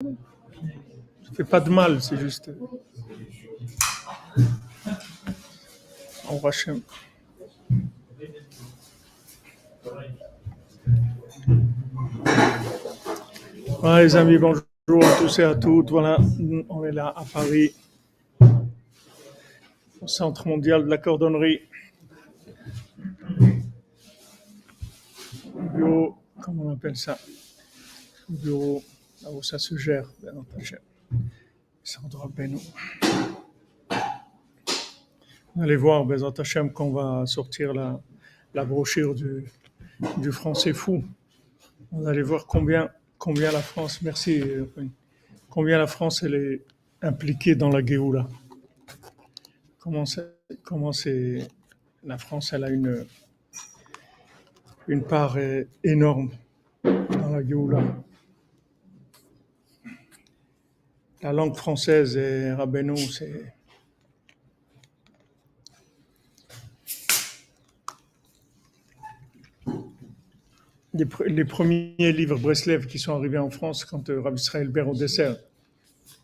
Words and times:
Ça 0.00 1.32
fait 1.34 1.42
pas 1.42 1.58
de 1.58 1.70
mal, 1.70 2.00
c'est 2.00 2.16
juste. 2.16 2.52
On 6.30 6.46
Hachem. 6.46 6.82
Voilà, 13.80 14.04
les 14.04 14.14
amis, 14.14 14.38
bonjour 14.38 14.64
à 15.02 15.18
tous 15.18 15.40
et 15.40 15.42
à 15.42 15.56
toutes. 15.56 15.90
Voilà, 15.90 16.16
on 16.68 16.84
est 16.84 16.92
là 16.92 17.12
à 17.16 17.24
Paris, 17.24 17.74
au 20.00 20.06
Centre 20.06 20.46
mondial 20.46 20.84
de 20.84 20.90
la 20.90 20.98
cordonnerie. 20.98 21.62
Bureau, 25.74 26.16
comment 26.40 26.66
on 26.66 26.72
appelle 26.74 26.96
ça? 26.96 27.18
Bureau, 28.28 28.84
là 29.22 29.30
où 29.30 29.42
ça 29.42 29.58
se 29.58 29.76
gère, 29.76 30.10
bien 30.20 30.36
entendu. 30.36 30.74
Centre 31.82 32.28
Beno. 32.28 32.60
Vous 35.54 35.62
allez 35.62 35.76
voir, 35.76 36.04
Bézant 36.04 36.30
Hachem, 36.30 36.72
qu'on 36.72 36.92
va 36.92 37.26
sortir 37.26 37.72
la, 37.72 38.64
brochure 38.64 39.14
du, 39.14 40.32
français 40.32 40.72
fou. 40.72 41.04
Vous 41.90 42.06
allez 42.06 42.22
voir 42.22 42.46
combien, 42.46 42.90
la 43.26 43.62
France, 43.62 44.02
merci, 44.02 44.42
combien 45.48 45.78
la 45.78 45.86
France 45.86 46.22
elle 46.22 46.34
est 46.34 46.64
impliquée 47.02 47.54
dans 47.54 47.70
la 47.70 47.84
Géoula. 47.84 48.28
Comment 49.78 50.04
c'est, 50.92 51.48
la 52.04 52.18
France 52.18 52.52
elle 52.52 52.64
a 52.64 52.70
une, 52.70 53.06
une 54.86 55.02
part 55.02 55.36
euh, 55.38 55.64
énorme 55.82 56.30
dans 56.84 57.30
la 57.30 57.44
Géoula. 57.44 57.82
La 61.20 61.32
langue 61.32 61.56
française 61.56 62.16
et 62.16 62.52
Rabbeinu, 62.52 62.96
c'est 62.96 63.54
les, 70.94 71.04
pr- 71.04 71.24
les 71.24 71.44
premiers 71.44 72.12
livres 72.12 72.38
Breslev 72.38 72.86
qui 72.86 72.98
sont 72.98 73.14
arrivés 73.14 73.38
en 73.38 73.50
France 73.50 73.84
quand 73.84 74.10
euh, 74.10 74.20
Rabbi 74.20 74.40
Israël 74.40 74.68
Ber 74.68 74.88
au 74.88 74.94
dessert. 74.94 75.36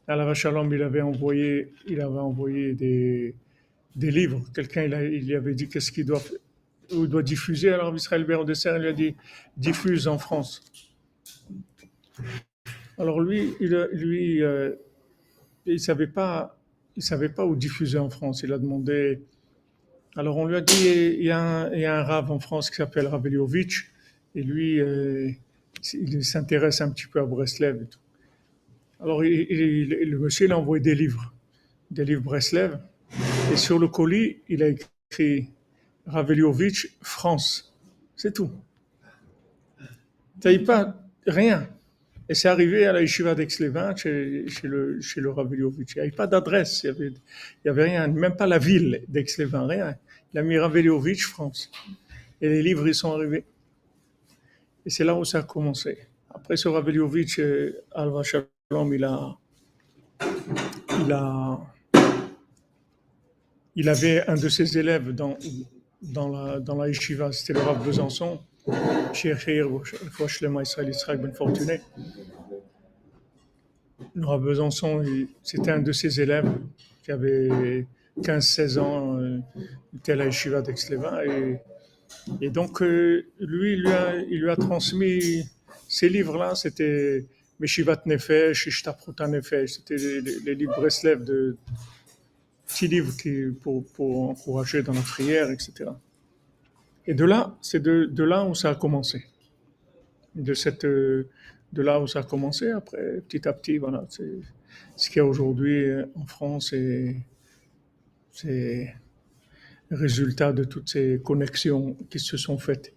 À 0.06 0.16
la 0.16 0.32
Shalom, 0.34 0.72
il 0.72 0.82
avait 0.82 1.00
envoyé, 1.00 1.72
il 1.86 2.00
avait 2.00 2.18
envoyé 2.18 2.74
des, 2.74 3.34
livres. 3.96 4.44
Quelqu'un, 4.54 4.82
il, 4.82 5.14
il 5.14 5.26
lui 5.26 5.34
avait 5.34 5.54
dit 5.54 5.68
qu'est-ce 5.68 5.90
qu'il 5.90 6.06
doit, 6.06 6.22
doit 6.92 7.22
diffuser. 7.22 7.70
Alors 7.70 7.86
Rabbi 7.86 7.96
Israël 7.96 8.26
dessert, 8.46 8.76
il 8.76 8.82
lui 8.82 8.88
a 8.88 8.92
dit 8.92 9.16
diffuse 9.56 10.06
en 10.06 10.18
France. 10.18 10.62
Alors 12.98 13.20
lui, 13.20 13.54
il, 13.60 13.74
a- 13.74 13.88
lui, 13.88 14.42
euh, 14.42 14.72
il 15.66 15.80
savait 15.80 16.06
pas, 16.06 16.56
où 17.38 17.56
diffuser 17.56 17.98
en 17.98 18.10
France. 18.10 18.42
Il 18.42 18.52
a 18.52 18.58
demandé. 18.58 19.20
Alors 20.16 20.36
on 20.36 20.46
lui 20.46 20.56
a 20.56 20.60
dit 20.60 20.86
il 20.86 21.24
y 21.24 21.30
a 21.30 21.40
un, 21.40 22.02
rave 22.04 22.30
en 22.30 22.38
France 22.38 22.70
qui 22.70 22.76
s'appelle 22.76 23.08
Rav 23.08 23.26
Eliovitch, 23.26 23.90
et 24.36 24.42
lui, 24.42 24.80
euh, 24.80 25.30
il 25.92 26.24
s'intéresse 26.24 26.80
un 26.80 26.90
petit 26.90 27.06
peu 27.06 27.20
à 27.20 27.24
Breslev. 27.24 27.82
Et 27.82 27.86
tout. 27.86 27.98
Alors 29.00 29.22
le 29.22 30.18
monsieur 30.18 30.46
il 30.46 30.52
a 30.52 30.58
envoyé 30.58 30.82
des 30.82 30.94
livres, 30.94 31.34
des 31.90 32.04
livres 32.04 32.22
Breslev, 32.22 32.78
et 33.52 33.56
sur 33.56 33.78
le 33.78 33.88
colis 33.88 34.38
il 34.48 34.62
a 34.62 34.68
écrit 34.68 35.50
Rav 36.06 36.30
Eliovitch 36.30 36.96
France. 37.02 37.74
C'est 38.16 38.32
tout. 38.32 38.50
T'avais 40.40 40.60
pas 40.60 40.96
rien. 41.26 41.68
Et 42.28 42.34
c'est 42.34 42.48
arrivé 42.48 42.86
à 42.86 42.92
la 42.92 43.02
yeshiva 43.02 43.34
d'Aix-les-Bains, 43.34 43.94
chez, 43.96 44.44
le, 44.62 45.00
chez 45.00 45.20
le. 45.20 45.34
Il 45.52 45.84
n'y 45.96 46.00
avait 46.00 46.10
pas 46.10 46.26
d'adresse, 46.26 46.82
il 46.82 46.86
y 46.86 46.90
avait, 46.90 47.12
avait 47.66 47.84
rien, 47.84 48.08
même 48.08 48.36
pas 48.36 48.46
la 48.46 48.58
ville 48.58 49.04
d'Aix-les-Bains, 49.08 49.66
rien. 49.66 49.96
Il 50.32 50.38
a 50.38 50.42
mis 50.42 50.56
France. 51.18 51.70
Et 52.40 52.48
les 52.48 52.62
livres, 52.62 52.88
ils 52.88 52.94
sont 52.94 53.12
arrivés. 53.12 53.44
Et 54.86 54.90
c'est 54.90 55.04
là 55.04 55.14
où 55.14 55.24
ça 55.24 55.38
a 55.38 55.42
commencé. 55.42 55.98
Après 56.34 56.56
ce 56.56 56.68
Rav 56.68 56.88
euh, 56.88 57.84
Alva 57.92 58.22
Shalom, 58.22 58.92
il 58.92 59.04
a, 59.04 59.36
il 61.00 61.12
a, 61.12 61.60
il 63.76 63.88
avait 63.88 64.26
un 64.26 64.34
de 64.34 64.48
ses 64.48 64.76
élèves 64.76 65.12
dans, 65.12 65.38
dans 66.02 66.28
la, 66.28 66.60
dans 66.60 66.76
la 66.76 66.88
yeshiva, 66.88 67.32
c'était 67.32 67.52
le 67.52 67.60
Rav 67.60 67.84
Besançon, 67.84 68.40
Shir 69.12 69.38
Shir, 69.38 69.68
Shlema 70.28 70.62
Israël 70.62 70.88
Israël 70.88 71.18
Ben 71.18 71.32
Fortuné. 71.32 71.80
Rav 74.16 74.42
Besançon, 74.42 75.04
c'était 75.42 75.70
un 75.70 75.80
de 75.80 75.92
ses 75.92 76.20
élèves 76.20 76.50
qui 77.02 77.12
avait 77.12 77.86
15-16 78.22 78.78
ans, 78.78 79.18
euh, 79.18 79.38
il 79.92 79.98
était 79.98 80.12
à 80.12 80.16
la 80.16 80.26
yeshiva. 80.26 80.62
Et, 82.40 82.50
donc, 82.50 82.80
euh, 82.80 83.26
lui, 83.40 83.74
il 83.74 84.38
lui, 84.38 84.50
a, 84.50 84.56
transmis 84.56 85.44
ces 85.88 86.08
livres-là, 86.08 86.54
c'était 86.54 87.26
Meshivat 87.60 88.02
Nefesh, 88.06 88.66
Ishtaprut 88.66 89.20
Nefesh, 89.20 89.72
c'était 89.72 89.96
les 89.96 90.54
livres 90.54 90.74
Breslev, 90.76 91.24
de 91.24 91.56
petits 92.66 92.88
livres 92.88 93.16
qui, 93.16 93.46
pour, 93.62 93.84
pour 93.92 94.30
encourager 94.30 94.82
dans 94.82 94.94
la 94.94 95.02
prière, 95.02 95.50
etc. 95.50 95.90
Et 97.06 97.14
de 97.14 97.24
là, 97.24 97.56
c'est 97.60 97.82
de, 97.82 98.22
là 98.22 98.44
où 98.44 98.54
ça 98.54 98.70
a 98.70 98.74
commencé. 98.74 99.24
De, 100.34 100.54
cette, 100.54 100.84
de 100.84 101.28
là 101.72 102.00
où 102.00 102.06
ça 102.06 102.20
a 102.20 102.22
commencé, 102.22 102.70
après, 102.70 103.20
petit 103.28 103.46
à 103.46 103.52
petit, 103.52 103.78
voilà, 103.78 104.04
c'est 104.08 104.40
ce 104.96 105.08
qu'il 105.08 105.18
y 105.18 105.20
a 105.20 105.26
aujourd'hui 105.26 105.84
euh, 105.84 106.06
en 106.16 106.26
France 106.26 106.72
et 106.72 107.16
c'est 108.32 108.94
le 109.90 109.96
résultat 109.96 110.52
de 110.52 110.64
toutes 110.64 110.88
ces 110.88 111.20
connexions 111.22 111.96
qui 112.10 112.18
se 112.18 112.36
sont 112.36 112.58
faites. 112.58 112.92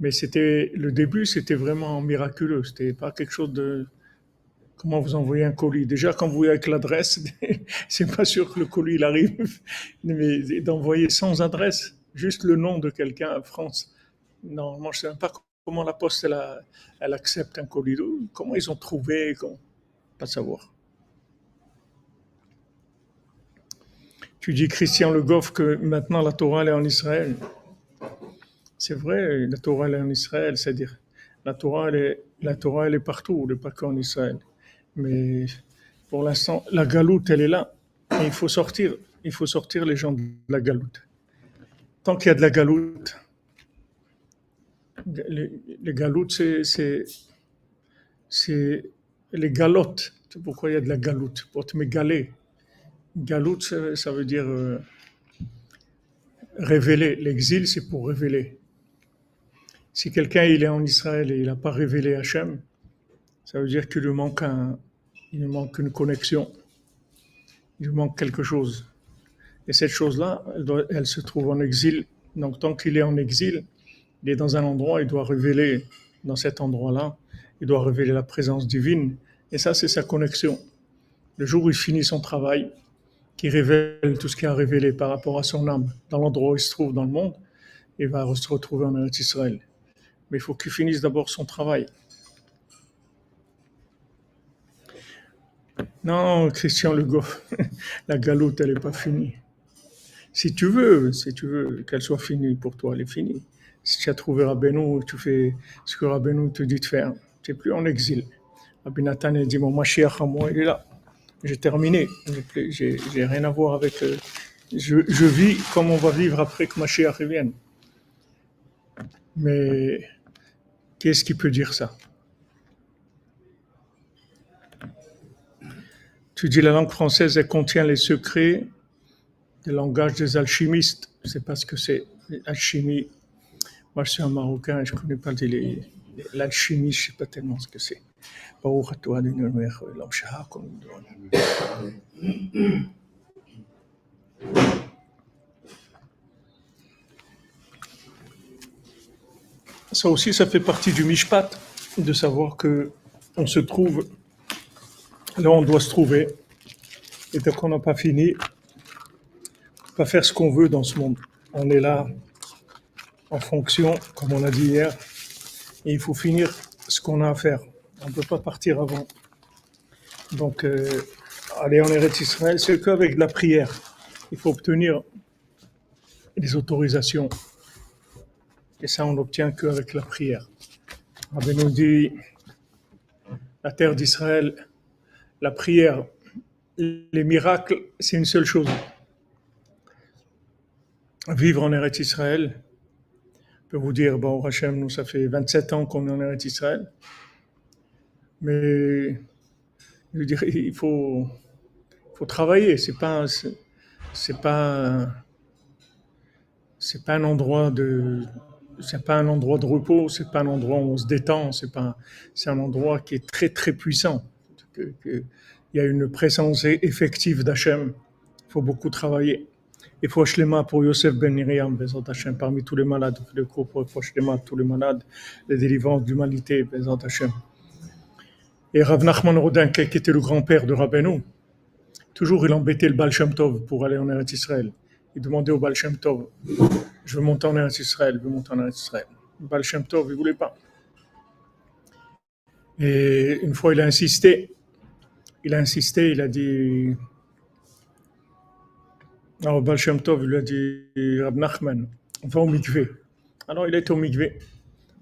Mais 0.00 0.12
c'était 0.12 0.70
le 0.74 0.92
début, 0.92 1.26
c'était 1.26 1.56
vraiment 1.56 2.00
miraculeux. 2.00 2.62
C'était 2.62 2.92
pas 2.92 3.10
quelque 3.10 3.32
chose 3.32 3.52
de 3.52 3.86
comment 4.76 5.00
vous 5.00 5.16
envoyez 5.16 5.44
un 5.44 5.52
colis? 5.52 5.86
Déjà, 5.86 6.12
quand 6.12 6.28
vous 6.28 6.36
voyez 6.36 6.50
avec 6.50 6.68
l'adresse, 6.68 7.20
c'est 7.88 8.16
pas 8.16 8.24
sûr 8.24 8.54
que 8.54 8.60
le 8.60 8.66
colis 8.66 8.94
il 8.94 9.04
arrive. 9.04 9.60
Mais 10.04 10.60
d'envoyer 10.60 11.10
sans 11.10 11.42
adresse, 11.42 11.97
juste 12.18 12.44
le 12.44 12.56
nom 12.56 12.78
de 12.78 12.90
quelqu'un 12.90 13.30
à 13.30 13.42
France. 13.42 13.94
Normalement, 14.42 14.92
je 14.92 15.00
sais 15.00 15.08
même 15.08 15.18
pas 15.18 15.32
comment 15.64 15.84
la 15.84 15.92
poste 15.92 16.24
elle, 16.24 17.12
accepte 17.14 17.58
un 17.58 17.66
colis. 17.66 17.96
Comment 18.32 18.54
ils 18.54 18.70
ont 18.70 18.76
trouvé, 18.76 19.34
comment- 19.38 19.58
pas 20.18 20.26
savoir. 20.26 20.72
Tu 24.40 24.52
dis 24.54 24.68
Christian 24.68 25.10
Le 25.10 25.22
Goff 25.22 25.52
que 25.52 25.76
maintenant 25.76 26.22
la 26.22 26.32
Torah 26.32 26.64
est 26.64 26.72
en 26.72 26.84
Israël. 26.84 27.36
C'est 28.78 28.94
vrai, 28.94 29.46
la 29.46 29.58
Torah 29.58 29.88
est 29.88 30.00
en 30.00 30.08
Israël, 30.08 30.56
c'est-à-dire 30.56 30.98
la 31.44 31.54
Torah 31.54 31.90
est, 31.90 32.22
la 32.42 32.54
Torah 32.54 32.88
est 32.88 32.98
partout, 33.00 33.46
pas 33.62 33.70
qu'en 33.70 33.96
Israël. 33.96 34.38
Mais 34.96 35.46
pour 36.08 36.22
l'instant, 36.22 36.64
la 36.72 36.86
galoute 36.86 37.30
elle 37.30 37.42
est 37.42 37.48
là. 37.48 37.72
Il 38.22 38.32
faut 38.32 38.48
sortir, 38.48 38.94
il 39.24 39.32
faut 39.32 39.46
sortir 39.46 39.84
les 39.84 39.96
gens 39.96 40.12
de 40.12 40.22
la 40.48 40.60
galoute. 40.60 41.07
Tant 42.04 42.16
qu'il 42.16 42.28
y 42.28 42.30
a 42.30 42.34
de 42.34 42.40
la 42.40 42.50
galoute, 42.50 43.16
les, 45.06 45.50
les 45.82 45.94
galoutes 45.94 46.32
c'est, 46.62 47.02
les 49.32 49.50
galotes. 49.50 50.14
C'est 50.30 50.42
pourquoi 50.42 50.70
il 50.70 50.74
y 50.74 50.76
a 50.76 50.80
de 50.80 50.88
la 50.88 50.98
galoute, 50.98 51.48
pour 51.52 51.64
te 51.64 51.76
mégaler. 51.76 52.32
Galoute, 53.16 53.62
ça, 53.62 53.96
ça 53.96 54.12
veut 54.12 54.24
dire 54.24 54.44
euh, 54.44 54.78
révéler. 56.58 57.16
L'exil, 57.16 57.66
c'est 57.66 57.88
pour 57.88 58.08
révéler. 58.08 58.58
Si 59.92 60.12
quelqu'un 60.12 60.44
il 60.44 60.62
est 60.62 60.68
en 60.68 60.84
Israël 60.84 61.32
et 61.32 61.38
il 61.38 61.46
n'a 61.46 61.56
pas 61.56 61.72
révélé 61.72 62.14
Hachem, 62.14 62.60
ça 63.44 63.60
veut 63.60 63.68
dire 63.68 63.88
qu'il 63.88 64.02
lui 64.02 64.12
manque 64.12 64.42
un, 64.42 64.78
il 65.32 65.40
lui 65.40 65.48
manque 65.48 65.78
une 65.78 65.90
connexion, 65.90 66.52
il 67.80 67.86
lui 67.86 67.94
manque 67.94 68.16
quelque 68.18 68.42
chose. 68.42 68.86
Et 69.68 69.74
cette 69.74 69.90
chose-là, 69.90 70.42
elle, 70.90 71.06
se 71.06 71.20
trouve 71.20 71.50
en 71.50 71.60
exil. 71.60 72.06
Donc 72.36 72.58
tant 72.58 72.74
qu'il 72.74 72.96
est 72.96 73.02
en 73.02 73.16
exil, 73.18 73.64
il 74.22 74.30
est 74.30 74.36
dans 74.36 74.56
un 74.56 74.64
endroit, 74.64 75.02
il 75.02 75.06
doit 75.06 75.24
révéler 75.24 75.84
dans 76.24 76.36
cet 76.36 76.62
endroit-là, 76.62 77.16
il 77.60 77.66
doit 77.66 77.84
révéler 77.84 78.12
la 78.12 78.22
présence 78.22 78.66
divine. 78.66 79.16
Et 79.52 79.58
ça, 79.58 79.74
c'est 79.74 79.88
sa 79.88 80.02
connexion. 80.02 80.58
Le 81.36 81.44
jour 81.44 81.64
où 81.64 81.70
il 81.70 81.76
finit 81.76 82.02
son 82.02 82.20
travail, 82.20 82.70
qui 83.36 83.50
révèle 83.50 84.18
tout 84.18 84.26
ce 84.26 84.36
qu'il 84.36 84.48
a 84.48 84.54
révélé 84.54 84.92
par 84.92 85.10
rapport 85.10 85.38
à 85.38 85.42
son 85.44 85.68
âme 85.68 85.92
dans 86.10 86.18
l'endroit 86.18 86.52
où 86.52 86.56
il 86.56 86.60
se 86.60 86.70
trouve 86.70 86.92
dans 86.92 87.04
le 87.04 87.10
monde, 87.10 87.34
il 87.98 88.08
va 88.08 88.26
se 88.34 88.48
retrouver 88.48 88.86
en 88.86 88.96
Eretz 88.96 89.20
Israël. 89.20 89.60
Mais 90.30 90.38
il 90.38 90.40
faut 90.40 90.54
qu'il 90.54 90.72
finisse 90.72 91.02
d'abord 91.02 91.28
son 91.28 91.44
travail. 91.44 91.86
Non, 96.02 96.50
Christian 96.50 96.94
Legault, 96.94 97.22
la 98.08 98.18
galoute, 98.18 98.60
elle 98.60 98.72
n'est 98.72 98.80
pas 98.80 98.92
finie. 98.92 99.34
Si 100.32 100.54
tu 100.54 100.66
veux, 100.66 101.12
si 101.12 101.32
tu 101.34 101.46
veux 101.46 101.84
qu'elle 101.88 102.02
soit 102.02 102.18
finie 102.18 102.54
pour 102.54 102.76
toi, 102.76 102.94
elle 102.94 103.02
est 103.02 103.10
finie. 103.10 103.42
Si 103.82 103.98
tu 103.98 104.10
as 104.10 104.14
trouvé 104.14 104.44
Rabbeinu, 104.44 105.00
tu 105.06 105.16
fais 105.16 105.54
ce 105.84 105.96
que 105.96 106.04
Rabbeinu 106.04 106.52
te 106.52 106.62
dit 106.62 106.78
de 106.80 106.84
faire. 106.84 107.12
Tu 107.42 107.50
n'es 107.50 107.58
plus 107.58 107.72
en 107.72 107.84
exil. 107.86 108.24
Rabbi 108.84 109.02
Nathan 109.02 109.34
a 109.34 109.44
dit, 109.44 109.58
mon 109.58 109.70
Mashiach 109.70 110.20
à 110.20 110.26
moi, 110.26 110.50
il 110.50 110.58
est 110.58 110.64
là. 110.64 110.84
J'ai 111.44 111.56
terminé. 111.56 112.08
J'ai 112.68 112.96
rien 113.24 113.44
à 113.44 113.50
voir 113.50 113.74
avec... 113.74 114.02
euh, 114.02 114.16
je, 114.72 115.24
vis 115.24 115.56
comme 115.72 115.90
on 115.90 115.96
va 115.96 116.10
vivre 116.10 116.40
après 116.40 116.66
que 116.66 116.78
Mashiach 116.78 117.20
vienne. 117.22 117.52
Mais 119.36 120.06
qu'est-ce 120.98 121.24
qui 121.24 121.34
peut 121.34 121.50
dire 121.50 121.72
ça? 121.72 121.96
Tu 126.34 126.48
dis 126.48 126.60
la 126.60 126.72
langue 126.72 126.90
française, 126.90 127.36
elle 127.36 127.48
contient 127.48 127.84
les 127.84 127.96
secrets 127.96 128.66
du 129.68 129.74
langage 129.74 130.14
des 130.14 130.36
alchimistes. 130.36 131.10
Je 131.22 131.28
sais 131.28 131.40
pas 131.40 131.54
ce 131.54 131.66
que 131.66 131.76
c'est, 131.76 132.04
l'alchimie. 132.46 133.08
Moi, 133.94 134.04
je 134.04 134.10
suis 134.12 134.22
un 134.22 134.30
Marocain, 134.30 134.82
je 134.84 134.94
connais 134.94 135.16
pas 135.16 135.32
l'alchimie, 136.32 136.92
je 136.92 137.06
sais 137.06 137.16
pas 137.16 137.26
tellement 137.26 137.58
ce 137.58 137.68
que 137.68 137.78
c'est. 137.78 138.00
Ça 149.92 150.08
aussi, 150.08 150.32
ça 150.32 150.46
fait 150.46 150.60
partie 150.60 150.92
du 150.92 151.04
mishpat, 151.04 151.50
de 151.98 152.12
savoir 152.12 152.56
que 152.56 152.90
on 153.36 153.46
se 153.46 153.60
trouve 153.60 154.06
là 155.36 155.50
on 155.50 155.62
doit 155.62 155.80
se 155.80 155.90
trouver. 155.90 156.26
Et 157.32 157.38
tant 157.40 157.52
qu'on 157.52 157.68
n'a 157.68 157.78
pas 157.78 157.94
fini, 157.94 158.34
pas 159.98 160.06
faire 160.06 160.24
ce 160.24 160.32
qu'on 160.32 160.52
veut 160.52 160.68
dans 160.68 160.84
ce 160.84 160.96
monde. 160.96 161.18
On 161.52 161.68
est 161.70 161.80
là 161.80 162.06
en 163.30 163.40
fonction, 163.40 163.96
comme 164.14 164.32
on 164.32 164.44
a 164.44 164.50
dit 164.50 164.66
hier, 164.66 164.96
et 165.84 165.92
il 165.92 165.98
faut 165.98 166.14
finir 166.14 166.48
ce 166.86 167.00
qu'on 167.00 167.20
a 167.20 167.30
à 167.30 167.34
faire. 167.34 167.58
On 168.02 168.08
ne 168.08 168.12
peut 168.12 168.22
pas 168.22 168.38
partir 168.38 168.80
avant. 168.80 169.08
Donc, 170.36 170.64
euh, 170.64 170.88
aller 171.60 171.80
en 171.80 171.88
Eretz 171.88 172.20
Israël, 172.20 172.60
c'est 172.60 172.80
qu'avec 172.80 173.18
la 173.18 173.26
prière. 173.26 173.72
Il 174.30 174.38
faut 174.38 174.50
obtenir 174.50 175.02
les 176.36 176.54
autorisations. 176.54 177.28
Et 178.80 178.86
ça, 178.86 179.04
on 179.04 179.14
n'obtient 179.14 179.50
qu'avec 179.50 179.94
la 179.94 180.02
prière. 180.02 180.48
Rabbi 181.32 181.56
nous 181.56 181.70
dit, 181.70 182.12
la 183.64 183.72
terre 183.72 183.96
d'Israël, 183.96 184.68
la 185.40 185.50
prière, 185.50 186.04
les 186.76 187.24
miracles, 187.24 187.80
c'est 187.98 188.16
une 188.16 188.24
seule 188.24 188.44
chose. 188.44 188.68
Vivre 191.36 191.62
en 191.62 191.72
Eretz 191.72 191.98
Israël, 191.98 192.62
je 193.68 193.70
peux 193.70 193.76
vous 193.76 193.92
dire, 193.92 194.18
bon, 194.18 194.42
Hachem, 194.44 194.78
nous, 194.78 194.88
ça 194.88 195.04
fait 195.04 195.26
27 195.26 195.74
ans 195.74 195.84
qu'on 195.84 196.08
est 196.08 196.10
en 196.10 196.20
Eretz 196.22 196.46
Israël. 196.46 196.90
Mais, 198.40 199.20
il 200.14 200.74
faut, 200.74 201.28
travailler. 202.26 202.78
C'est 202.78 202.96
pas, 202.98 203.26
c'est 204.12 204.40
pas, 204.40 205.08
c'est 206.78 207.04
pas 207.04 207.16
un 207.16 207.24
endroit 207.24 207.70
de, 207.70 208.22
c'est 208.80 209.04
pas 209.04 209.18
un 209.18 209.28
endroit 209.28 209.58
de 209.58 209.66
repos, 209.66 210.08
c'est 210.08 210.30
pas 210.30 210.40
un 210.40 210.46
endroit 210.46 210.78
où 210.78 210.92
on 210.92 210.96
se 210.96 211.06
détend, 211.06 211.52
c'est 211.52 211.72
pas, 211.72 211.98
c'est 212.34 212.48
un 212.50 212.58
endroit 212.58 213.00
qui 213.00 213.16
est 213.16 213.30
très 213.30 213.50
très 213.50 213.72
puissant. 213.72 214.24
Il 214.76 215.24
y 215.74 215.80
a 215.80 215.84
une 215.84 216.08
présence 216.08 216.64
effective 216.64 217.44
d'Hachem. 217.44 217.92
Il 218.48 218.52
faut 218.52 218.62
beaucoup 218.62 218.88
travailler. 218.88 219.47
Il 220.02 220.08
faut 220.08 220.24
Shlema 220.24 220.62
pour 220.64 220.84
Yosef 220.84 221.14
Ben 221.14 221.34
Miriam, 221.34 221.76
Bezat 221.76 222.04
Hachem, 222.06 222.36
parmi 222.38 222.62
tous 222.62 222.76
les 222.76 222.84
malades, 222.84 223.18
le 223.34 223.44
groupe 223.44 223.72
pour 223.72 224.04
Shlema, 224.04 224.38
tous 224.38 224.56
les 224.56 224.64
malades, 224.64 225.02
les 225.48 225.58
délivrances 225.58 226.04
d'humanité, 226.04 226.62
Bezat 226.62 226.98
Hachem. 227.04 227.32
Et 228.74 228.82
Rav 228.82 229.02
Nachman 229.02 229.38
Rodin, 229.38 229.68
qui 229.68 229.80
était 229.80 230.12
le 230.12 230.20
grand-père 230.20 230.66
de 230.66 230.74
Rabbeinu, 230.74 231.22
toujours 232.14 232.46
il 232.46 232.52
embêtait 232.52 232.88
le 232.88 232.94
Baal 232.94 233.10
Shem 233.10 233.34
Tov 233.34 233.64
pour 233.64 233.84
aller 233.84 233.98
en 233.98 234.08
Eretz 234.08 234.32
Israël. 234.32 234.72
Il 235.16 235.22
demandait 235.22 235.52
au 235.52 235.58
Baal 235.58 235.74
Shem 235.74 235.96
Tov, 235.96 236.26
je 237.04 237.16
veux 237.16 237.22
monter 237.22 237.46
en 237.46 237.56
Eretz 237.56 237.78
Israël, 237.80 238.18
je 238.18 238.28
veux 238.28 238.30
monter 238.30 238.52
en 238.52 238.60
Eretz 238.60 238.80
Israël. 238.82 239.06
Le 239.40 239.46
Baal 239.48 239.62
Shem 239.64 239.84
Tov, 239.84 240.06
il 240.10 240.16
voulait 240.16 240.34
pas. 240.34 240.54
Et 242.78 243.40
une 243.42 243.54
fois, 243.54 243.72
il 243.74 243.80
a 243.80 243.86
insisté. 243.86 244.54
Il 245.44 245.54
a 245.54 245.58
insisté, 245.58 246.10
il 246.10 246.20
a 246.20 246.28
dit. 246.28 246.94
Alors, 249.44 249.62
Baal 249.62 249.76
Shem 249.76 250.00
Tov, 250.00 250.24
il 250.24 250.30
lui 250.30 250.36
a 250.36 250.42
dit 250.42 251.22
Rab 251.22 251.36
Nachman, 251.36 251.86
va 252.24 252.40
au 252.40 252.46
mikvé. 252.46 252.90
Alors, 253.46 253.68
il 253.68 253.74
est 253.76 253.88
au 253.88 253.94
mikvé. 253.94 254.40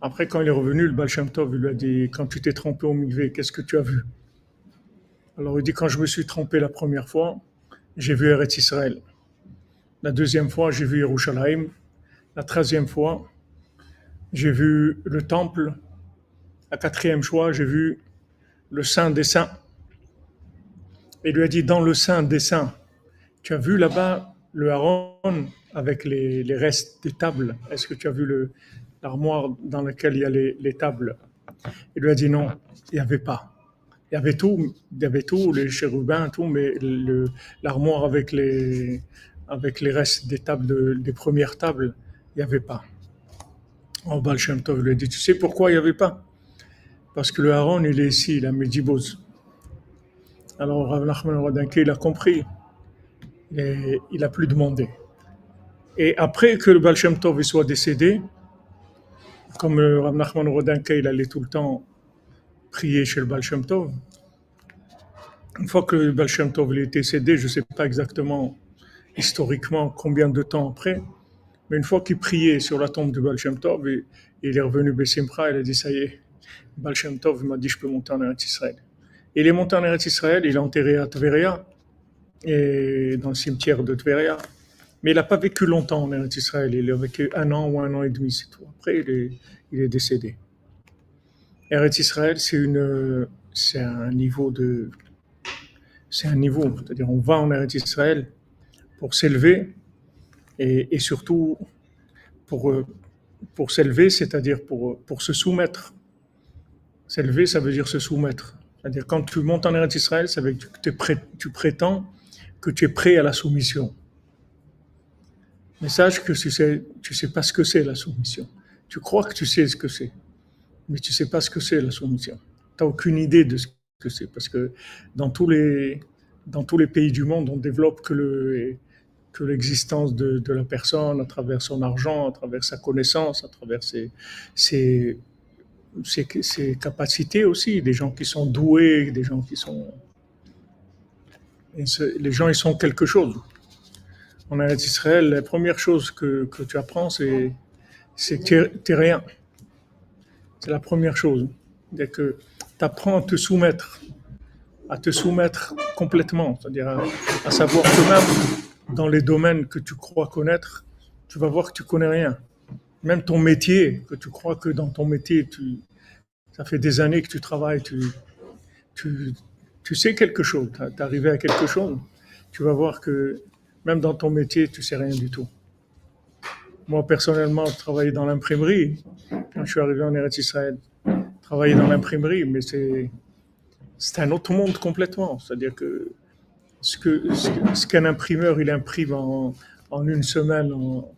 Après, 0.03 0.29
quand 0.29 0.43
il 0.43 0.49
est 0.49 0.51
revenu, 0.51 0.87
le 0.87 0.93
Baal 0.93 1.09
Tov, 1.09 1.55
lui 1.55 1.69
a 1.69 1.73
dit 1.73 2.11
Quand 2.13 2.27
tu 2.27 2.43
t'es 2.43 2.53
trempé 2.53 2.87
au 2.87 2.93
mikvé, 2.93 3.33
qu'est-ce 3.33 3.51
que 3.51 3.63
tu 3.63 3.79
as 3.79 3.83
vu? 3.83 4.03
Alors, 5.39 5.59
il 5.59 5.63
dit 5.63 5.73
Quand 5.73 5.89
je 5.89 5.99
me 5.99 6.05
suis 6.05 6.27
trempé 6.27 6.61
la 6.61 6.69
première 6.69 7.09
fois, 7.09 7.41
j'ai 7.97 8.15
vu 8.15 8.29
Eretz 8.29 8.59
Israël. 8.59 9.01
La 10.03 10.13
deuxième 10.13 10.51
fois, 10.51 10.71
j'ai 10.71 10.85
vu 10.85 10.99
Yerushalayim. 10.99 11.69
La 12.37 12.43
troisième 12.43 12.87
fois, 12.87 13.27
j'ai 14.35 14.53
vu 14.53 14.99
le 15.05 15.23
temple. 15.23 15.73
La 16.71 16.77
quatrième 16.77 17.23
fois, 17.23 17.53
j'ai 17.53 17.65
vu 17.65 18.01
le 18.71 18.83
Saint 18.83 19.11
des 19.11 19.25
Saints. 19.25 19.51
Il 21.25 21.35
lui 21.35 21.43
a 21.43 21.49
dit, 21.49 21.65
dans 21.65 21.81
le 21.81 21.95
Saint 21.95 22.23
des 22.23 22.39
Saints, 22.39 22.75
tu 23.47 23.55
as 23.55 23.59
vu 23.59 23.77
là-bas 23.79 24.35
le 24.55 24.73
Haron 24.73 25.15
avec 25.73 26.05
les, 26.05 26.43
restes 26.57 27.01
des 27.05 27.13
tables? 27.13 27.57
Est-ce 27.71 27.87
que 27.87 27.95
tu 27.95 28.09
as 28.09 28.11
vu 28.11 28.51
l'armoire 29.05 29.51
dans 29.63 29.83
laquelle 29.83 30.17
il 30.17 30.23
y 30.23 30.25
a 30.25 30.29
les, 30.31 30.57
les 30.59 30.75
tables? 30.75 31.17
Il 31.95 32.03
lui 32.03 32.11
a 32.11 32.17
dit 32.17 32.29
non, 32.29 32.49
il 32.91 32.97
n'y 32.97 32.99
avait 32.99 33.21
pas. 33.21 33.55
Il 34.11 34.17
y 34.17 34.19
avait 34.19 34.33
tout, 34.35 34.75
il 34.91 35.01
y 35.01 35.05
avait 35.05 35.23
tout, 35.23 35.53
les 35.53 35.69
chérubins, 35.69 36.29
tout, 36.29 36.47
mais 36.47 36.75
l'armoire 37.63 38.05
avec 38.05 38.33
les, 38.33 39.01
avec 39.47 39.81
les 39.81 39.93
restes 39.93 40.27
des 40.27 40.41
tables, 40.41 40.67
de- 40.67 40.95
des 40.95 41.13
premières 41.13 41.57
tables, 41.57 41.95
il 42.35 42.39
n'y 42.41 42.43
avait 42.43 42.59
pas. 42.59 42.83
Oh, 44.11 44.21
Baal 44.21 44.39
Shem 44.39 44.61
Tov 44.61 44.83
lui 44.83 44.91
a 44.91 44.95
dit, 44.97 45.09
tu 45.09 45.21
sais 45.21 45.35
pourquoi 45.35 45.71
il 45.71 45.75
n'y 45.75 45.79
avait 45.79 45.93
pas? 45.93 46.25
Parce 47.15 47.31
que 47.31 47.43
le 47.43 47.53
Haron, 47.53 47.85
il 47.85 48.01
est 48.01 48.09
ici, 48.09 48.39
il 48.39 48.47
a. 48.47 48.51
Alors 50.59 50.89
Rav 50.89 51.05
Nachman 51.05 51.69
il 51.77 51.91
a 51.91 51.95
compris. 51.95 52.43
Il 53.53 54.25
a 54.25 54.29
plus 54.29 54.47
demandé. 54.47 54.89
Et 55.99 56.17
après 56.17 56.59
que 56.59 56.71
le 56.71 56.79
Baal 56.79 56.97
Shem 56.97 57.19
Tov 57.19 57.41
soit 57.43 57.65
décédé, 57.65 58.21
comme 59.59 59.79
Rav 59.79 60.15
Nachman 60.15 60.49
Rodanke, 60.49 60.91
il 60.91 61.07
allait 61.07 61.27
tout 61.27 61.41
le 61.41 61.47
temps 61.47 61.85
prier 62.71 63.05
chez 63.05 63.21
le 63.21 63.27
Baal 63.27 63.43
Shem 63.43 63.65
Tov, 63.65 63.91
une 65.59 65.69
fois 65.69 65.85
que 65.85 65.97
le 65.97 66.13
Baal 66.13 66.29
Shem 66.29 66.53
Tov 66.53 66.77
est 66.77 66.87
décédé, 66.87 67.39
je 67.39 67.45
ne 67.45 67.49
sais 67.49 67.63
pas 67.63 67.87
exactement 67.87 68.59
historiquement 69.17 69.89
combien 69.89 70.29
de 70.29 70.43
temps 70.43 70.69
après, 70.69 71.03
mais 71.71 71.79
une 71.79 71.85
fois 71.85 72.03
qu'il 72.03 72.19
priait 72.19 72.61
sur 72.61 72.79
la 72.79 72.89
tombe 72.89 73.13
du 73.13 73.23
Baal 73.23 73.39
Shem 73.39 73.59
Tov, 73.59 73.89
il, 74.43 74.59
est 74.59 74.61
revenu 74.61 74.93
Bessimra, 74.93 75.51
il 75.51 75.57
a 75.57 75.63
dit 75.63 75.75
ça 75.75 75.91
y 75.91 75.97
est, 75.97 76.21
Baal 76.77 76.95
Shem 76.95 77.19
Tov 77.19 77.43
m'a 77.45 77.57
dit 77.57 77.69
je 77.69 77.79
peux 77.79 77.89
monter 77.89 78.13
en 78.13 78.23
Eretz 78.23 78.45
Israël. 78.45 78.77
Il 79.35 79.47
est 79.47 79.53
monté 79.53 79.77
en 79.77 79.85
Eretz 79.85 80.05
Israël, 80.05 80.43
il 80.45 80.55
est 80.55 80.59
enterré 80.59 80.97
à 80.99 81.07
Tveria, 81.07 81.65
et 82.45 83.17
dans 83.17 83.31
le 83.31 83.35
cimetière 83.35 83.83
de 83.83 83.95
Tveria. 83.95 84.39
Mais 85.03 85.13
il 85.13 85.15
n'a 85.15 85.23
pas 85.23 85.37
vécu 85.37 85.67
longtemps 85.67 86.03
en 86.03 86.13
Eretz 86.13 86.37
Israël, 86.37 86.75
il 86.75 86.91
a 86.91 86.97
vécu 86.97 87.31
un 87.35 87.53
an 87.53 87.69
ou 87.69 87.81
un 87.81 87.95
an 87.95 88.03
et 88.03 88.11
demi, 88.11 88.33
c'est 88.33 88.51
tout. 88.51 88.65
Après, 88.79 88.99
il 89.01 89.11
est, 89.11 89.33
il 89.73 89.81
est 89.81 89.89
décédé. 89.89 90.37
Eretz 91.71 91.99
Israël, 91.99 92.39
c'est 92.39 93.79
un 93.79 94.11
niveau 94.11 94.51
de, 94.51 94.91
c'est 96.11 96.29
un 96.29 96.37
niveau, 96.37 96.75
c'est-à-dire 96.77 97.11
on 97.11 97.21
va 97.21 97.39
en 97.39 97.51
Eretz 97.53 97.75
Israël 97.75 98.29
pour 98.99 99.15
s'élever 99.15 99.75
et, 100.59 100.95
et 100.95 100.99
surtout 100.99 101.59
pour, 102.47 102.73
pour 103.55 103.71
s'élever, 103.71 104.11
c'est-à-dire 104.11 104.65
pour, 104.65 105.01
pour 105.03 105.23
se 105.23 105.33
soumettre. 105.33 105.95
S'élever, 107.09 107.47
ça 107.47 107.61
veut 107.61 107.73
dire 107.73 107.87
se 107.87 107.99
soumettre. 107.99 108.59
C'est-à-dire 108.81 109.07
quand 109.07 109.23
tu 109.23 109.41
montes 109.41 109.67
en 109.67 109.75
Eretz 109.75 109.95
Israël, 109.95 110.29
ça 110.29 110.41
veut 110.41 110.55
dire 110.55 110.71
que 110.73 110.91
tu 111.39 111.51
prétends 111.51 112.07
que 112.61 112.71
tu 112.71 112.85
es 112.85 112.89
prêt 112.89 113.17
à 113.17 113.23
la 113.23 113.33
soumission. 113.33 113.95
Mais 115.81 115.89
sache 115.89 116.23
que 116.25 116.33
tu 116.33 116.51
sais, 116.51 116.85
tu 117.03 117.15
sais 117.15 117.33
pas 117.33 117.43
ce 117.43 117.53
que 117.53 117.65
c'est 117.65 117.85
la 117.85 117.95
soumission. 117.95 118.49
Tu 118.89 119.01
crois 119.01 119.25
que 119.25 119.35
tu 119.35 119.47
sais 119.47 119.67
ce 119.69 119.77
que 119.77 119.89
c'est, 119.89 120.13
mais 120.89 120.99
tu 120.99 121.13
sais 121.13 121.29
pas 121.29 121.41
ce 121.41 121.51
que 121.51 121.61
c'est 121.61 121.81
la 121.81 121.91
soumission. 121.91 122.39
Tu 122.79 122.85
n'as 122.85 122.89
aucune 122.89 123.19
idée 123.19 123.45
de 123.45 123.57
ce 123.57 123.67
que 124.01 124.09
c'est, 124.09 124.27
parce 124.27 124.49
que 124.49 124.73
dans 125.15 125.31
tous 125.31 125.49
les, 125.49 126.01
dans 126.47 126.65
tous 126.65 126.79
les 126.79 126.87
pays 126.87 127.13
du 127.13 127.25
monde, 127.25 127.51
on 127.51 127.57
développe 127.57 128.01
que 128.03 128.15
le 128.15 128.77
que 129.33 129.45
l'existence 129.45 130.15
de, 130.15 130.39
de 130.39 130.53
la 130.55 130.65
personne 130.65 131.21
à 131.21 131.27
travers 131.27 131.61
son 131.61 131.83
argent, 131.83 132.29
à 132.29 132.33
travers 132.33 132.65
sa 132.65 132.79
connaissance, 132.79 133.45
à 133.45 133.49
travers 133.49 133.83
ses, 133.85 134.11
ses, 134.55 135.19
ses 136.05 136.77
capacités 136.77 137.45
aussi, 137.45 137.83
des 137.83 137.93
gens 137.93 138.11
qui 138.11 138.25
sont 138.25 138.47
doués, 138.47 139.11
des 139.11 139.25
gens 139.25 139.43
qui 139.43 139.57
sont... 139.57 139.93
les 141.77 142.33
gens, 142.33 142.49
ils 142.49 142.55
sont 142.55 142.77
quelque 142.77 143.07
chose. 143.07 143.35
En 144.51 144.61
Israël, 144.69 145.29
la 145.29 145.43
première 145.43 145.79
chose 145.79 146.11
que, 146.11 146.49
tu 146.69 146.79
apprends, 146.79 147.11
c'est 147.11 147.53
que 148.17 148.69
tu 148.85 148.93
n'es 148.93 148.99
rien. 148.99 149.23
C'est 150.61 150.71
la 150.71 150.81
première 150.81 151.17
chose. 151.17 151.49
C'est 151.97 152.11
que 152.11 152.39
tu 152.79 152.85
apprends 152.85 153.19
à 153.19 153.23
te 153.23 153.37
soumettre, 153.37 154.01
à 154.89 154.99
te 154.99 155.11
soumettre 155.11 155.75
complètement, 155.97 156.59
c'est-à-dire 156.61 157.01
à, 157.45 157.51
savoir 157.51 157.85
que 157.85 158.09
même 158.09 158.95
dans 158.95 159.09
les 159.09 159.23
domaines 159.23 159.67
que 159.67 159.79
tu 159.79 159.95
crois 159.95 160.29
connaître, 160.29 160.85
tu 161.29 161.39
vas 161.39 161.49
voir 161.49 161.69
que 161.69 161.73
tu 161.73 161.83
connais 161.83 162.09
rien. 162.09 162.39
Même 163.03 163.23
ton 163.23 163.39
métier, 163.39 164.03
que 164.09 164.15
tu 164.15 164.31
crois 164.31 164.57
que 164.57 164.69
dans 164.69 164.89
ton 164.89 165.05
métier, 165.05 165.47
tu, 165.47 165.81
ça 166.53 166.65
fait 166.65 166.79
des 166.79 167.01
années 167.01 167.23
que 167.23 167.29
tu 167.29 167.41
travailles, 167.41 167.83
tu, 167.83 168.01
tu, 168.95 169.35
tu 169.87 169.95
sais 169.95 170.17
quelque 170.17 170.43
chose, 170.43 170.69
tu 170.75 170.83
es 170.83 171.01
arrivé 171.01 171.31
à 171.31 171.39
quelque 171.39 171.69
chose, 171.69 171.97
tu 172.51 172.65
vas 172.65 172.73
voir 172.73 173.01
que 173.01 173.41
même 173.85 174.01
dans 174.01 174.15
ton 174.15 174.31
métier, 174.31 174.67
tu 174.67 174.83
sais 174.83 174.97
rien 174.97 175.15
du 175.15 175.31
tout. 175.31 175.47
Moi, 176.89 177.07
personnellement, 177.07 177.67
je 177.67 177.77
travaillais 177.77 178.11
dans 178.11 178.27
l'imprimerie 178.27 179.05
quand 179.31 179.65
je 179.65 179.71
suis 179.71 179.79
arrivé 179.81 180.03
en 180.03 180.13
Eretz 180.13 180.39
Israël. 180.39 180.77
Travailler 181.41 181.77
dans 181.77 181.87
l'imprimerie, 181.87 182.45
mais 182.45 182.63
c'est, 182.63 183.13
c'est 183.97 184.21
un 184.21 184.33
autre 184.33 184.53
monde 184.53 184.77
complètement. 184.77 185.39
C'est-à-dire 185.39 185.73
que 185.73 186.11
ce, 186.81 186.99
que, 186.99 187.87
qu'un 187.87 188.07
imprimeur 188.07 188.61
il 188.61 188.71
imprime 188.71 189.15
en, 189.15 189.55
en 189.93 190.09
une 190.09 190.25
semaine 190.25 190.73
en, 190.73 191.15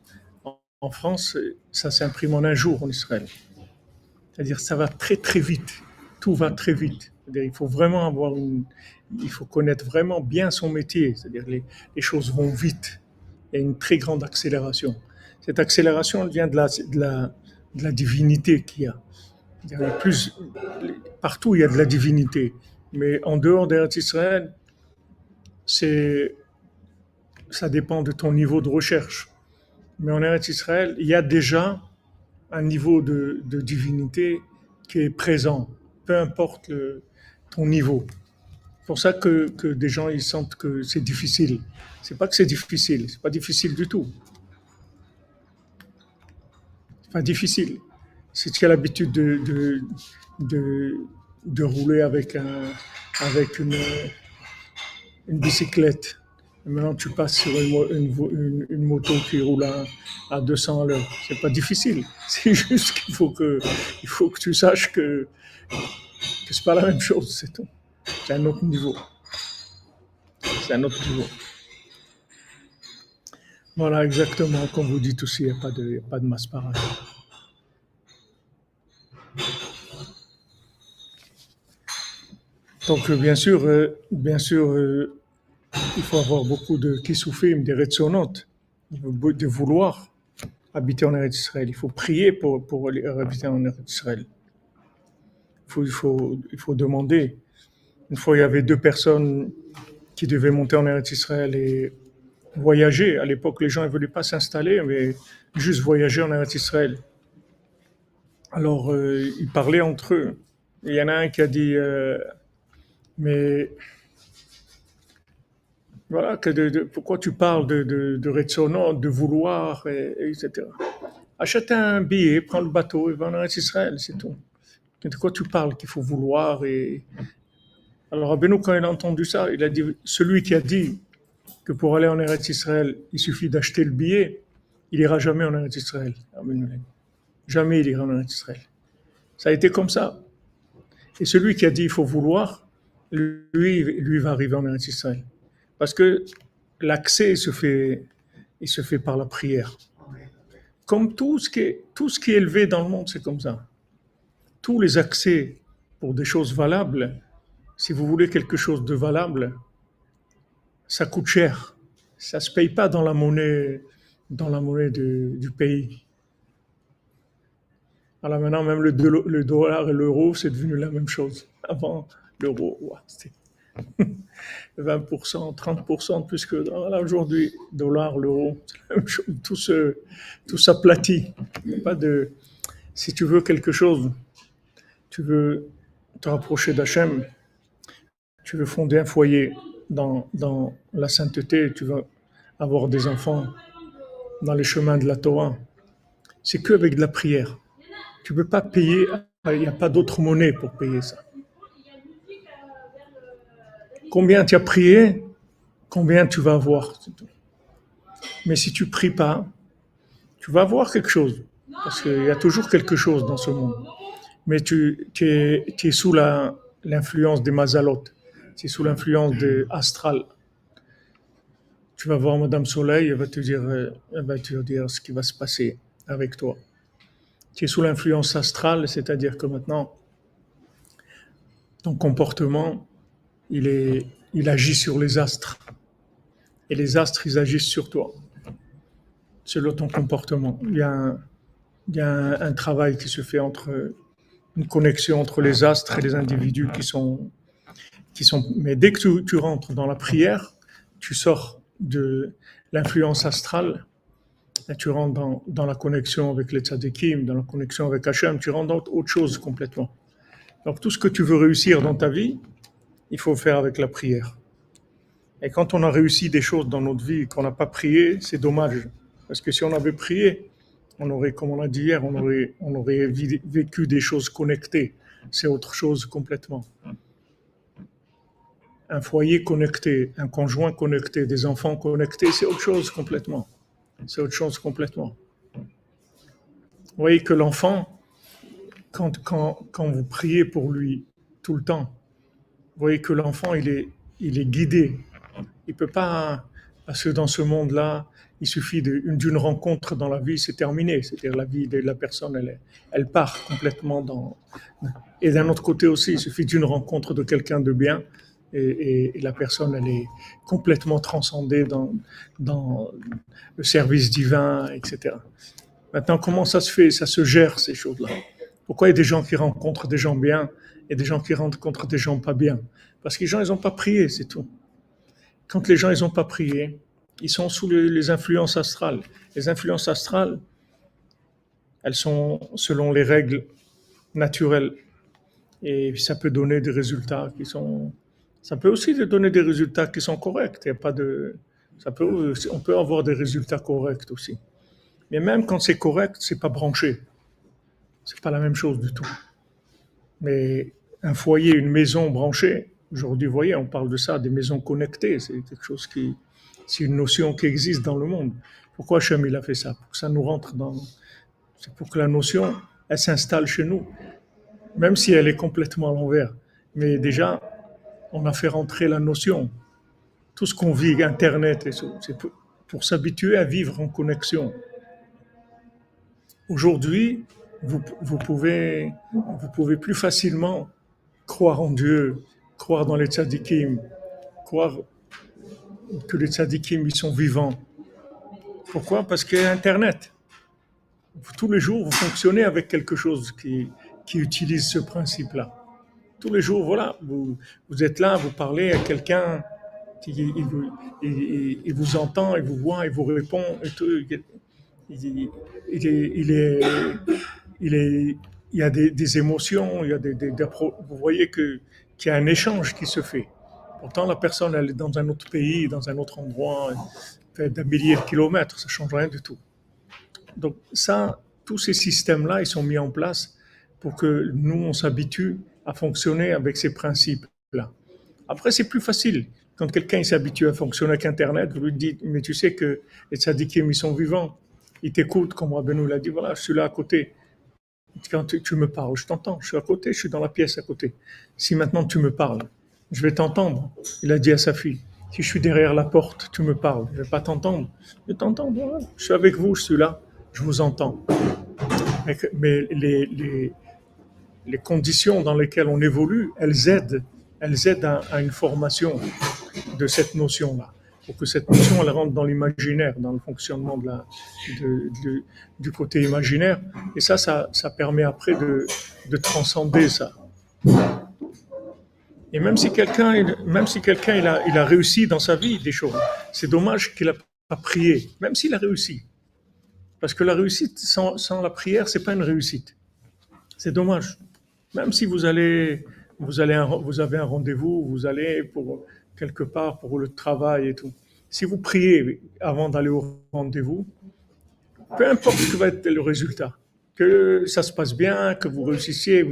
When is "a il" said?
18.87-19.70, 474.26-474.58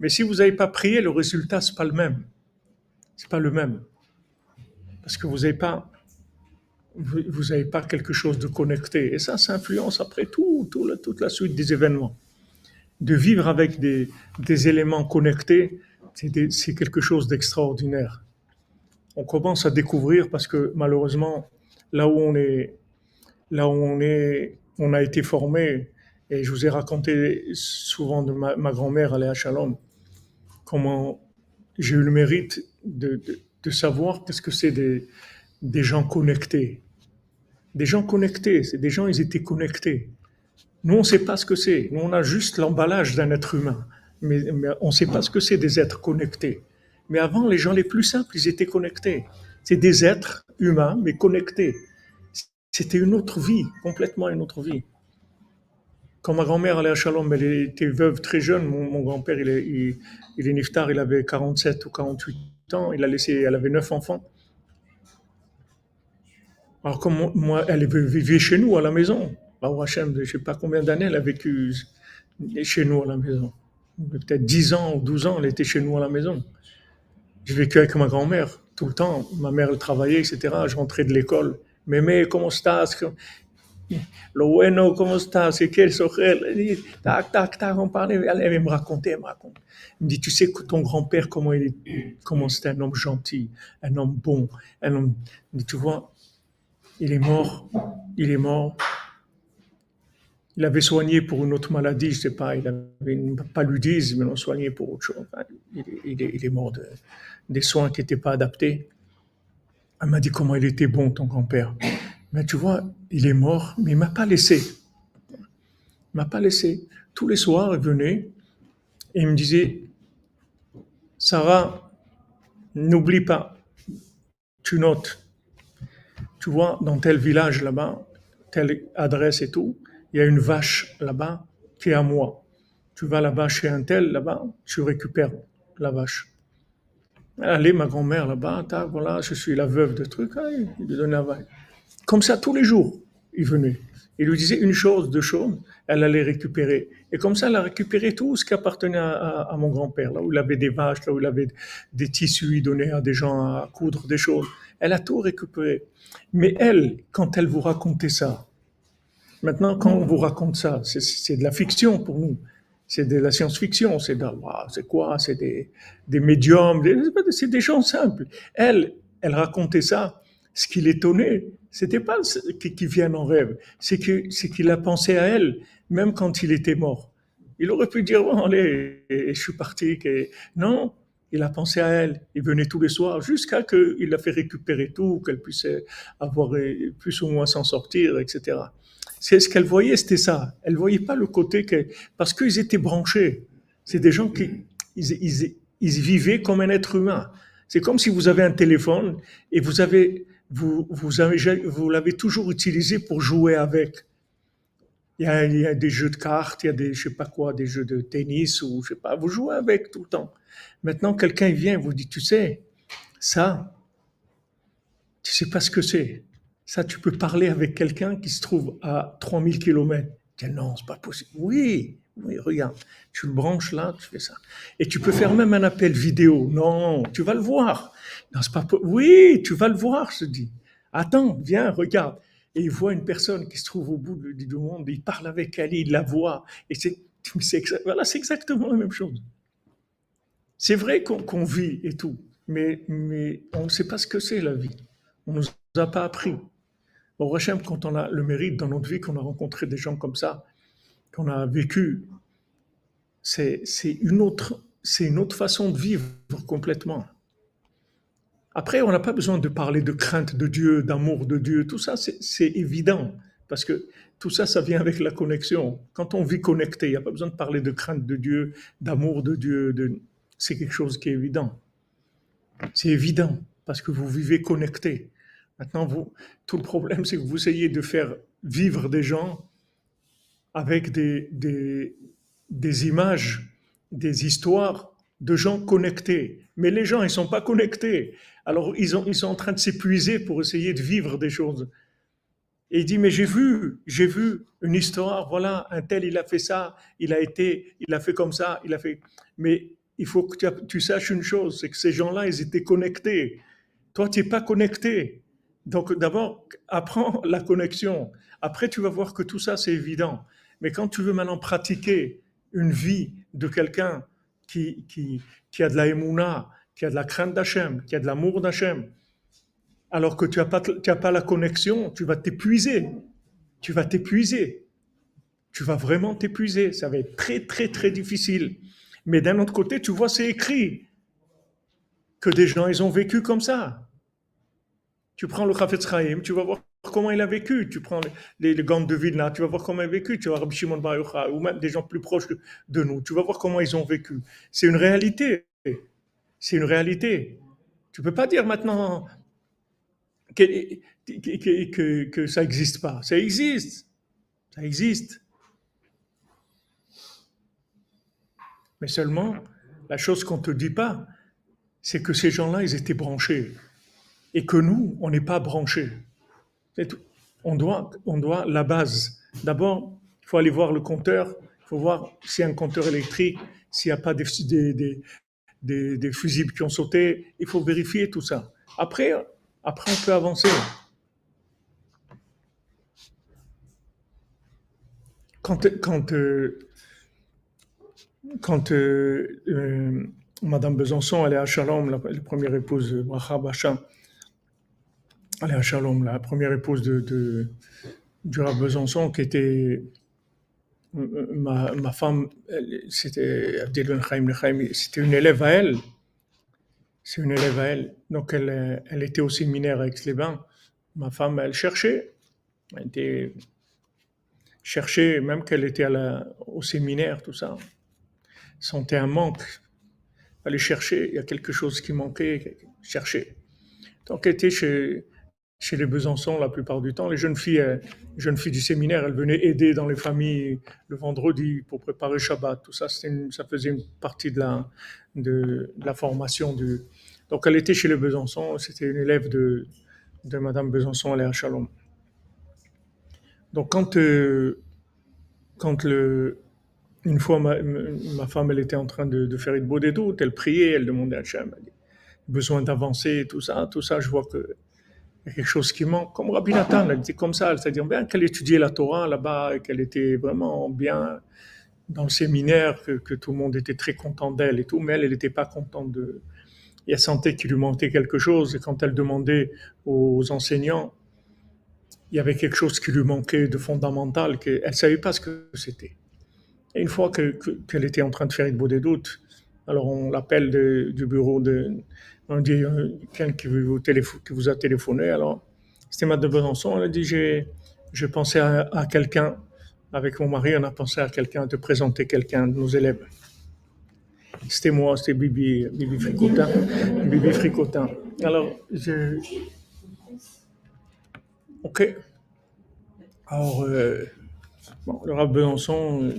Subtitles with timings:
[0.00, 2.24] mais si vous n'avez pas prié, le résultat c'est pas le même.
[3.16, 3.80] C'est pas le même,
[5.02, 5.88] parce que vous n'avez pas,
[6.96, 11.20] vous n'avez pas quelque chose de connecté, et ça, ça influence après tout, tout toute
[11.20, 12.16] la suite des événements.
[13.00, 14.08] De vivre avec des,
[14.40, 15.78] des éléments connectés,
[16.14, 18.24] c'est quelque chose d'extraordinaire.
[19.14, 21.46] On commence à découvrir parce que malheureusement,
[21.92, 22.74] là où on est,
[23.52, 25.90] là où on est, on a été formé
[26.30, 29.76] et je vous ai raconté souvent de ma, grand-mère, Aléa Shalom,
[30.64, 31.20] comment
[31.78, 33.20] j'ai eu le mérite de,
[33.70, 36.82] savoir qu'est-ce que c'est des, gens connectés.
[37.74, 40.10] Des gens connectés, c'est des gens, ils étaient connectés.
[40.84, 41.88] Nous, on ne sait pas ce que c'est.
[41.92, 43.86] Nous, on a juste l'emballage d'un être humain.
[44.22, 44.44] Mais
[44.80, 46.62] on ne sait pas ce que c'est des êtres connectés.
[47.08, 49.24] Mais avant, les gens les plus simples, ils étaient connectés.
[49.64, 51.74] C'est des êtres humains, mais connectés.
[52.70, 54.84] C'était une autre vie, complètement une autre vie.
[56.22, 58.66] Quand ma grand-mère allait à Shalom, elle était veuve très jeune.
[58.66, 59.64] Mon, grand-père, il est,
[60.36, 62.92] il, est niftar, il avait 47 ou 48 ans.
[62.92, 64.22] Il a laissé, elle avait neuf enfants.
[66.84, 69.34] Alors, comme moi, elle vivait chez nous à la maison.
[69.62, 71.74] Bah, Hachem, je ne sais pas combien d'années elle a vécu
[72.62, 73.52] chez nous à la maison.
[74.10, 76.42] Peut-être 10 ans ou 12 ans, elle était chez nous à la maison.
[77.44, 79.26] J'ai vécu avec ma grand-mère tout le temps.
[79.38, 80.54] Ma mère, elle travaillait, etc.
[80.66, 81.58] Je rentrais de l'école.
[81.86, 83.04] Mémé, comment estás?
[84.34, 85.52] Le bueno, comment estás?
[85.52, 86.38] C'est quel sourire?
[87.02, 88.14] Tac, tac, tac, on parlait.
[88.14, 89.56] Elle, me racontait, elle me raconte.
[90.00, 92.94] Elle me dit, tu sais que ton grand-père, comment il est, comment c'était un homme
[92.94, 93.50] gentil,
[93.82, 94.48] un homme bon,
[94.82, 95.14] un homme,
[95.66, 96.12] tu vois,
[97.00, 97.68] il est mort,
[98.16, 98.76] il est mort.
[100.56, 104.24] Il avait soigné pour une autre maladie, je sais pas, il avait une paludisme, mais
[104.24, 105.26] l'ont soigné pour autre chose.
[105.72, 106.86] Il, est, il est, mort de,
[107.48, 108.88] des soins qui n'étaient pas adaptés.
[110.02, 111.74] Elle m'a dit comment il était bon, ton grand-père.
[112.32, 114.62] Mais tu vois, il est mort, mais il m'a pas laissé.
[115.30, 116.88] Il m'a pas laissé.
[117.14, 118.30] Tous les soirs, il venait
[119.14, 119.82] et il me disait,
[121.18, 121.90] Sarah,
[122.74, 123.56] n'oublie pas,
[124.62, 125.20] tu notes
[126.40, 128.02] tu vois, dans tel village là-bas,
[128.50, 129.78] telle adresse et tout,
[130.12, 131.44] il y a une vache là-bas
[131.78, 132.42] qui est à moi.
[132.96, 135.32] Tu vas là-bas chez un tel, là-bas, tu récupères
[135.78, 136.32] la vache.
[137.40, 141.12] Allez, ma grand-mère là-bas, voilà, je suis la veuve de truc, ah, il lui donnait
[141.12, 141.44] la vache.
[142.06, 142.98] Comme ça, tous les jours,
[143.34, 143.78] il venait.
[144.20, 146.90] Il lui disait une chose, deux choses, elle allait récupérer.
[147.10, 150.30] Et comme ça, elle a récupéré tout ce qui appartenait à, mon grand-père, là où
[150.30, 151.48] il avait des vaches, là où il avait
[151.94, 154.46] des tissus, il donnait à des gens à coudre des choses.
[154.78, 155.84] Elle a tout récupéré.
[156.34, 158.46] Mais elle, quand elle vous racontait ça,
[159.42, 162.36] maintenant, quand on vous raconte ça, c'est de la fiction pour nous.
[162.86, 163.98] C'est de la science-fiction.
[164.00, 164.18] C'est
[164.68, 165.18] c'est quoi?
[165.18, 165.70] C'est des,
[166.08, 166.82] des médiums.
[167.30, 168.26] C'est des gens simples.
[168.52, 170.20] Elle, elle racontait ça.
[170.54, 172.18] Ce qui l'étonnait, c'était pas
[172.60, 177.12] qu'il vienne en rêve, c'est qu'il a pensé à elle, même quand il était mort.
[177.58, 179.98] Il aurait pu dire, bon, allez, je suis parti.
[180.56, 180.92] Non,
[181.32, 182.22] il a pensé à elle.
[182.34, 185.66] Il venait tous les soirs jusqu'à qu'il a fait récupérer tout, qu'elle puisse
[186.18, 186.50] avoir
[186.98, 188.58] plus ou moins s'en sortir, etc.
[189.20, 190.56] C'est ce qu'elle voyait, c'était ça.
[190.62, 191.86] Elle voyait pas le côté que,
[192.16, 193.46] parce qu'ils étaient branchés.
[193.84, 194.64] C'est des gens qui,
[194.96, 197.30] ils, vivaient comme un être humain.
[197.68, 199.18] C'est comme si vous avez un téléphone
[199.52, 204.04] et vous avez, vous, vous avez, vous l'avez toujours utilisé pour jouer avec.
[205.18, 207.52] Il y, a, des jeux de cartes, il y a des, je sais pas quoi,
[207.52, 210.32] des jeux de tennis ou je sais pas, vous jouez avec tout le temps.
[210.82, 212.62] Maintenant, quelqu'un vient vous dit, tu sais,
[213.18, 213.76] ça,
[215.22, 216.24] tu sais pas ce que c'est.
[216.64, 220.08] Ça, tu peux parler avec quelqu'un qui se trouve à 3000 km.
[220.52, 221.30] non, c'est pas possible.
[221.34, 222.76] Oui, oui, regarde,
[223.12, 224.34] tu le branches là, tu fais ça.
[224.78, 226.48] Et tu peux faire même un appel vidéo.
[226.50, 227.92] Non, tu vas le voir.
[228.40, 230.52] C'est pas Oui, tu vas le voir, je dis.
[230.92, 232.18] Attends, viens, regarde.
[232.54, 235.58] Et il voit une personne qui se trouve au bout du monde, il parle avec
[235.58, 236.44] elle, il la voit.
[236.68, 236.98] Et c'est,
[237.84, 239.22] voilà, c'est exactement la même chose.
[240.58, 244.40] C'est vrai qu'on vit et tout, mais, mais on ne sait pas ce que c'est
[244.40, 244.76] la vie.
[245.26, 246.34] On ne nous a pas appris.
[247.18, 249.96] Au Hachem, quand on a le mérite dans notre vie, qu'on a rencontré des gens
[249.96, 250.44] comme ça,
[251.14, 252.06] qu'on a vécu,
[253.22, 253.62] c'est
[254.00, 254.64] une, autre,
[254.98, 256.06] une autre façon de vivre
[256.46, 257.06] complètement.
[258.54, 261.78] Après, on n'a pas besoin de parler de crainte de Dieu, d'amour de Dieu, tout
[261.78, 263.14] ça, c'est évident,
[263.48, 263.86] parce que
[264.18, 265.80] tout ça, ça vient avec la connexion.
[265.92, 268.54] Quand on vit connecté, il n'y a pas besoin de parler de crainte de Dieu,
[268.80, 269.74] d'amour de Dieu,
[270.36, 271.58] c'est quelque chose qui est évident.
[272.74, 275.10] C'est évident parce que vous vivez connecté.
[275.58, 275.86] Maintenant,
[276.46, 279.46] tout le problème, c'est que vous essayez de faire vivre des gens
[280.54, 283.48] avec des, des, images,
[283.92, 286.46] des histoires de gens connectés.
[286.56, 288.16] Mais les gens, ils sont pas connectés.
[288.46, 291.68] Alors, ils, ont, ils sont en train de s'épuiser pour essayer de vivre des choses.
[292.70, 296.24] Et il dit, mais j'ai vu, j'ai vu une histoire, voilà, un tel, il a
[296.24, 299.00] fait ça, il a été, il a fait comme ça, il a fait.
[299.38, 303.42] Mais il faut que tu, saches une chose, c'est que ces gens-là, ils étaient connectés.
[303.92, 305.22] Toi, tu n'es pas connecté.
[305.66, 308.10] Donc d'abord, apprends la connexion.
[308.40, 310.24] Après, tu vas voir que tout ça, c'est évident.
[310.60, 312.22] Mais quand tu veux maintenant pratiquer
[312.52, 314.04] une vie de quelqu'un
[314.46, 316.48] qui, qui, qui, a de la émouna,
[316.80, 318.90] qui a de la crainte d'Hachem, qui a de l'amour d'Hachem,
[319.90, 322.88] alors que tu n'as pas, pas la connexion, tu vas t'épuiser.
[323.60, 324.66] Tu vas t'épuiser.
[325.52, 326.72] Tu vas vraiment t'épuiser.
[326.72, 328.56] Ça va être très, très, très difficile.
[329.04, 330.88] Mais d'un autre côté, tu vois, c'est écrit
[332.18, 333.86] que des gens, ils ont vécu comme ça.
[335.16, 337.68] Tu prends le Chafetz Chaim, tu vas voir comment il a vécu.
[337.68, 338.00] Tu prends
[338.38, 340.18] les, les, gants de Vilna, tu vas voir comment il a vécu.
[340.18, 340.96] Tu voir Rabbi Shimon Bar
[341.30, 342.26] ou même des gens plus proches
[342.70, 343.02] de, nous.
[343.02, 344.22] Tu vas voir comment ils ont vécu.
[344.50, 345.44] C'est une réalité.
[346.40, 347.38] C'est une réalité.
[347.92, 349.06] Tu peux pas dire maintenant
[350.34, 353.02] que, ça n'existe pas.
[353.02, 353.86] Ça existe.
[354.54, 355.22] Ça existe.
[358.80, 359.36] Mais seulement,
[359.90, 361.06] la chose qu'on ne te dit pas,
[361.82, 363.52] c'est que ces gens-là, ils étaient branchés.
[364.32, 365.90] Et que nous, on n'est pas branchés.
[367.44, 369.20] On doit, on doit la base.
[369.44, 372.86] D'abord, il faut aller voir le compteur, il faut voir s'il y a un compteur
[372.86, 373.38] électrique,
[373.70, 374.24] s'il n'y a pas des,
[375.62, 377.34] des, fusibles qui ont sauté.
[377.38, 378.52] Il faut vérifier tout ça.
[378.78, 379.12] Après,
[379.64, 380.48] après on peut avancer.
[385.42, 386.58] Quand, quand, euh,
[388.40, 390.06] quand euh, euh,
[390.42, 393.82] Madame Besançon, est à Shalom, la, première épouse de Bracha
[395.42, 397.48] elle est à Shalom, la première épouse de, de
[398.24, 399.82] Besançon, qui était
[400.92, 402.28] ma, femme,
[402.88, 403.64] c'était
[404.72, 405.76] c'était une élève à elle.
[407.02, 407.94] C'est une élève à elle.
[408.10, 410.44] Donc elle, elle était au séminaire avec les bains.
[410.96, 412.12] Ma femme, elle cherchait.
[412.76, 413.34] Elle était
[414.62, 415.86] cherchait, même qu'elle était
[416.46, 417.56] au séminaire, tout ça.
[418.58, 419.42] Sentait un manque.
[420.44, 423.36] Aller chercher, il y a quelque chose qui manquait, chercher.
[424.06, 425.06] Donc elle était chez,
[425.60, 427.08] chez les Besançon la plupart du temps.
[427.08, 427.76] Les jeunes filles, euh,
[428.16, 432.62] jeunes filles du séminaire, elles venaient aider dans les familles le vendredi pour préparer Shabbat.
[432.64, 434.68] Tout ça, ça faisait une partie de la,
[435.14, 436.54] de, formation.
[436.54, 436.80] Du...
[437.28, 439.66] Donc elle était chez les Besançon, c'était une élève de,
[440.24, 441.68] de Madame Besançon, elle est à Shalom.
[443.52, 444.60] Donc quand, euh,
[445.58, 446.38] quand le,
[447.04, 450.32] une fois ma, femme elle était en train de, faire une beau des doutes, elle
[450.32, 451.54] priait, elle demandait à Hachem,
[452.28, 454.56] besoin d'avancer, tout ça, tout ça, je vois que
[455.24, 456.14] il y a quelque chose qui manque.
[456.14, 459.60] Comme Rabbi Nathan, elle était comme ça, c'est-à-dire bien qu'elle étudiait la Torah là-bas et
[459.60, 461.20] qu'elle était vraiment bien
[461.88, 465.04] dans le séminaire, que, tout le monde était très content d'elle et tout, mais elle,
[465.04, 466.22] elle n'était pas contente de.
[466.88, 469.52] Elle sentait qu'il lui manquait quelque chose et quand elle demandait
[469.84, 470.92] aux enseignants,
[472.10, 475.20] il y avait quelque chose qui lui manquait de fondamental, qu'elle ne savait pas ce
[475.20, 475.96] que c'était.
[476.74, 479.20] Et une fois qu'elle que, était en train de faire une beau des doutes,
[479.68, 480.50] alors on l'appelle
[480.92, 481.84] du bureau de,
[482.30, 485.10] on dit euh, quelqu'un qui, vous a téléphoné.
[485.10, 485.44] Alors,
[485.90, 486.76] c'était Madame de Besançon.
[486.76, 487.48] Elle a dit j'ai,
[487.92, 489.36] je pensais à, quelqu'un,
[489.92, 493.04] avec mon mari, on a pensé à quelqu'un, de présenter quelqu'un de nos élèves.
[494.48, 496.48] C'était moi, c'était Bibi, Bibi Fricotin.
[497.04, 497.88] Bibi Fricotin.
[498.22, 499.18] Alors, je.
[501.64, 501.96] Ok.
[503.26, 504.04] Alors, euh,
[504.86, 506.14] bon, le Rav Besançon euh,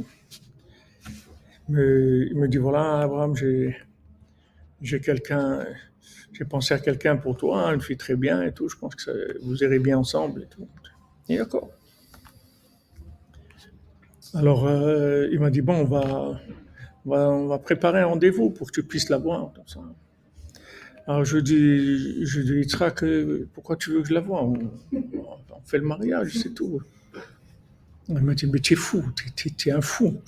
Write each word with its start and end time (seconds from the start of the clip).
me, 1.69 2.34
me 2.36 2.47
dit 2.47 2.58
voilà, 2.58 3.00
Abraham, 3.00 3.36
j'ai, 3.36 3.76
j'ai 4.82 5.00
quelqu'un 5.00 5.65
j'ai 6.33 6.45
pensé 6.45 6.73
à 6.73 6.79
quelqu'un 6.79 7.17
pour 7.17 7.37
toi, 7.37 7.71
elle 7.73 7.81
fait 7.81 7.95
très 7.95 8.15
bien 8.15 8.41
et 8.41 8.53
tout, 8.53 8.69
je 8.69 8.77
pense 8.77 8.95
que 8.95 9.37
vous 9.43 9.63
irez 9.63 9.79
bien 9.79 9.97
ensemble 9.97 10.43
et 10.43 10.47
tout. 10.47 10.67
Et 11.29 11.37
d'accord. 11.37 11.69
Alors, 14.33 14.65
euh, 14.65 15.27
il 15.31 15.39
m'a 15.39 15.49
dit, 15.49 15.61
bon, 15.61 15.75
on 15.75 15.85
va, 15.85 16.39
on 17.05 17.47
va, 17.47 17.59
préparer 17.59 17.99
un 17.99 18.05
rendez-vous 18.05 18.49
pour 18.49 18.67
que 18.67 18.79
tu 18.79 18.83
puisses 18.83 19.09
la 19.09 19.17
voir. 19.17 19.51
Alors, 21.05 21.25
je 21.25 21.37
dis, 21.37 22.25
je 22.25 22.41
dis, 22.41 22.53
Yitzhak, 22.53 23.03
pourquoi 23.53 23.75
tu 23.75 23.91
veux 23.91 24.01
que 24.01 24.07
je 24.07 24.13
la 24.13 24.21
voie? 24.21 24.43
On, 24.43 24.71
fait 25.65 25.77
le 25.77 25.85
mariage, 25.85 26.37
c'est 26.37 26.53
tout. 26.53 26.81
Il 28.07 28.19
m'a 28.19 28.33
dit, 28.33 28.47
mais 28.47 28.59
tu 28.59 28.73
es 28.73 28.77
fou, 28.77 29.03
tu 29.35 29.69
es, 29.69 29.71
un 29.71 29.81
fou. 29.81 30.21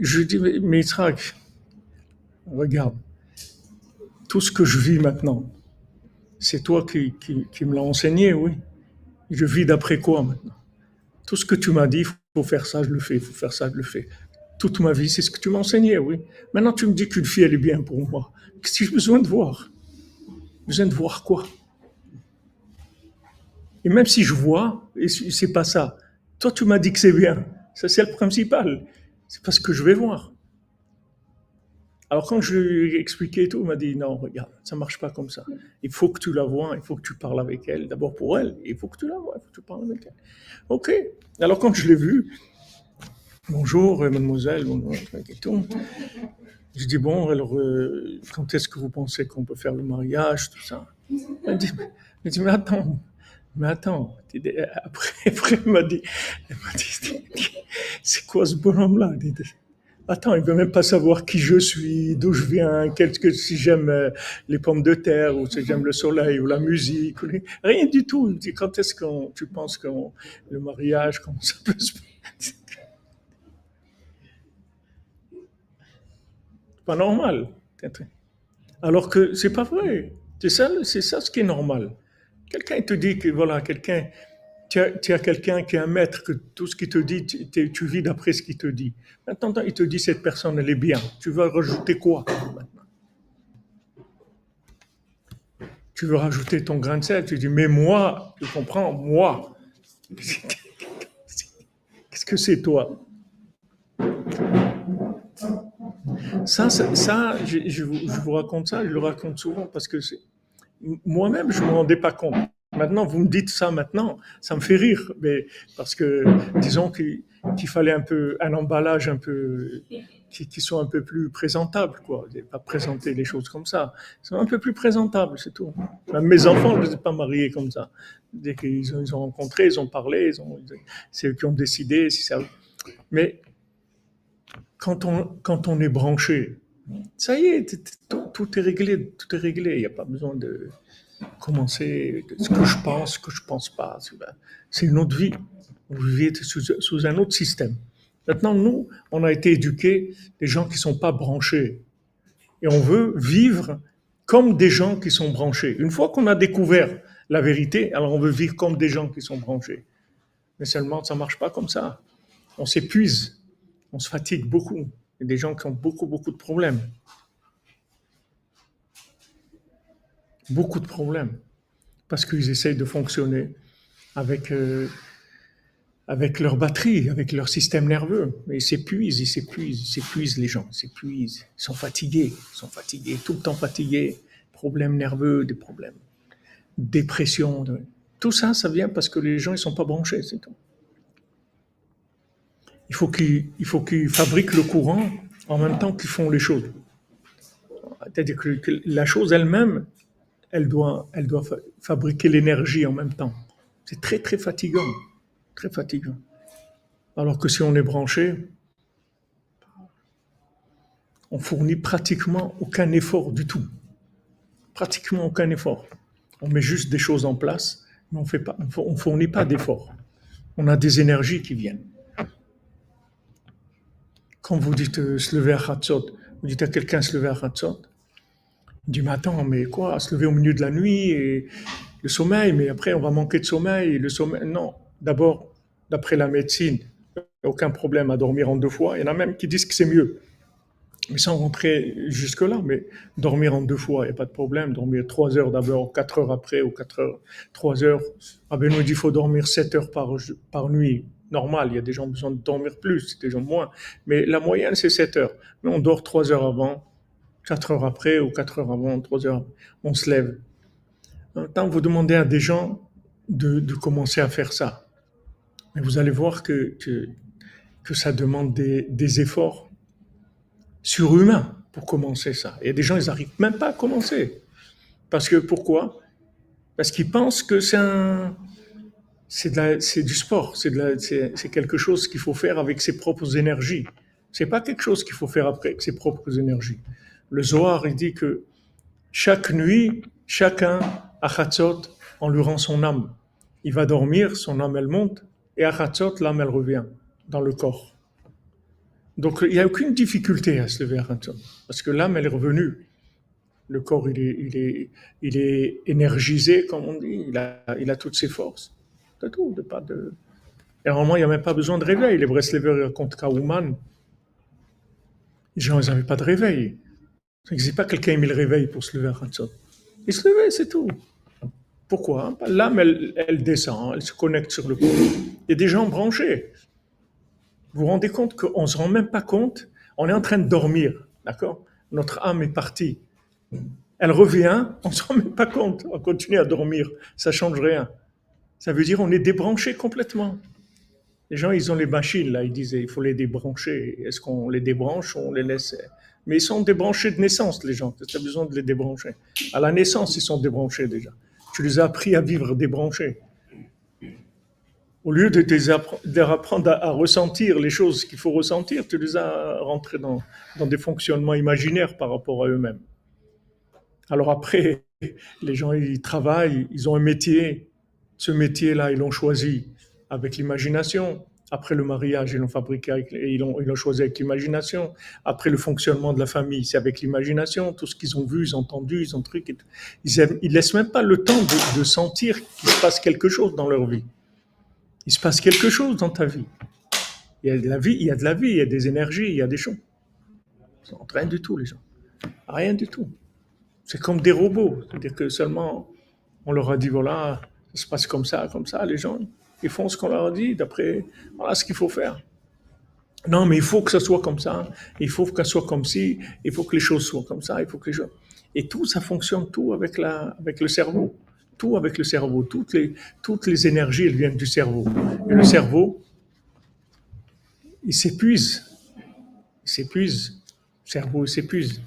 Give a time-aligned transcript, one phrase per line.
[0.00, 1.34] Je dis, mais Yitzhak,
[2.46, 2.94] regarde,
[4.28, 5.50] tout ce que je vis maintenant,
[6.38, 7.14] c'est toi qui,
[7.64, 8.52] me l'as enseigné, oui.
[9.30, 10.54] Je vis d'après quoi maintenant?
[11.26, 13.32] Tout ce que tu m'as dit, il faut faire ça, je le fais, il faut
[13.32, 14.08] faire ça, je le fais.
[14.58, 16.20] Toute ma vie, c'est ce que tu m'as enseigné, oui.
[16.54, 18.32] Maintenant, tu me dis qu'une fille, elle est bien pour moi.
[18.62, 19.70] Qu'est-ce que j'ai besoin de voir?
[20.66, 21.46] Besoin de voir quoi?
[23.84, 25.96] Et même si je vois, et c'est pas ça.
[26.38, 27.46] Toi, tu m'as dit que c'est bien.
[27.74, 28.86] Ça, c'est le principal.
[29.28, 30.32] C'est parce que je vais voir.
[32.10, 35.10] Alors quand je lui ai expliqué tout, il m'a dit non, regarde, ça marche pas
[35.10, 35.44] comme ça.
[35.82, 37.86] Il faut que tu la vois, il faut que tu parles avec elle.
[37.86, 40.06] D'abord pour elle, il faut que tu la vois, il faut que tu parles avec
[40.06, 40.14] elle.
[40.70, 40.90] Ok.
[41.38, 42.32] Alors quand je l'ai vue,
[43.50, 44.66] bonjour euh, mademoiselle,
[45.28, 45.66] et tout.
[46.74, 47.54] Je dis bon, alors
[48.32, 50.86] quand est-ce que vous pensez qu'on peut faire le mariage, tout ça?
[51.44, 51.72] Elle dit,
[52.24, 52.98] elle dit mais attends,
[53.54, 54.16] mais attends.
[54.82, 56.00] Après, après elle m'a dit,
[56.48, 57.22] m'a dit,
[58.02, 59.12] c'est quoi ce bonhomme-là?
[60.10, 63.90] Attends, il veut même pas savoir qui je suis, d'où je viens, que, si j'aime
[63.90, 64.08] euh,
[64.48, 67.18] les pommes de terre, ou si j'aime le soleil, ou la musique,
[67.62, 68.32] rien du tout.
[68.32, 69.88] Dit, quand est-ce que tu penses que
[70.50, 72.54] le mariage, comment ça peut se passer?
[76.86, 77.48] Pas normal.
[78.80, 80.14] Alors que c'est pas vrai.
[80.40, 81.90] C'est ça, c'est ça ce qui est normal.
[82.50, 84.06] Quelqu'un te dit que voilà, quelqu'un
[84.68, 87.86] tu as, quelqu'un qui est un maître, que tout ce qu'il te dit, tu, tu
[87.86, 88.92] vis d'après ce qu'il te dit.
[89.26, 91.00] Maintenant, il te dit cette personne, elle est bien.
[91.20, 92.24] Tu veux rajouter quoi
[95.94, 97.24] Tu veux rajouter ton grain de sel?
[97.24, 99.56] Tu dis, mais moi, tu comprends, moi.
[102.10, 103.04] Qu'est-ce que c'est toi?
[106.44, 109.88] Ça, ça, ça je, je, vous, je, vous, raconte ça, je le raconte souvent parce
[109.88, 109.98] que
[111.04, 112.34] moi-même, je ne me rendais pas compte.
[112.76, 116.24] Maintenant, vous me dites ça maintenant, ça me fait rire, mais parce que
[116.60, 117.22] disons qu'il
[117.68, 119.82] fallait un peu un emballage un peu
[120.30, 122.26] qui, sont un peu plus présentables, quoi.
[122.50, 123.94] Pas présenter les choses comme ça.
[124.22, 125.72] Ils sont un peu plus présentables, c'est tout.
[126.12, 127.90] mes enfants, ne les ai pas mariés comme ça.
[128.32, 130.30] Dès qu'ils ont, ils ont rencontré, ils ont parlé,
[131.10, 132.08] c'est eux qui ont décidé.
[133.10, 133.40] Mais
[134.76, 136.58] quand on, quand on est branché,
[137.16, 137.98] ça y est,
[138.32, 139.74] tout, est réglé, tout est réglé.
[139.74, 140.70] Il n'y a pas besoin de
[141.40, 143.98] commencer ce que je pense, ce que je pense pas.
[144.70, 145.32] C'est une autre vie.
[145.90, 147.76] Vous vivez sous, sous un autre système.
[148.26, 151.82] Maintenant, nous, on a été éduqués des gens qui sont pas branchés.
[152.60, 153.80] Et on veut vivre
[154.26, 155.74] comme des gens qui sont branchés.
[155.78, 157.00] Une fois qu'on a découvert
[157.30, 159.86] la vérité, alors on veut vivre comme des gens qui sont branchés.
[160.58, 162.02] Mais seulement, ça marche pas comme ça.
[162.58, 163.40] On s'épuise,
[163.92, 164.90] on se fatigue beaucoup.
[165.18, 166.80] Il y a des gens qui ont beaucoup, beaucoup de problèmes.
[170.50, 171.38] Beaucoup de problèmes.
[172.08, 173.50] Parce qu'ils essayent de fonctionner
[174.14, 174.50] avec...
[174.52, 174.88] Euh,
[176.08, 178.32] avec leur batterie, avec leur système nerveux.
[178.46, 181.44] Mais ils s'épuisent, ils s'épuisent, ils s'épuisent les gens, ils s'épuisent.
[181.58, 184.16] Ils sont fatigués, ils sont fatigués, tout le temps fatigués.
[184.52, 185.94] Problèmes nerveux, des problèmes.
[186.78, 187.64] Dépression.
[188.18, 190.54] Tout ça, ça vient parce que les gens, ils sont pas branchés, c'est tout.
[192.88, 195.10] Il faut qu'ils, il faut qu'ils fabriquent le courant
[195.46, 196.64] en même temps qu'ils font les choses.
[198.06, 199.84] C'est-à-dire que, la chose elle-même,
[200.50, 201.42] elle doit, elle doit
[201.80, 203.32] fabriquer l'énergie en même temps.
[203.84, 204.82] C'est très, très fatigant
[205.58, 206.16] très fatigant.
[207.16, 208.48] Alors que si on est branché,
[211.32, 213.66] on fournit pratiquement aucun effort du tout.
[214.72, 215.86] Pratiquement aucun effort.
[216.40, 219.92] On met juste des choses en place, mais on fait pas, on fournit pas d'effort.
[220.56, 221.84] On a des énergies qui viennent.
[224.40, 226.06] Quand vous dites euh, se lever à Hatzot,
[226.40, 227.82] vous dites à quelqu'un se lever à Hatzot,
[228.88, 231.48] dit, mais attends, mais quoi, se lever au milieu de la nuit et
[232.02, 235.54] le sommeil, mais après on va manquer de sommeil, le sommeil, non, D'abord,
[235.90, 236.78] d'après la médecine,
[237.44, 238.98] aucun problème à dormir en deux fois.
[238.98, 240.18] Il y en a même qui disent que c'est mieux.
[241.10, 244.74] Mais sans rentrer jusque-là, mais dormir en deux fois, il n'y a pas de problème.
[244.74, 247.20] Dormir trois heures d'abord, quatre heures après, ou quatre heures,
[247.54, 248.02] trois heures.
[248.50, 250.10] Ah ben nous, il faut dormir sept heures par,
[250.50, 251.06] par nuit.
[251.30, 253.70] Normal, il y a des gens qui ont besoin de dormir plus, des gens moins.
[254.06, 255.32] Mais la moyenne, c'est sept heures.
[255.62, 256.84] Mais on dort trois heures avant,
[257.48, 259.46] quatre heures après, ou quatre heures avant, trois heures.
[259.82, 260.38] On se lève.
[261.54, 262.86] Tant vous demandez à des gens
[263.30, 264.86] de, commencer à faire ça.
[265.74, 266.76] Mais vous allez voir que,
[267.84, 269.70] que, ça demande des, efforts
[270.82, 272.58] surhumains pour commencer ça.
[272.62, 274.42] A des gens, ils n'arrivent même pas à commencer.
[275.08, 275.98] Parce que pourquoi?
[276.76, 278.36] Parce qu'ils pensent que c'est un,
[279.28, 283.86] c'est du sport, c'est quelque chose qu'il faut faire avec ses propres énergies.
[284.32, 286.80] C'est pas quelque chose qu'il faut faire après avec ses propres énergies.
[287.30, 288.44] Le Zohar, il dit que
[289.12, 290.80] chaque nuit, chacun,
[291.20, 291.82] à Chatzot,
[292.20, 293.12] on lui rend son âme.
[293.64, 295.24] Il va dormir, son âme, elle monte,
[295.56, 296.84] et à Hatzot, l'âme, elle revient
[297.28, 297.94] dans le corps.
[299.16, 301.34] Donc il n'y a aucune difficulté à se lever à Hatzot,
[301.66, 302.86] parce que l'âme, elle est revenue.
[303.68, 304.18] Le corps, il
[305.22, 308.74] est, énergisé, comme on dit, il a, il a toutes ses forces.
[309.20, 310.14] C'est tout, de pas de...
[310.86, 312.16] Et normalement, il n'y a même pas besoin de réveil.
[312.16, 313.76] Les Breslevers racontent Kauman.
[315.56, 316.78] Les gens, ils n'avaient pas de réveil.
[317.50, 319.50] Il n'existe pas quelqu'un qui mis le réveil pour se lever à Hatzot.
[320.06, 320.88] Ils se levaient, c'est tout.
[321.88, 324.88] Pourquoi L'âme, elle, descend, elle se connecte sur le corps.
[324.90, 326.52] Il y a des gens branchés.
[327.72, 329.68] Vous vous rendez compte qu'on ne se rend même pas compte?
[329.96, 330.92] On est en train de dormir,
[331.24, 331.64] d'accord?
[331.90, 332.98] Notre âme est partie.
[333.98, 335.86] Elle revient, on ne se rend même pas compte.
[335.90, 337.88] On continue à dormir, ça ne change rien.
[338.58, 340.36] Ça veut dire on est débranché complètement.
[341.30, 344.02] Les gens, ils ont les machines, là, ils disaient, il faut les débrancher.
[344.02, 345.76] Est-ce qu'on les débranche ou on les laisse
[346.28, 347.96] Mais ils sont débranchés de naissance, les gens.
[348.06, 349.14] Tu as besoin de les débrancher.
[349.54, 351.10] À la naissance, ils sont débranchés déjà.
[351.54, 353.18] Tu les as appris à vivre débranchés.
[355.04, 355.42] Au lieu de
[356.14, 360.20] leur apprendre à, ressentir les choses qu'il faut ressentir, tu les as rentrés dans,
[360.58, 362.80] dans des fonctionnements imaginaires par rapport à eux-mêmes.
[364.10, 364.84] Alors après,
[365.42, 367.70] les gens, ils travaillent, ils ont un métier.
[368.18, 369.68] Ce métier-là, ils l'ont choisi
[370.10, 371.24] avec l'imagination.
[371.50, 374.92] Après le mariage, ils l'ont fabriqué et ils l'ont, choisi avec l'imagination.
[375.24, 377.72] Après le fonctionnement de la famille, c'est avec l'imagination.
[377.72, 379.48] Tout ce qu'ils ont vu, ils ont entendu, ils ont truc.
[380.04, 381.40] Ils, ne laissent même pas le temps
[381.76, 384.04] de, sentir qu'il se passe quelque chose dans leur vie.
[385.06, 386.44] Il se passe quelque chose dans ta vie.
[387.42, 388.66] Il y a de la vie, il y a de la vie, il y a
[388.66, 389.76] des énergies, il y a des choses.
[390.84, 391.80] Ils sont rien du tout, les gens.
[392.46, 393.08] Rien du tout.
[393.84, 394.82] C'est comme des robots.
[394.90, 395.88] C'est-à-dire que seulement
[396.44, 397.40] on leur a dit voilà,
[397.72, 399.18] ça se passe comme ça, comme ça, les gens
[399.62, 401.04] ils font ce qu'on leur dit d'après
[401.36, 402.20] voilà ce qu'il faut faire.
[403.26, 405.84] Non, mais il faut que ça soit comme ça, il faut que ça soit comme
[405.84, 408.10] ci, il faut que les choses soient comme ça, il faut que les choses...
[408.54, 411.14] Et tout, ça fonctionne tout avec, la, avec le cerveau.
[411.58, 412.44] Tout avec le cerveau.
[412.44, 414.86] Toutes les, toutes les énergies, elles viennent du cerveau.
[415.28, 416.02] Et le cerveau,
[417.84, 418.64] il s'épuise.
[419.64, 420.42] Il s'épuise,
[420.86, 421.82] le cerveau s'épuise.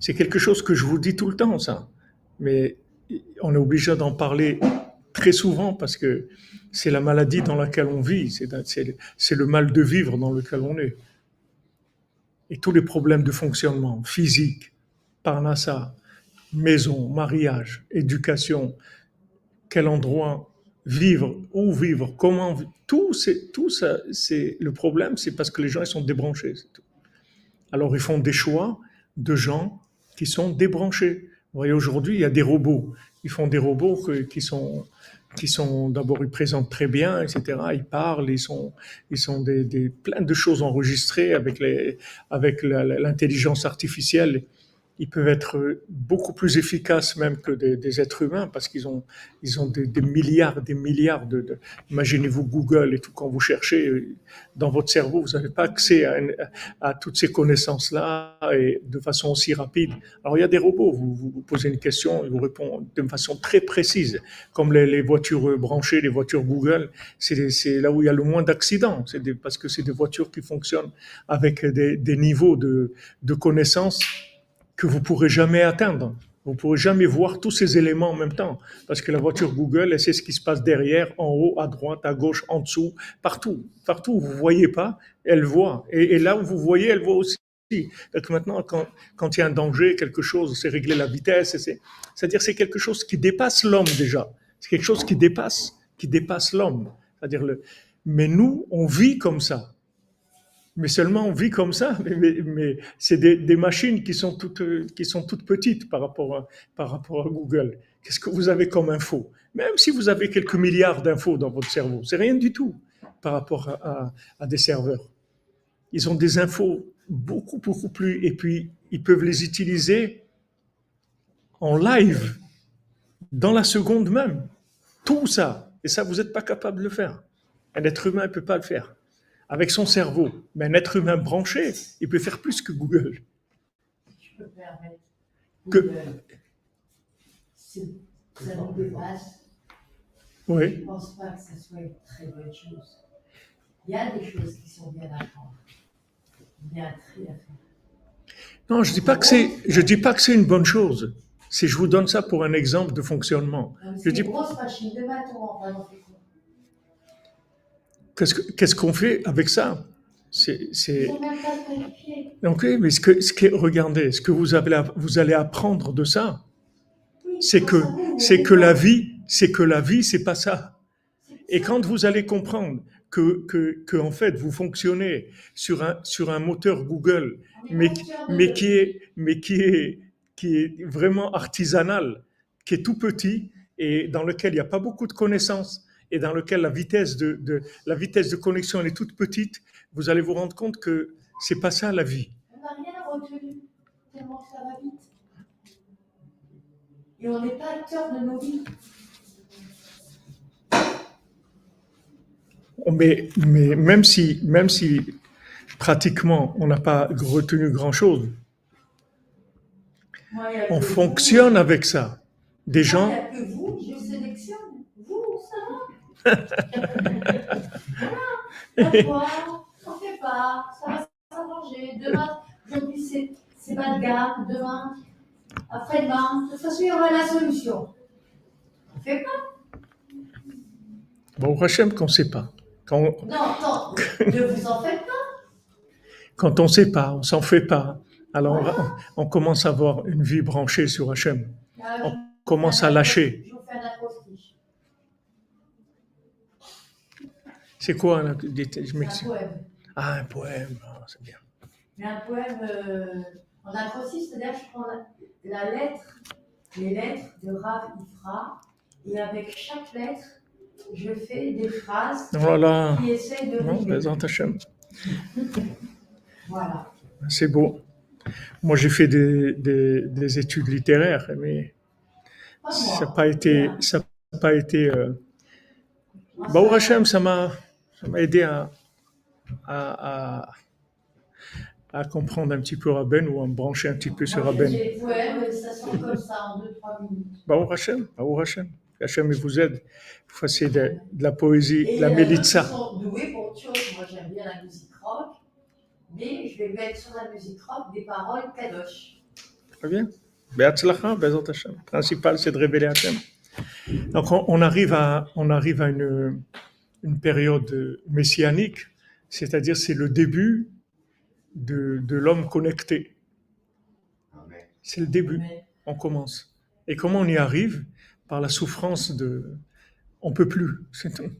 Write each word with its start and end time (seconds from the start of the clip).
C'est 0.00 0.14
quelque 0.14 0.38
chose 0.38 0.62
que 0.62 0.74
je 0.74 0.84
vous 0.84 0.98
dis 0.98 1.14
tout 1.14 1.28
le 1.28 1.36
temps, 1.36 1.58
ça. 1.58 1.88
Mais 2.40 2.76
on 3.42 3.54
est 3.54 3.58
obligé 3.58 3.94
d'en 3.94 4.12
parler 4.12 4.58
très 5.18 5.32
souvent 5.32 5.74
parce 5.74 5.96
que 5.96 6.28
c'est 6.70 6.90
la 6.90 7.00
maladie 7.00 7.42
dans 7.42 7.56
laquelle 7.56 7.86
on 7.86 8.00
vit, 8.00 8.30
c'est 8.30 9.34
le 9.34 9.46
mal 9.46 9.72
de 9.72 9.82
vivre 9.82 10.16
dans 10.16 10.32
lequel 10.32 10.60
on 10.60 10.78
est. 10.78 10.96
Et 12.50 12.58
tous 12.58 12.72
les 12.72 12.82
problèmes 12.82 13.24
de 13.24 13.32
fonctionnement 13.32 14.02
physique, 14.04 14.72
parnassa, 15.22 15.94
maison, 16.52 17.08
mariage, 17.08 17.84
éducation, 17.90 18.76
quel 19.68 19.88
endroit 19.88 20.50
vivre, 20.86 21.36
où 21.52 21.74
vivre, 21.74 22.14
comment 22.16 22.54
vivre, 22.54 22.72
tout, 22.86 23.10
tout 23.52 23.70
ça, 23.70 23.98
c'est 24.12 24.56
le 24.60 24.72
problème, 24.72 25.16
c'est 25.16 25.34
parce 25.34 25.50
que 25.50 25.60
les 25.60 25.68
gens 25.68 25.82
ils 25.82 25.86
sont 25.86 26.00
débranchés. 26.00 26.54
Alors 27.72 27.94
ils 27.96 28.00
font 28.00 28.18
des 28.18 28.32
choix 28.32 28.78
de 29.16 29.34
gens 29.34 29.82
qui 30.16 30.26
sont 30.26 30.50
débranchés. 30.50 31.28
Vous 31.52 31.60
voyez, 31.60 31.72
aujourd'hui, 31.72 32.14
il 32.14 32.20
y 32.20 32.24
a 32.24 32.30
des 32.30 32.42
robots. 32.42 32.94
Ils 33.24 33.30
font 33.30 33.46
des 33.46 33.58
robots 33.58 33.96
qui 34.30 34.40
sont, 34.40 34.86
qui 35.36 35.48
sont 35.48 35.90
d'abord, 35.90 36.18
ils 36.22 36.30
présentent 36.30 36.70
très 36.70 36.86
bien, 36.86 37.22
etc. 37.22 37.58
Ils 37.74 37.84
parlent, 37.84 38.30
ils 38.30 38.38
sont, 38.38 38.72
ils 39.10 39.18
sont 39.18 39.42
des, 39.42 39.64
des 39.64 39.90
plein 39.90 40.20
de 40.20 40.34
choses 40.34 40.62
enregistrées 40.62 41.34
avec 41.34 41.58
les, 41.58 41.98
avec 42.30 42.62
l'intelligence 42.62 43.64
artificielle 43.64 44.44
ils 44.98 45.08
peuvent 45.08 45.28
être 45.28 45.80
beaucoup 45.88 46.32
plus 46.32 46.58
efficaces 46.58 47.16
même 47.16 47.36
que 47.38 47.52
des, 47.52 48.00
êtres 48.00 48.22
humains 48.22 48.48
parce 48.48 48.68
qu'ils 48.68 48.88
ont, 48.88 49.04
ils 49.42 49.60
ont 49.60 49.68
des, 49.68 50.02
milliards, 50.02 50.60
des 50.60 50.74
milliards 50.74 51.26
de. 51.26 51.58
Imaginez-vous 51.90 52.44
Google 52.44 52.94
et 52.94 52.98
tout, 52.98 53.12
quand 53.12 53.28
vous 53.28 53.40
cherchez 53.40 53.90
dans 54.56 54.70
votre 54.70 54.90
cerveau, 54.90 55.22
vous 55.22 55.36
n'avez 55.36 55.50
pas 55.50 55.64
accès 55.64 56.04
à, 56.80 56.94
toutes 56.94 57.16
ces 57.16 57.30
connaissances-là 57.30 58.38
et 58.52 58.82
de 58.84 58.98
façon 58.98 59.30
aussi 59.30 59.54
rapide. 59.54 59.92
Alors 60.24 60.36
il 60.36 60.40
y 60.40 60.44
a 60.44 60.48
des 60.48 60.58
robots, 60.58 60.92
vous, 60.92 61.14
vous 61.14 61.42
posez 61.42 61.68
une 61.68 61.78
question, 61.78 62.24
ils 62.24 62.30
vous 62.30 62.40
répondent 62.40 62.86
de 62.94 63.08
façon 63.08 63.36
très 63.36 63.60
précise, 63.60 64.20
comme 64.52 64.72
les, 64.72 65.02
voitures 65.02 65.58
branchées, 65.58 66.00
les 66.00 66.08
voitures 66.08 66.42
Google, 66.42 66.90
c'est 67.18 67.80
là 67.80 67.90
où 67.90 68.02
il 68.02 68.06
y 68.06 68.08
a 68.08 68.12
le 68.12 68.24
moins 68.24 68.42
d'accidents, 68.42 69.04
parce 69.42 69.58
que 69.58 69.68
c'est 69.68 69.82
des 69.82 69.92
voitures 69.92 70.30
qui 70.30 70.42
fonctionnent 70.42 70.90
avec 71.28 71.64
des, 71.64 72.16
niveaux 72.16 72.56
de, 72.56 72.92
de 73.22 73.34
connaissances 73.34 74.00
que 74.78 74.86
vous 74.86 75.02
pourrez 75.02 75.28
jamais 75.28 75.60
atteindre. 75.60 76.14
Vous 76.46 76.54
pourrez 76.54 76.78
jamais 76.78 77.04
voir 77.04 77.40
tous 77.40 77.50
ces 77.50 77.76
éléments 77.76 78.10
en 78.12 78.16
même 78.16 78.32
temps, 78.32 78.58
parce 78.86 79.02
que 79.02 79.12
la 79.12 79.18
voiture 79.18 79.52
Google, 79.52 79.90
elle 79.92 80.00
sait 80.00 80.14
ce 80.14 80.22
qui 80.22 80.32
se 80.32 80.40
passe 80.40 80.62
derrière, 80.62 81.12
en 81.18 81.26
haut, 81.26 81.60
à 81.60 81.66
droite, 81.66 82.00
à 82.04 82.14
gauche, 82.14 82.44
en 82.48 82.60
dessous, 82.60 82.94
partout, 83.20 83.66
partout 83.84 84.12
où 84.14 84.20
vous 84.20 84.32
voyez 84.32 84.68
pas, 84.68 84.98
elle 85.24 85.44
voit. 85.44 85.84
Et, 85.90 86.18
là 86.18 86.38
où 86.38 86.42
vous 86.42 86.56
voyez, 86.56 86.88
elle 86.88 87.02
voit 87.02 87.16
aussi. 87.16 87.36
Donc 87.70 88.30
maintenant, 88.30 88.62
quand, 88.62 88.86
quand 89.16 89.36
il 89.36 89.40
y 89.40 89.42
a 89.42 89.46
un 89.46 89.50
danger, 89.50 89.94
quelque 89.94 90.22
chose, 90.22 90.58
c'est 90.58 90.70
régler 90.70 90.94
la 90.94 91.06
vitesse, 91.06 91.54
c'est-à-dire 92.14 92.40
c'est 92.40 92.54
quelque 92.54 92.78
chose 92.78 93.04
qui 93.04 93.18
dépasse 93.18 93.64
l'homme 93.64 93.92
déjà. 93.98 94.30
C'est 94.58 94.70
quelque 94.70 94.84
chose 94.84 95.04
qui 95.04 95.16
dépasse, 95.16 95.76
qui 95.98 96.08
dépasse 96.08 96.54
l'homme. 96.54 96.90
C'est-à-dire 97.18 97.42
le, 97.42 97.60
mais 98.06 98.28
nous, 98.28 98.66
on 98.70 98.86
vit 98.86 99.18
comme 99.18 99.40
ça 99.40 99.74
mais 100.78 100.86
seulement 100.86 101.26
on 101.26 101.32
vit 101.32 101.50
comme 101.50 101.72
ça. 101.72 101.98
Mais, 102.04 102.78
c'est 102.98 103.18
des, 103.18 103.56
machines 103.56 104.02
qui 104.02 104.14
sont 104.14 104.36
toutes, 104.36 104.94
qui 104.94 105.04
sont 105.04 105.22
toutes 105.24 105.44
petites 105.44 105.90
par 105.90 106.00
rapport 106.00 106.36
à, 106.36 106.48
par 106.76 106.90
rapport 106.90 107.26
à 107.26 107.28
Google. 107.28 107.78
Qu'est-ce 108.02 108.20
que 108.20 108.30
vous 108.30 108.48
avez 108.48 108.68
comme 108.68 108.88
info? 108.88 109.30
Même 109.54 109.76
si 109.76 109.90
vous 109.90 110.08
avez 110.08 110.30
quelques 110.30 110.54
milliards 110.54 111.02
d'infos 111.02 111.36
dans 111.36 111.50
votre 111.50 111.68
cerveau, 111.68 112.04
c'est 112.04 112.16
rien 112.16 112.34
du 112.34 112.52
tout 112.52 112.80
par 113.20 113.32
rapport 113.32 113.68
à, 113.68 114.14
à, 114.38 114.46
des 114.46 114.56
serveurs. 114.56 115.10
Ils 115.92 116.08
ont 116.08 116.14
des 116.14 116.38
infos 116.38 116.86
beaucoup, 117.08 117.58
beaucoup 117.58 117.88
plus, 117.88 118.24
et 118.24 118.32
puis 118.32 118.70
ils 118.92 119.02
peuvent 119.02 119.24
les 119.24 119.42
utiliser 119.42 120.22
en 121.60 121.76
live, 121.76 122.38
dans 123.32 123.52
la 123.52 123.64
seconde 123.64 124.10
même. 124.10 124.46
Tout 125.04 125.26
ça. 125.26 125.72
Et 125.82 125.88
ça, 125.88 126.04
vous 126.04 126.16
n'êtes 126.16 126.32
pas 126.32 126.42
capable 126.42 126.78
de 126.78 126.84
le 126.84 126.90
faire. 126.90 127.20
Un 127.74 127.82
être 127.82 128.06
humain 128.06 128.22
ne 128.22 128.28
peut 128.28 128.44
pas 128.44 128.56
le 128.56 128.62
faire 128.62 128.94
avec 129.48 129.70
son 129.70 129.86
cerveau. 129.86 130.30
Mais 130.54 130.66
un 130.66 130.74
être 130.74 130.96
humain 130.96 131.16
branché, 131.16 131.72
il 132.00 132.08
peut 132.08 132.18
faire 132.18 132.40
plus 132.40 132.62
que 132.62 132.72
Google. 132.72 133.22
Je 134.20 134.36
peux 134.36 134.48
permettre. 134.50 134.96
Que... 135.70 135.92
Ça 138.40 138.54
nous 138.54 138.72
dépasse. 138.72 139.40
Oui. 140.46 140.74
Je 140.74 140.80
ne 140.80 140.86
pense 140.86 141.16
pas 141.16 141.30
que 141.30 141.40
ce 141.40 141.62
soit 141.62 141.80
une 141.80 141.94
très 142.06 142.26
bonne 142.26 142.54
chose. 142.54 142.98
Il 143.86 143.92
y 143.92 143.96
a 143.96 144.10
des 144.10 144.24
choses 144.24 144.56
qui 144.56 144.68
sont 144.68 144.92
bien 144.92 145.08
à 145.14 145.24
prendre. 145.24 145.54
Bien 146.60 146.84
très 146.84 147.22
à 147.22 147.34
faire. 147.34 147.56
Non, 148.70 148.82
je 148.82 148.92
dis 148.92 149.00
pas 149.00 149.16
que 149.16 149.26
c'est, 149.26 149.50
je 149.66 149.80
dis 149.80 149.96
pas 149.96 150.14
que 150.14 150.20
c'est 150.20 150.34
une 150.34 150.44
bonne 150.44 150.64
chose. 150.64 151.14
Si 151.50 151.66
je 151.66 151.76
vous 151.76 151.88
donne 151.88 152.06
ça 152.06 152.22
pour 152.22 152.44
un 152.44 152.52
exemple 152.52 152.92
de 152.92 153.00
fonctionnement. 153.00 153.74
C'est 154.02 154.16
une 154.18 154.26
grosse 154.26 154.54
machine 154.56 154.94
de 154.94 155.06
bateau, 155.06 155.97
Qu'est-ce 158.18 158.74
qu'on 158.74 158.92
fait 158.92 159.22
avec 159.24 159.48
ça? 159.48 159.86
C'est, 160.30 161.08
Ok, 162.44 162.64
mais 162.80 162.90
ce 162.90 163.00
que, 163.00 163.20
ce 163.20 163.32
que, 163.32 163.54
regardez, 163.54 164.12
ce 164.12 164.20
que 164.20 164.30
vous, 164.30 164.54
avez, 164.54 164.82
vous 164.96 165.18
allez 165.18 165.32
apprendre 165.32 165.92
de 165.92 166.04
ça, 166.04 166.44
c'est 167.40 167.62
que, 167.62 167.82
c'est 168.18 168.42
que 168.42 168.54
la 168.54 168.72
vie, 168.72 169.12
c'est 169.26 169.50
que 169.50 169.62
la 169.62 169.80
vie, 169.80 170.04
c'est 170.04 170.22
pas 170.22 170.34
ça. 170.34 170.78
Et 171.48 171.60
quand 171.60 171.84
vous 171.84 172.04
allez 172.04 172.26
comprendre 172.26 172.82
que, 173.10 173.44
que, 173.46 173.82
que, 173.86 173.96
en 173.96 174.10
fait, 174.10 174.36
vous 174.36 174.52
fonctionnez 174.52 175.28
sur 175.54 175.82
un, 175.82 175.98
sur 176.02 176.30
un 176.30 176.38
moteur 176.38 176.84
Google, 176.84 177.38
mais, 177.70 177.90
mais 178.28 178.52
qui 178.52 178.66
est, 178.66 179.00
mais 179.16 179.40
qui 179.40 179.54
est, 179.54 180.00
qui 180.36 180.56
est 180.58 180.84
vraiment 180.84 181.32
artisanal, 181.32 182.22
qui 182.64 182.74
est 182.74 182.82
tout 182.84 182.98
petit 182.98 183.50
et 183.78 184.08
dans 184.08 184.24
lequel 184.24 184.52
il 184.52 184.56
n'y 184.56 184.60
a 184.60 184.64
pas 184.64 184.78
beaucoup 184.78 185.06
de 185.06 185.12
connaissances, 185.12 185.84
et 186.10 186.18
dans 186.18 186.32
lequel 186.32 186.62
la 186.62 186.70
vitesse 186.70 187.16
de, 187.16 187.62
la 187.86 187.94
vitesse 187.94 188.30
de 188.30 188.36
connexion 188.36 188.80
est 188.84 188.96
toute 188.96 189.16
petite, 189.16 189.62
vous 189.92 190.10
allez 190.10 190.20
vous 190.20 190.34
rendre 190.34 190.54
compte 190.54 190.76
que 190.78 191.14
c'est 191.40 191.60
pas 191.60 191.70
ça 191.70 191.92
la 191.92 192.02
vie. 192.02 192.30
On 192.52 192.60
n'a 192.60 192.68
rien 192.82 193.02
retenu 193.12 193.58
tellement 194.12 194.44
ça 194.50 194.58
va 194.64 194.80
vite. 194.82 195.00
Et 197.20 197.28
on 197.28 197.44
n'est 197.44 197.58
pas 197.58 197.72
acteur 197.80 198.12
de 198.12 198.24
nos 198.24 198.38
vies. 198.38 198.64
Mais, 202.92 203.28
mais 203.36 203.76
même, 203.76 204.04
si, 204.04 204.40
même 204.44 204.68
si 204.68 205.00
pratiquement 205.78 206.54
on 206.58 206.66
n'a 206.66 206.78
pas 206.78 207.08
retenu 207.08 207.70
grand-chose, 207.70 208.28
on 210.70 210.80
fonctionne 210.80 211.56
avec 211.56 211.84
ça. 211.84 212.22
Des 212.66 212.84
gens, 212.84 213.12
voilà. 218.76 219.26
on 219.86 219.92
fait 219.92 220.18
pas, 220.20 220.64
ça 220.78 220.86
va 220.86 221.08
s'arranger. 221.30 221.98
Demain, 222.04 222.40
aujourd'hui, 222.66 223.34
c'est 223.58 223.74
pas 223.74 223.96
de 223.96 224.00
gamme. 224.00 224.46
Demain, 224.48 224.94
après-demain, 225.70 226.46
de 226.46 226.50
toute 226.52 226.60
façon, 226.60 226.82
il 226.82 226.86
y 226.88 226.92
aura 226.92 227.10
la 227.10 227.26
solution. 227.26 227.88
On 228.96 229.00
fait 229.00 229.22
pas. 229.22 229.48
Bon, 231.38 231.60
Hachem, 231.60 231.92
qu'on 231.92 232.04
ne 232.04 232.10
sait 232.10 232.30
pas. 232.30 232.50
Quand 232.84 233.00
Non, 233.00 233.56
non, 233.62 233.94
ne 234.26 234.42
vous 234.42 234.66
en 234.66 234.82
faites 234.82 235.06
pas. 235.06 235.12
Quand 236.36 236.58
on 236.60 236.64
ne 236.64 236.68
sait 236.68 236.90
pas, 236.90 237.12
on 237.14 237.22
s'en 237.22 237.42
fait 237.42 237.60
pas. 237.66 237.98
Alors, 238.34 238.62
on, 239.16 239.26
commence 239.26 239.66
à 239.66 239.70
avoir 239.70 240.06
une 240.06 240.22
vie 240.22 240.42
branchée 240.42 240.86
sur 240.86 241.10
Hachem. 241.10 241.52
Ah, 241.82 241.96
on 242.04 242.12
commence 242.44 242.82
à 242.82 242.90
lâcher. 242.90 243.44
Je 243.46 243.52
vous 243.52 243.60
fais 243.66 243.76
un 243.76 243.98
C'est 247.88 247.96
quoi 247.96 248.20
un, 248.20 248.36
je 248.42 248.98
un 248.98 249.24
poème. 249.24 249.50
Ah, 249.96 250.16
un 250.16 250.24
poème, 250.24 250.78
ah, 250.84 251.00
c'est 251.06 251.22
bien. 251.22 251.36
Mais 251.96 252.04
un 252.04 252.20
poème 252.26 252.58
euh, 252.62 253.22
en 253.64 253.70
acrostiche, 253.70 254.24
c'est-à-dire 254.28 254.52
je 254.52 254.70
prends 254.70 254.84
la, 255.44 255.70
lettre, 255.70 256.20
les 256.76 256.90
lettres 256.90 257.32
de 257.42 257.54
Rav 257.54 257.84
Ifra, 257.98 258.60
et 259.10 259.18
avec 259.18 259.56
chaque 259.56 259.90
lettre, 259.94 260.22
je 260.94 261.14
fais 261.14 261.52
des 261.52 261.70
phrases 261.70 262.28
voilà. 262.34 262.98
qui 263.00 263.12
essayent 263.12 263.52
de. 263.52 263.60
Non, 263.60 263.80
voilà. 266.50 266.92
C'est 267.30 267.48
beau. 267.48 267.80
Moi, 268.62 268.76
j'ai 268.76 268.90
fait 268.90 269.08
des, 269.08 269.54
des, 269.54 270.02
des, 270.02 270.38
études 270.38 270.68
littéraires, 270.68 271.30
mais 271.38 271.72
ça 272.68 273.06
n'a 273.06 273.12
pas 273.12 273.26
été. 273.26 273.70
Ça 273.80 274.04
pas 274.42 274.52
été 274.52 274.90
euh... 274.90 275.14
Bah, 276.52 276.60
Hachem, 276.70 277.06
ça 277.06 277.18
m'a 277.18 277.50
ça 278.00 278.08
m'a 278.08 278.20
aidé 278.20 278.42
à, 278.42 278.70
à, 279.66 280.48
à, 281.92 282.04
comprendre 282.04 282.54
un 282.54 282.60
petit 282.60 282.76
peu 282.76 282.90
Rabben 282.90 283.28
ou 283.28 283.42
à 283.42 283.46
me 283.46 283.54
brancher 283.54 283.88
un 283.88 283.94
petit 283.94 284.10
peu 284.10 284.26
sur 284.26 284.44
Rabben. 284.44 284.72
Ouais, 284.72 285.52
ça 285.52 285.72
sort 285.72 285.98
comme 285.98 286.16
ça 286.16 286.34
en 286.54 286.60
2-3 286.60 287.10
minutes. 287.10 287.46
Baou 287.46 287.72
Hachem, 287.72 288.06
Baou 288.16 288.38
Hachem. 288.40 288.70
Hachem 289.00 289.32
vous 289.32 289.60
aide. 289.60 289.82
Vous 290.28 290.36
fassiez 290.36 290.68
de, 290.68 290.94
de 291.12 291.22
la 291.22 291.32
poésie, 291.32 291.96
de 291.96 292.00
la 292.00 292.10
mélitza. 292.10 292.62
Ils 292.62 292.68
sont 292.68 292.96
doués 292.98 293.32
pour 293.32 293.50
autre 293.50 293.60
chose. 293.60 293.94
Moi, 293.96 294.06
j'aime 294.10 294.32
bien 294.34 294.44
la 294.44 294.62
musique 294.62 294.94
rock. 295.02 295.36
mais 296.16 296.48
je 296.48 296.58
vais 296.58 296.68
mettre 296.70 296.98
sur 296.98 297.14
la 297.14 297.30
musique 297.32 297.60
rock 297.62 297.94
des 297.94 298.02
paroles 298.02 298.44
kadosh. 298.56 299.22
Très 299.78 299.88
bien. 299.88 300.08
Be'atzlacha, 300.56 301.14
Bezat 301.14 301.48
Hashem. 301.48 301.72
Le 301.72 301.84
principal, 301.84 302.38
c'est 302.38 302.52
de 302.52 302.58
révéler 302.58 302.86
Hashem. 302.86 303.14
Donc, 304.12 304.30
on, 304.32 304.44
on 304.48 304.62
arrive 304.62 304.92
à, 304.92 305.26
on 305.36 305.50
arrive 305.50 305.80
à 305.82 305.88
une, 305.88 306.42
une 307.02 307.20
période 307.20 308.00
messianique, 308.08 308.86
c'est-à-dire 309.28 309.76
c'est 309.76 309.94
le 309.94 310.08
début 310.08 310.68
de, 311.54 312.00
de 312.02 312.16
l'homme 312.16 312.48
connecté. 312.48 313.14
C'est 314.82 315.00
le 315.00 315.06
début. 315.06 315.40
On 315.86 315.94
commence. 315.94 316.54
Et 316.86 316.96
comment 316.96 317.20
on 317.20 317.26
y 317.26 317.36
arrive 317.36 317.84
Par 318.26 318.40
la 318.40 318.48
souffrance 318.48 319.14
de. 319.14 319.54
On 320.22 320.32
peut 320.32 320.48
plus, 320.48 320.70
c'est 320.92 321.14
tout. 321.14 321.30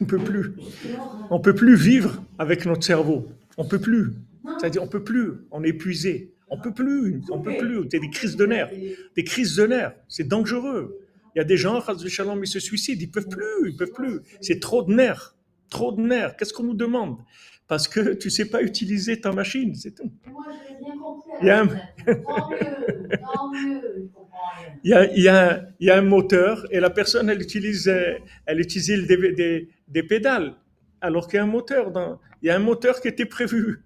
On 0.00 0.04
peut 0.04 0.18
plus. 0.18 0.52
On 1.30 1.40
peut 1.40 1.54
plus 1.54 1.76
vivre 1.76 2.24
avec 2.38 2.64
notre 2.66 2.84
cerveau. 2.84 3.28
On 3.56 3.66
peut 3.66 3.80
plus. 3.80 4.12
C'est-à-dire, 4.58 4.82
on 4.82 4.88
peut 4.88 5.04
plus. 5.04 5.32
On 5.50 5.62
est 5.64 5.70
épuisé. 5.70 6.34
On 6.48 6.58
peut 6.58 6.72
plus. 6.72 7.20
On 7.30 7.40
peut 7.40 7.56
plus. 7.58 7.88
C'est 7.90 8.00
des 8.00 8.10
crises 8.10 8.36
de 8.36 8.46
nerfs. 8.46 8.70
Des 9.16 9.24
crises 9.24 9.56
de 9.56 9.66
nerfs. 9.66 9.94
C'est 10.08 10.28
dangereux. 10.28 10.98
Il 11.34 11.38
y 11.38 11.40
a 11.40 11.44
des 11.44 11.56
gens, 11.56 11.82
ils 11.88 12.46
se 12.46 12.60
suicident. 12.60 13.00
Ils 13.00 13.10
peuvent 13.10 13.28
plus. 13.28 13.70
Ils 13.70 13.76
peuvent 13.76 13.92
plus. 13.92 14.20
C'est 14.40 14.60
trop 14.60 14.82
de 14.82 14.92
nerfs. 14.94 15.34
Trop 15.70 15.92
de 15.92 16.00
nerfs. 16.00 16.36
Qu'est-ce 16.36 16.52
qu'on 16.52 16.62
nous 16.64 16.74
demande? 16.74 17.18
Parce 17.66 17.88
que 17.88 18.14
tu 18.14 18.30
sais 18.30 18.44
pas 18.44 18.62
utiliser 18.62 19.20
ta 19.20 19.32
machine. 19.32 19.74
C'est 19.74 19.94
tout. 19.94 20.12
moi, 20.30 20.44
je 20.50 20.84
rien 20.84 20.98
compris. 20.98 21.30
Il 21.40 21.46
y 21.46 21.50
a 21.50 21.62
un-. 21.62 21.68
Il 24.84 24.90
y, 24.90 24.94
a, 24.94 25.12
il, 25.14 25.22
y 25.22 25.28
a, 25.28 25.66
il 25.80 25.86
y 25.86 25.90
a 25.90 26.02
moteur 26.02 26.66
et 26.70 26.78
la 26.78 26.90
personne, 26.90 27.30
elle 27.30 27.40
utilise, 27.40 27.88
elle 28.44 28.60
utilise 28.60 29.06
des, 29.06 29.32
des, 29.32 29.68
des 29.88 30.02
pédales. 30.02 30.56
Alors 31.00 31.26
qu'il 31.26 31.38
y 31.38 31.40
a 31.40 31.42
un 31.42 31.46
moteur. 31.46 31.90
Dans, 31.90 32.20
il 32.42 32.48
y 32.48 32.50
a 32.50 32.56
un 32.56 32.60
moteur 32.60 33.00
qui 33.00 33.08
était 33.08 33.24
prévu. 33.24 33.82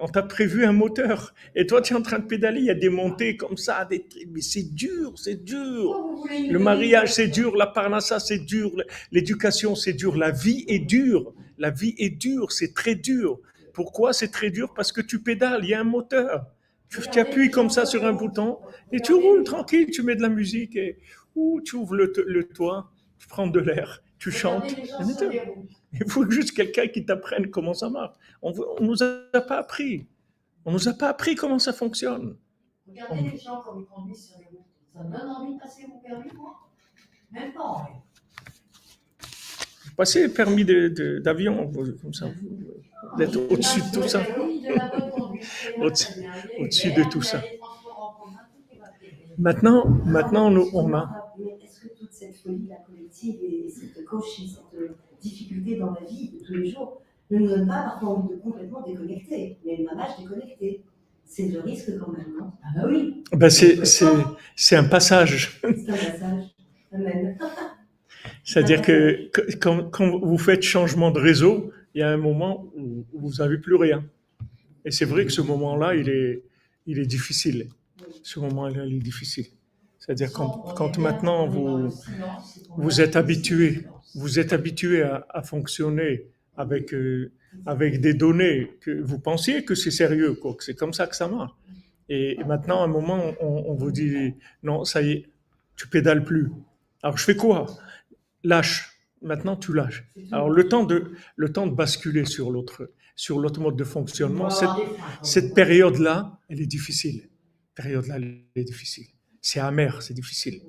On 0.00 0.06
t'a 0.06 0.22
prévu 0.22 0.64
un 0.64 0.72
moteur. 0.72 1.34
Et 1.56 1.66
toi, 1.66 1.82
tu 1.82 1.92
es 1.92 1.96
en 1.96 2.02
train 2.02 2.20
de 2.20 2.26
pédaler. 2.26 2.60
Il 2.60 2.66
y 2.66 2.70
a 2.70 2.74
des 2.74 2.88
montées 2.88 3.36
comme 3.36 3.56
ça. 3.56 3.84
Des, 3.84 4.06
trucs. 4.06 4.28
mais 4.32 4.40
c'est 4.40 4.74
dur, 4.74 5.12
c'est 5.16 5.44
dur. 5.44 6.24
Le 6.48 6.58
mariage, 6.58 7.14
c'est 7.14 7.26
dur. 7.26 7.56
La 7.56 7.66
parnassa, 7.66 8.20
c'est 8.20 8.38
dur. 8.38 8.70
L'éducation, 9.10 9.74
c'est 9.74 9.94
dur. 9.94 10.16
La 10.16 10.30
vie 10.30 10.64
est 10.68 10.78
dure. 10.78 11.34
La 11.58 11.70
vie 11.70 11.94
est 11.98 12.10
dure. 12.10 12.52
C'est 12.52 12.74
très 12.74 12.94
dur. 12.94 13.40
Pourquoi 13.72 14.12
c'est 14.12 14.28
très 14.28 14.50
dur? 14.50 14.72
Parce 14.74 14.92
que 14.92 15.00
tu 15.00 15.20
pédales. 15.20 15.64
Il 15.64 15.70
y 15.70 15.74
a 15.74 15.80
un 15.80 15.84
moteur. 15.84 16.46
Tu, 16.88 17.00
tu 17.10 17.18
appuies 17.18 17.50
comme 17.50 17.68
ça 17.68 17.84
sur 17.84 18.06
un 18.06 18.12
bouton 18.12 18.58
et 18.92 19.00
tu 19.00 19.12
roules 19.12 19.42
tranquille. 19.42 19.88
Tu 19.90 20.02
mets 20.02 20.14
de 20.16 20.22
la 20.22 20.28
musique 20.28 20.76
et 20.76 20.98
ou 21.34 21.60
tu 21.60 21.74
ouvres 21.74 21.96
le, 21.96 22.12
le 22.24 22.44
toit. 22.44 22.92
Tu 23.18 23.26
prends 23.26 23.48
de 23.48 23.58
l'air. 23.58 24.02
Tu 24.18 24.30
chantes. 24.30 24.74
Il 25.92 26.08
faut 26.10 26.28
juste 26.30 26.52
quelqu'un 26.52 26.86
qui 26.88 27.04
t'apprenne 27.04 27.48
comment 27.50 27.74
ça 27.74 27.88
marche. 27.88 28.14
On 28.42 28.50
ne 28.52 28.86
nous 28.86 29.02
a 29.02 29.40
pas 29.40 29.58
appris. 29.58 30.06
On 30.64 30.72
nous 30.72 30.88
a 30.88 30.92
pas 30.92 31.08
appris 31.08 31.34
comment 31.34 31.58
ça 31.58 31.72
fonctionne. 31.72 32.36
Regardez 32.86 33.30
les 33.30 33.38
gens 33.38 33.60
comme 33.60 33.80
ils 33.80 33.86
conduisent 33.86 34.28
sur 34.28 34.38
les 34.38 34.44
routes. 34.46 34.66
Ça 34.94 35.02
me 35.02 35.10
donne 35.10 35.28
envie 35.30 35.54
de 35.54 35.58
passer 35.60 35.86
mon 35.88 35.98
permis, 36.00 36.30
moi 36.36 36.56
Même 37.32 37.52
pas 37.52 37.60
envie. 37.62 37.92
Passez 39.96 40.22
le 40.26 40.32
permis 40.32 40.64
d'avion, 40.64 41.72
comme 42.02 42.14
ça, 42.14 42.26
vous, 42.28 43.22
êtes 43.22 43.34
au-dessus 43.34 43.80
de 43.80 43.92
tout 44.00 44.08
ça. 44.08 44.22
Au-dessus- 46.58 46.92
de 46.92 47.10
tout 47.10 47.22
ça. 47.22 47.42
Maintenant, 49.38 49.86
maintenant, 50.04 50.50
nous, 50.50 50.68
on 50.72 50.92
a. 50.94 51.32
Est-ce 51.62 51.80
que 51.80 51.88
toute 51.98 52.12
cette 52.12 52.36
folie 52.36 52.58
de 52.64 52.68
la 52.70 52.76
collective 52.76 53.36
et 53.42 53.68
cette 53.68 54.04
cauchie, 54.04 54.48
cette 54.48 54.70
difficulté 55.20 55.76
dans 55.76 55.92
la 55.92 56.00
vie 56.08 56.30
de 56.38 56.44
tous 56.44 56.54
les 56.54 56.70
jours 56.70 57.02
ne 57.30 57.38
nous 57.38 57.48
donne 57.48 57.66
pas 57.68 57.82
parfois 57.82 58.08
envie 58.10 58.34
de 58.34 58.40
complètement 58.40 58.82
déconnecter 58.82 59.58
Mais 59.66 59.76
le 59.76 59.84
mamage 59.84 60.16
déconnecté, 60.18 60.82
c'est 61.24 61.48
le 61.48 61.60
risque 61.60 61.98
quand 61.98 62.12
même, 62.12 62.32
non? 62.38 62.52
Ah 62.62 62.68
bah 62.76 62.86
oui. 62.88 63.22
Ben 63.32 63.50
c'est, 63.50 63.84
c'est, 63.84 64.06
c'est 64.56 64.76
un 64.76 64.84
passage. 64.84 65.60
C'est 65.62 65.90
un 65.90 65.92
passage. 65.92 66.44
Amen. 66.92 67.38
C'est-à-dire 68.44 68.82
que 68.82 69.28
que- 69.30 69.56
quand, 69.56 69.90
quand 69.90 70.18
vous 70.18 70.38
faites 70.38 70.62
changement 70.62 71.10
de 71.10 71.20
réseau, 71.20 71.70
il 71.94 72.00
y 72.00 72.02
a 72.02 72.10
un 72.10 72.16
moment 72.16 72.66
où 72.76 73.04
vous 73.12 73.32
n'avez 73.38 73.58
plus 73.58 73.74
rien. 73.76 74.04
Et 74.84 74.90
c'est 74.90 75.04
vrai 75.04 75.26
que 75.26 75.32
ce 75.32 75.42
moment-là, 75.42 75.94
il 75.94 76.08
est, 76.08 76.42
il 76.86 76.98
est 76.98 77.06
difficile. 77.06 77.68
Ce 78.22 78.40
moment-là, 78.40 78.84
il 78.86 78.96
est 78.96 79.00
difficile. 79.00 79.46
C'est-à-dire 80.08 80.32
quand, 80.32 80.96
maintenant 80.96 81.46
vous, 81.46 81.90
vous 82.78 83.00
êtes 83.02 83.14
habitué. 83.14 83.84
vous 84.14 84.38
êtes 84.38 84.54
habitué 84.54 85.02
à, 85.02 85.26
à 85.28 85.42
fonctionner 85.42 86.30
avec, 86.56 86.94
euh, 86.94 87.30
avec 87.66 88.00
des 88.00 88.14
données 88.14 88.78
que 88.80 89.02
vous 89.02 89.18
pensiez 89.18 89.66
que 89.66 89.74
c'est 89.74 89.90
sérieux, 89.90 90.32
quoi, 90.32 90.54
que 90.54 90.64
c'est 90.64 90.74
comme 90.74 90.94
ça 90.94 91.06
que 91.08 91.14
ça 91.14 91.28
marche. 91.28 91.52
Et 92.08 92.38
maintenant, 92.46 92.80
à 92.80 92.84
un 92.84 92.88
moment, 92.88 93.34
on, 93.42 93.64
on 93.66 93.74
vous 93.74 93.90
dit 93.90 94.32
non, 94.62 94.84
ça 94.86 95.02
y 95.02 95.10
est, 95.12 95.26
tu 95.76 95.88
pédales 95.88 96.24
plus. 96.24 96.48
Alors 97.02 97.18
je 97.18 97.24
fais 97.24 97.36
quoi? 97.36 97.66
Lâche. 98.44 98.94
Maintenant, 99.20 99.56
tu 99.56 99.74
lâches. 99.74 100.08
Alors 100.32 100.48
le 100.48 100.68
temps 100.68 100.84
de, 100.84 101.12
le 101.36 101.52
temps 101.52 101.66
de 101.66 101.74
basculer 101.74 102.24
sur 102.24 102.50
l'autre, 102.50 102.92
sur 103.14 103.40
l'autre 103.40 103.60
mode 103.60 103.76
de 103.76 103.84
fonctionnement, 103.84 104.48
cette, 104.48 104.70
cette 105.22 105.54
période-là, 105.54 106.40
elle 106.48 106.62
est 106.62 106.66
difficile. 106.66 107.28
Période-là, 107.74 108.16
elle 108.16 108.44
est 108.54 108.64
difficile. 108.64 109.04
C'est 109.40 109.60
amer, 109.60 110.02
c'est 110.02 110.14
difficile. 110.14 110.60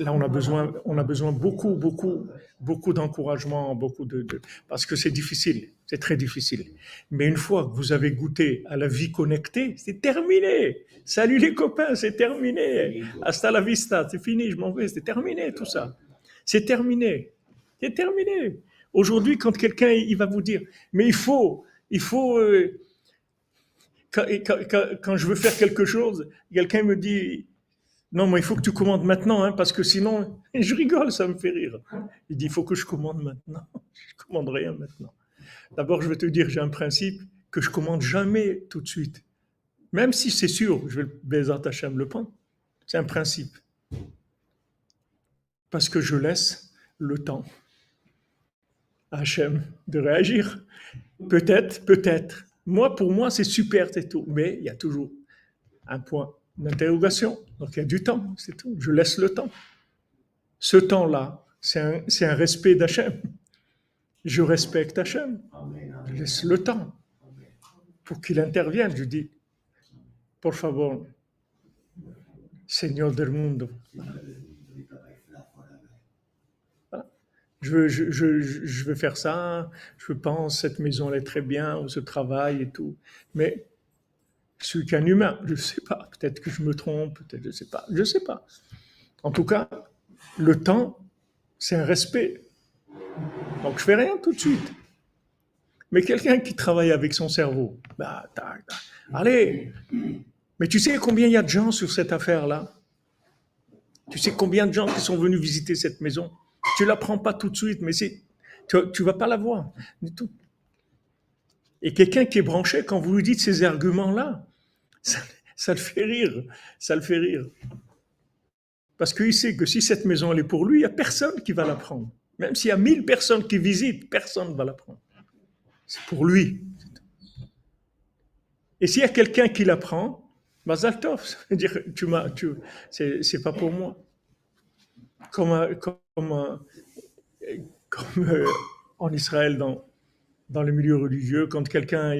Là, 0.00 0.12
on 0.12 0.20
a 0.20 0.28
besoin, 0.28 0.74
on 0.84 0.98
a 0.98 1.04
besoin 1.04 1.32
beaucoup, 1.32 1.74
beaucoup, 1.74 2.26
beaucoup 2.60 2.92
d'encouragement, 2.92 3.74
beaucoup 3.74 4.04
de, 4.04 4.26
parce 4.68 4.84
que 4.86 4.96
c'est 4.96 5.10
difficile, 5.10 5.70
c'est 5.86 5.98
très 5.98 6.16
difficile. 6.16 6.66
Mais 7.10 7.26
une 7.26 7.36
fois 7.36 7.64
que 7.68 7.76
vous 7.76 7.92
avez 7.92 8.10
goûté 8.10 8.64
à 8.66 8.76
la 8.76 8.88
vie 8.88 9.12
connectée, 9.12 9.74
c'est 9.76 10.00
terminé. 10.00 10.78
Salut 11.04 11.38
les 11.38 11.54
copains, 11.54 11.94
c'est 11.94 12.16
terminé. 12.16 13.02
Hasta 13.22 13.50
la 13.50 13.60
vista, 13.60 14.06
c'est 14.10 14.22
fini, 14.22 14.50
je 14.50 14.56
m'en 14.56 14.72
vais, 14.72 14.88
c'est 14.88 15.00
terminé 15.02 15.54
tout 15.54 15.64
ça. 15.64 15.96
C'est 16.44 16.64
terminé, 16.64 17.32
c'est 17.80 17.94
terminé. 17.94 18.60
Aujourd'hui, 18.92 19.38
quand 19.38 19.56
quelqu'un 19.56 19.90
il 19.92 20.16
va 20.16 20.26
vous 20.26 20.42
dire, 20.42 20.60
mais 20.92 21.06
il 21.06 21.14
faut, 21.14 21.64
il 21.90 22.00
faut. 22.00 22.36
euh, 22.38 22.80
quand 24.12 25.16
je 25.16 25.26
veux 25.26 25.36
faire 25.36 25.56
quelque 25.56 25.86
chose, 25.86 26.28
quelqu'un 26.52 26.82
me 26.82 26.96
dit 26.96 27.46
Non, 28.12 28.26
mais 28.26 28.40
il 28.40 28.42
faut 28.42 28.54
que 28.54 28.60
tu 28.60 28.72
commandes 28.72 29.04
maintenant, 29.04 29.42
hein, 29.42 29.52
parce 29.52 29.72
que 29.72 29.82
sinon, 29.82 30.38
je 30.54 30.74
rigole, 30.74 31.10
ça 31.10 31.26
me 31.26 31.34
fait 31.34 31.50
rire. 31.50 31.78
Il 32.28 32.36
dit 32.36 32.46
Il 32.46 32.50
faut 32.50 32.64
que 32.64 32.74
je 32.74 32.84
commande 32.84 33.22
maintenant. 33.22 33.66
Je 33.94 34.24
commande 34.24 34.48
rien 34.48 34.72
maintenant. 34.72 35.12
D'abord, 35.76 36.02
je 36.02 36.08
vais 36.08 36.16
te 36.16 36.26
dire 36.26 36.48
j'ai 36.48 36.60
un 36.60 36.68
principe 36.68 37.20
que 37.50 37.60
je 37.60 37.70
commande 37.70 38.02
jamais 38.02 38.64
tout 38.70 38.80
de 38.80 38.88
suite. 38.88 39.24
Même 39.92 40.12
si 40.12 40.30
c'est 40.30 40.48
sûr, 40.48 40.88
je 40.88 41.02
vais 41.02 41.10
baiser 41.22 41.52
Hachem 41.64 41.98
le 41.98 42.08
pain. 42.08 42.30
C'est 42.86 42.98
un 42.98 43.04
principe. 43.04 43.56
Parce 45.70 45.88
que 45.88 46.00
je 46.00 46.16
laisse 46.16 46.72
le 46.98 47.18
temps 47.18 47.44
à 49.10 49.20
Hachem 49.20 49.62
de 49.88 49.98
réagir. 49.98 50.64
Peut-être, 51.28 51.84
peut-être. 51.84 52.44
Moi, 52.66 52.94
pour 52.96 53.12
moi, 53.12 53.30
c'est 53.30 53.44
super, 53.44 53.88
c'est 53.92 54.08
tout. 54.08 54.24
Mais 54.28 54.56
il 54.58 54.64
y 54.64 54.70
a 54.70 54.74
toujours 54.74 55.10
un 55.86 56.00
point 56.00 56.34
d'interrogation. 56.56 57.38
Donc 57.58 57.76
il 57.76 57.78
y 57.78 57.82
a 57.82 57.84
du 57.84 58.02
temps, 58.02 58.34
c'est 58.36 58.56
tout. 58.56 58.76
Je 58.78 58.90
laisse 58.90 59.18
le 59.18 59.30
temps. 59.30 59.50
Ce 60.58 60.76
temps-là, 60.76 61.44
c'est 61.60 61.80
un, 61.80 62.02
un 62.28 62.34
respect 62.34 62.74
d'Hachem. 62.74 63.20
Je 64.24 64.42
respecte 64.42 64.98
Hachem. 64.98 65.40
Je 66.06 66.12
laisse 66.14 66.44
le 66.44 66.58
temps 66.58 66.94
pour 68.04 68.20
qu'il 68.20 68.38
intervienne. 68.40 68.96
Je 68.96 69.04
dis, 69.04 69.30
por 70.40 70.54
favor, 70.54 71.06
Seigneur 72.66 73.12
del 73.12 73.30
mundo. 73.30 73.68
Je 77.60 77.70
veux, 77.70 77.88
je 77.88 78.10
je 78.10 78.84
veux 78.84 78.96
faire 78.96 79.16
ça, 79.16 79.70
je 79.96 80.12
pense, 80.12 80.60
cette 80.60 80.80
maison 80.80 81.12
elle 81.12 81.20
est 81.20 81.24
très 81.24 81.42
bien, 81.42 81.78
ou 81.78 81.88
ce 81.88 82.00
travail 82.00 82.62
et 82.62 82.70
tout. 82.70 82.96
Mais 83.34 83.68
je 84.62 84.68
suis 84.68 84.86
qu'un 84.86 85.04
humain, 85.06 85.38
je 85.44 85.52
ne 85.52 85.56
sais 85.56 85.80
pas. 85.80 86.08
Peut-être 86.18 86.40
que 86.40 86.50
je 86.50 86.62
me 86.62 86.74
trompe, 86.74 87.18
peut-être 87.18 87.42
je 87.42 87.48
ne 87.48 87.52
sais 87.52 87.66
pas. 87.66 87.84
Je 87.90 87.98
ne 87.98 88.04
sais 88.04 88.20
pas. 88.20 88.46
En 89.22 89.30
tout 89.30 89.44
cas, 89.44 89.68
le 90.38 90.60
temps, 90.60 90.98
c'est 91.58 91.76
un 91.76 91.84
respect. 91.84 92.42
Donc 93.62 93.78
je 93.78 93.84
fais 93.84 93.94
rien 93.94 94.16
tout 94.22 94.32
de 94.32 94.38
suite. 94.38 94.72
Mais 95.90 96.02
quelqu'un 96.02 96.38
qui 96.38 96.54
travaille 96.54 96.90
avec 96.90 97.12
son 97.12 97.28
cerveau, 97.28 97.78
bah, 97.98 98.30
tac, 98.34 98.66
tac. 98.66 98.78
allez. 99.12 99.72
Mais 100.58 100.66
tu 100.68 100.78
sais 100.78 100.96
combien 100.96 101.26
il 101.26 101.32
y 101.32 101.36
a 101.36 101.42
de 101.42 101.48
gens 101.48 101.70
sur 101.70 101.90
cette 101.90 102.12
affaire-là? 102.12 102.72
Tu 104.10 104.18
sais 104.18 104.32
combien 104.32 104.66
de 104.66 104.72
gens 104.72 104.86
qui 104.86 105.00
sont 105.00 105.16
venus 105.16 105.40
visiter 105.40 105.74
cette 105.74 106.00
maison? 106.00 106.30
Tu 106.76 106.84
la 106.84 106.96
prends 106.96 107.18
pas 107.18 107.34
tout 107.34 107.50
de 107.50 107.56
suite, 107.56 107.80
mais 107.82 107.92
tu, 107.92 108.76
tu 108.92 109.02
vas 109.02 109.14
pas 109.14 109.26
la 109.26 109.36
voir 109.36 109.72
du 110.00 110.12
tout. 110.14 110.30
Et 111.82 111.92
quelqu'un 111.94 112.24
qui 112.24 112.38
est 112.38 112.42
branché, 112.42 112.84
quand 112.84 113.00
vous 113.00 113.14
lui 113.14 113.22
dites 113.22 113.40
ces 113.40 113.64
arguments-là, 113.64 114.46
ça, 115.02 115.74
le 115.74 115.80
fait 115.80 116.04
rire, 116.04 116.44
ça 116.78 116.94
le 116.94 117.02
fait 117.02 117.18
rire. 117.18 117.46
Parce 118.96 119.12
qu'il 119.12 119.34
sait 119.34 119.56
que 119.56 119.66
si 119.66 119.82
cette 119.82 120.04
maison 120.04 120.32
elle 120.32 120.40
est 120.40 120.44
pour 120.44 120.64
lui, 120.64 120.78
il 120.78 120.82
n'y 120.82 120.86
a 120.86 120.90
personne 120.90 121.42
qui 121.42 121.52
va 121.52 121.64
la 121.64 121.74
prendre. 121.74 122.10
Même 122.38 122.54
s'il 122.54 122.68
y 122.68 122.72
a 122.72 122.76
mille 122.76 123.04
personnes 123.04 123.46
qui 123.46 123.58
visitent, 123.58 124.08
personne 124.08 124.50
ne 124.50 124.54
va 124.54 124.64
la 124.64 124.72
prendre. 124.72 125.00
C'est 125.86 126.02
pour 126.06 126.24
lui. 126.24 126.62
Et 128.80 128.86
s'il 128.86 129.02
y 129.02 129.04
a 129.04 129.08
quelqu'un 129.08 129.48
qui 129.48 129.64
l'apprend, 129.64 130.22
Mazal 130.64 131.00
Tov, 131.00 131.24
ça 131.24 131.36
veut 131.50 131.56
dire 131.56 131.76
tu 131.94 132.06
m'as, 132.06 132.30
tu, 132.30 132.54
c'est 132.90 133.42
pas 133.42 133.52
pour 133.52 133.72
moi. 133.72 133.96
Comme, 135.30 135.76
comme, 135.78 136.60
comme 137.88 138.28
euh, 138.28 138.46
en 138.98 139.12
Israël, 139.12 139.56
dans, 139.58 139.84
dans 140.48 140.62
le 140.62 140.72
milieu 140.72 140.96
religieux, 140.96 141.46
quand 141.46 141.68
quelqu'un 141.68 142.14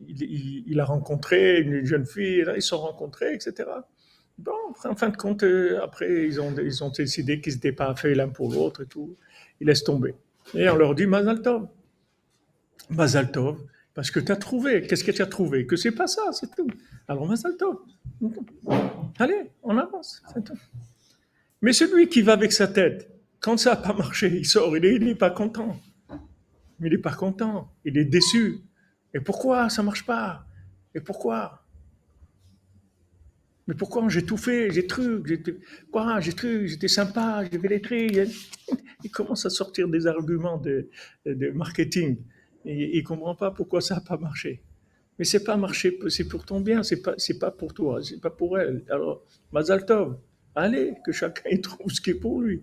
il, 0.00 0.78
a 0.80 0.84
rencontré 0.84 1.60
une 1.60 1.84
jeune 1.84 2.06
fille, 2.06 2.44
ils 2.54 2.62
se 2.62 2.68
sont 2.68 2.78
rencontrés, 2.78 3.34
etc. 3.34 3.68
Bon, 4.38 4.52
en 4.84 4.94
fin 4.94 5.08
de 5.08 5.16
compte, 5.16 5.42
euh, 5.44 5.80
après, 5.82 6.26
ils 6.26 6.40
ont, 6.40 6.54
ils 6.58 6.84
ont 6.84 6.90
décidé 6.90 7.40
qu'ils 7.40 7.54
n'étaient 7.54 7.72
pas 7.72 7.94
faits 7.94 8.16
l'un 8.16 8.28
pour 8.28 8.52
l'autre 8.52 8.82
et 8.82 8.86
tout. 8.86 9.16
Ils 9.60 9.66
laissent 9.66 9.84
tomber. 9.84 10.14
Et 10.54 10.68
on 10.68 10.76
leur 10.76 10.94
dit 10.94 11.06
Mazal 11.06 11.40
Tov. 11.42 11.68
Parce 13.94 14.10
que 14.10 14.20
tu 14.20 14.30
as 14.30 14.36
trouvé. 14.36 14.82
Qu'est-ce 14.82 15.04
que 15.04 15.10
tu 15.10 15.22
as 15.22 15.26
trouvé? 15.26 15.66
Que 15.66 15.76
c'est 15.76 15.92
pas 15.92 16.06
ça, 16.06 16.30
c'est 16.32 16.54
tout. 16.54 16.68
Alors 17.08 17.26
Mazal 17.26 17.56
Tov. 17.56 17.78
Allez, 19.18 19.50
on 19.62 19.78
avance. 19.78 20.22
Mais 21.62 21.72
celui 21.72 22.08
qui 22.08 22.20
va 22.20 22.34
avec 22.34 22.52
sa 22.52 22.68
tête, 22.68 23.10
quand 23.40 23.56
ça 23.56 23.70
n'a 23.70 23.76
pas 23.76 23.94
marché, 23.94 24.30
il 24.36 24.44
sort, 24.44 24.76
il 24.76 25.02
n'est 25.02 25.14
pas 25.14 25.30
content. 25.30 25.80
Il 26.80 26.90
n'est 26.90 26.98
pas 26.98 27.14
content, 27.14 27.72
il 27.86 27.96
est 27.96 28.04
déçu. 28.04 28.60
Et 29.16 29.20
pourquoi 29.20 29.70
ça 29.70 29.80
ne 29.80 29.86
marche 29.86 30.04
pas? 30.04 30.44
Et 30.94 31.00
pourquoi? 31.00 31.62
Mais 33.66 33.74
pourquoi 33.74 34.06
j'ai 34.10 34.24
tout 34.26 34.36
fait, 34.36 34.70
j'ai 34.70 34.86
truc, 34.86 35.26
j'ai 35.26 35.42
quoi, 35.90 36.20
j'ai 36.20 36.34
j'étais 36.66 36.86
sympa, 36.86 37.42
j'ai 37.50 37.58
fait 37.58 37.68
des 37.68 37.80
trucs. 37.80 38.28
Il 39.02 39.10
commence 39.10 39.46
à 39.46 39.50
sortir 39.50 39.88
des 39.88 40.06
arguments 40.06 40.58
de, 40.58 40.90
marketing. 41.54 42.18
Et 42.66 42.98
il 42.98 43.02
comprend 43.04 43.34
pas 43.34 43.50
pourquoi 43.50 43.80
ça 43.80 43.94
n'a 43.94 44.02
pas 44.02 44.18
marché. 44.18 44.60
Mais 45.18 45.24
c'est 45.24 45.44
pas 45.44 45.56
marché, 45.56 45.98
c'est 46.08 46.28
pour 46.28 46.44
ton 46.44 46.60
bien, 46.60 46.82
c'est 46.82 47.00
pas, 47.00 47.14
c'est 47.16 47.38
pas 47.38 47.50
pour 47.50 47.72
toi, 47.72 48.02
c'est 48.02 48.20
pas 48.20 48.30
pour 48.30 48.58
elle. 48.58 48.84
Alors, 48.90 49.24
Mazal 49.50 49.86
Tov, 49.86 50.18
allez, 50.54 50.92
que 51.06 51.12
chacun 51.12 51.56
trouve 51.62 51.90
ce 51.90 52.02
qui 52.02 52.10
est 52.10 52.20
pour 52.20 52.42
lui 52.42 52.62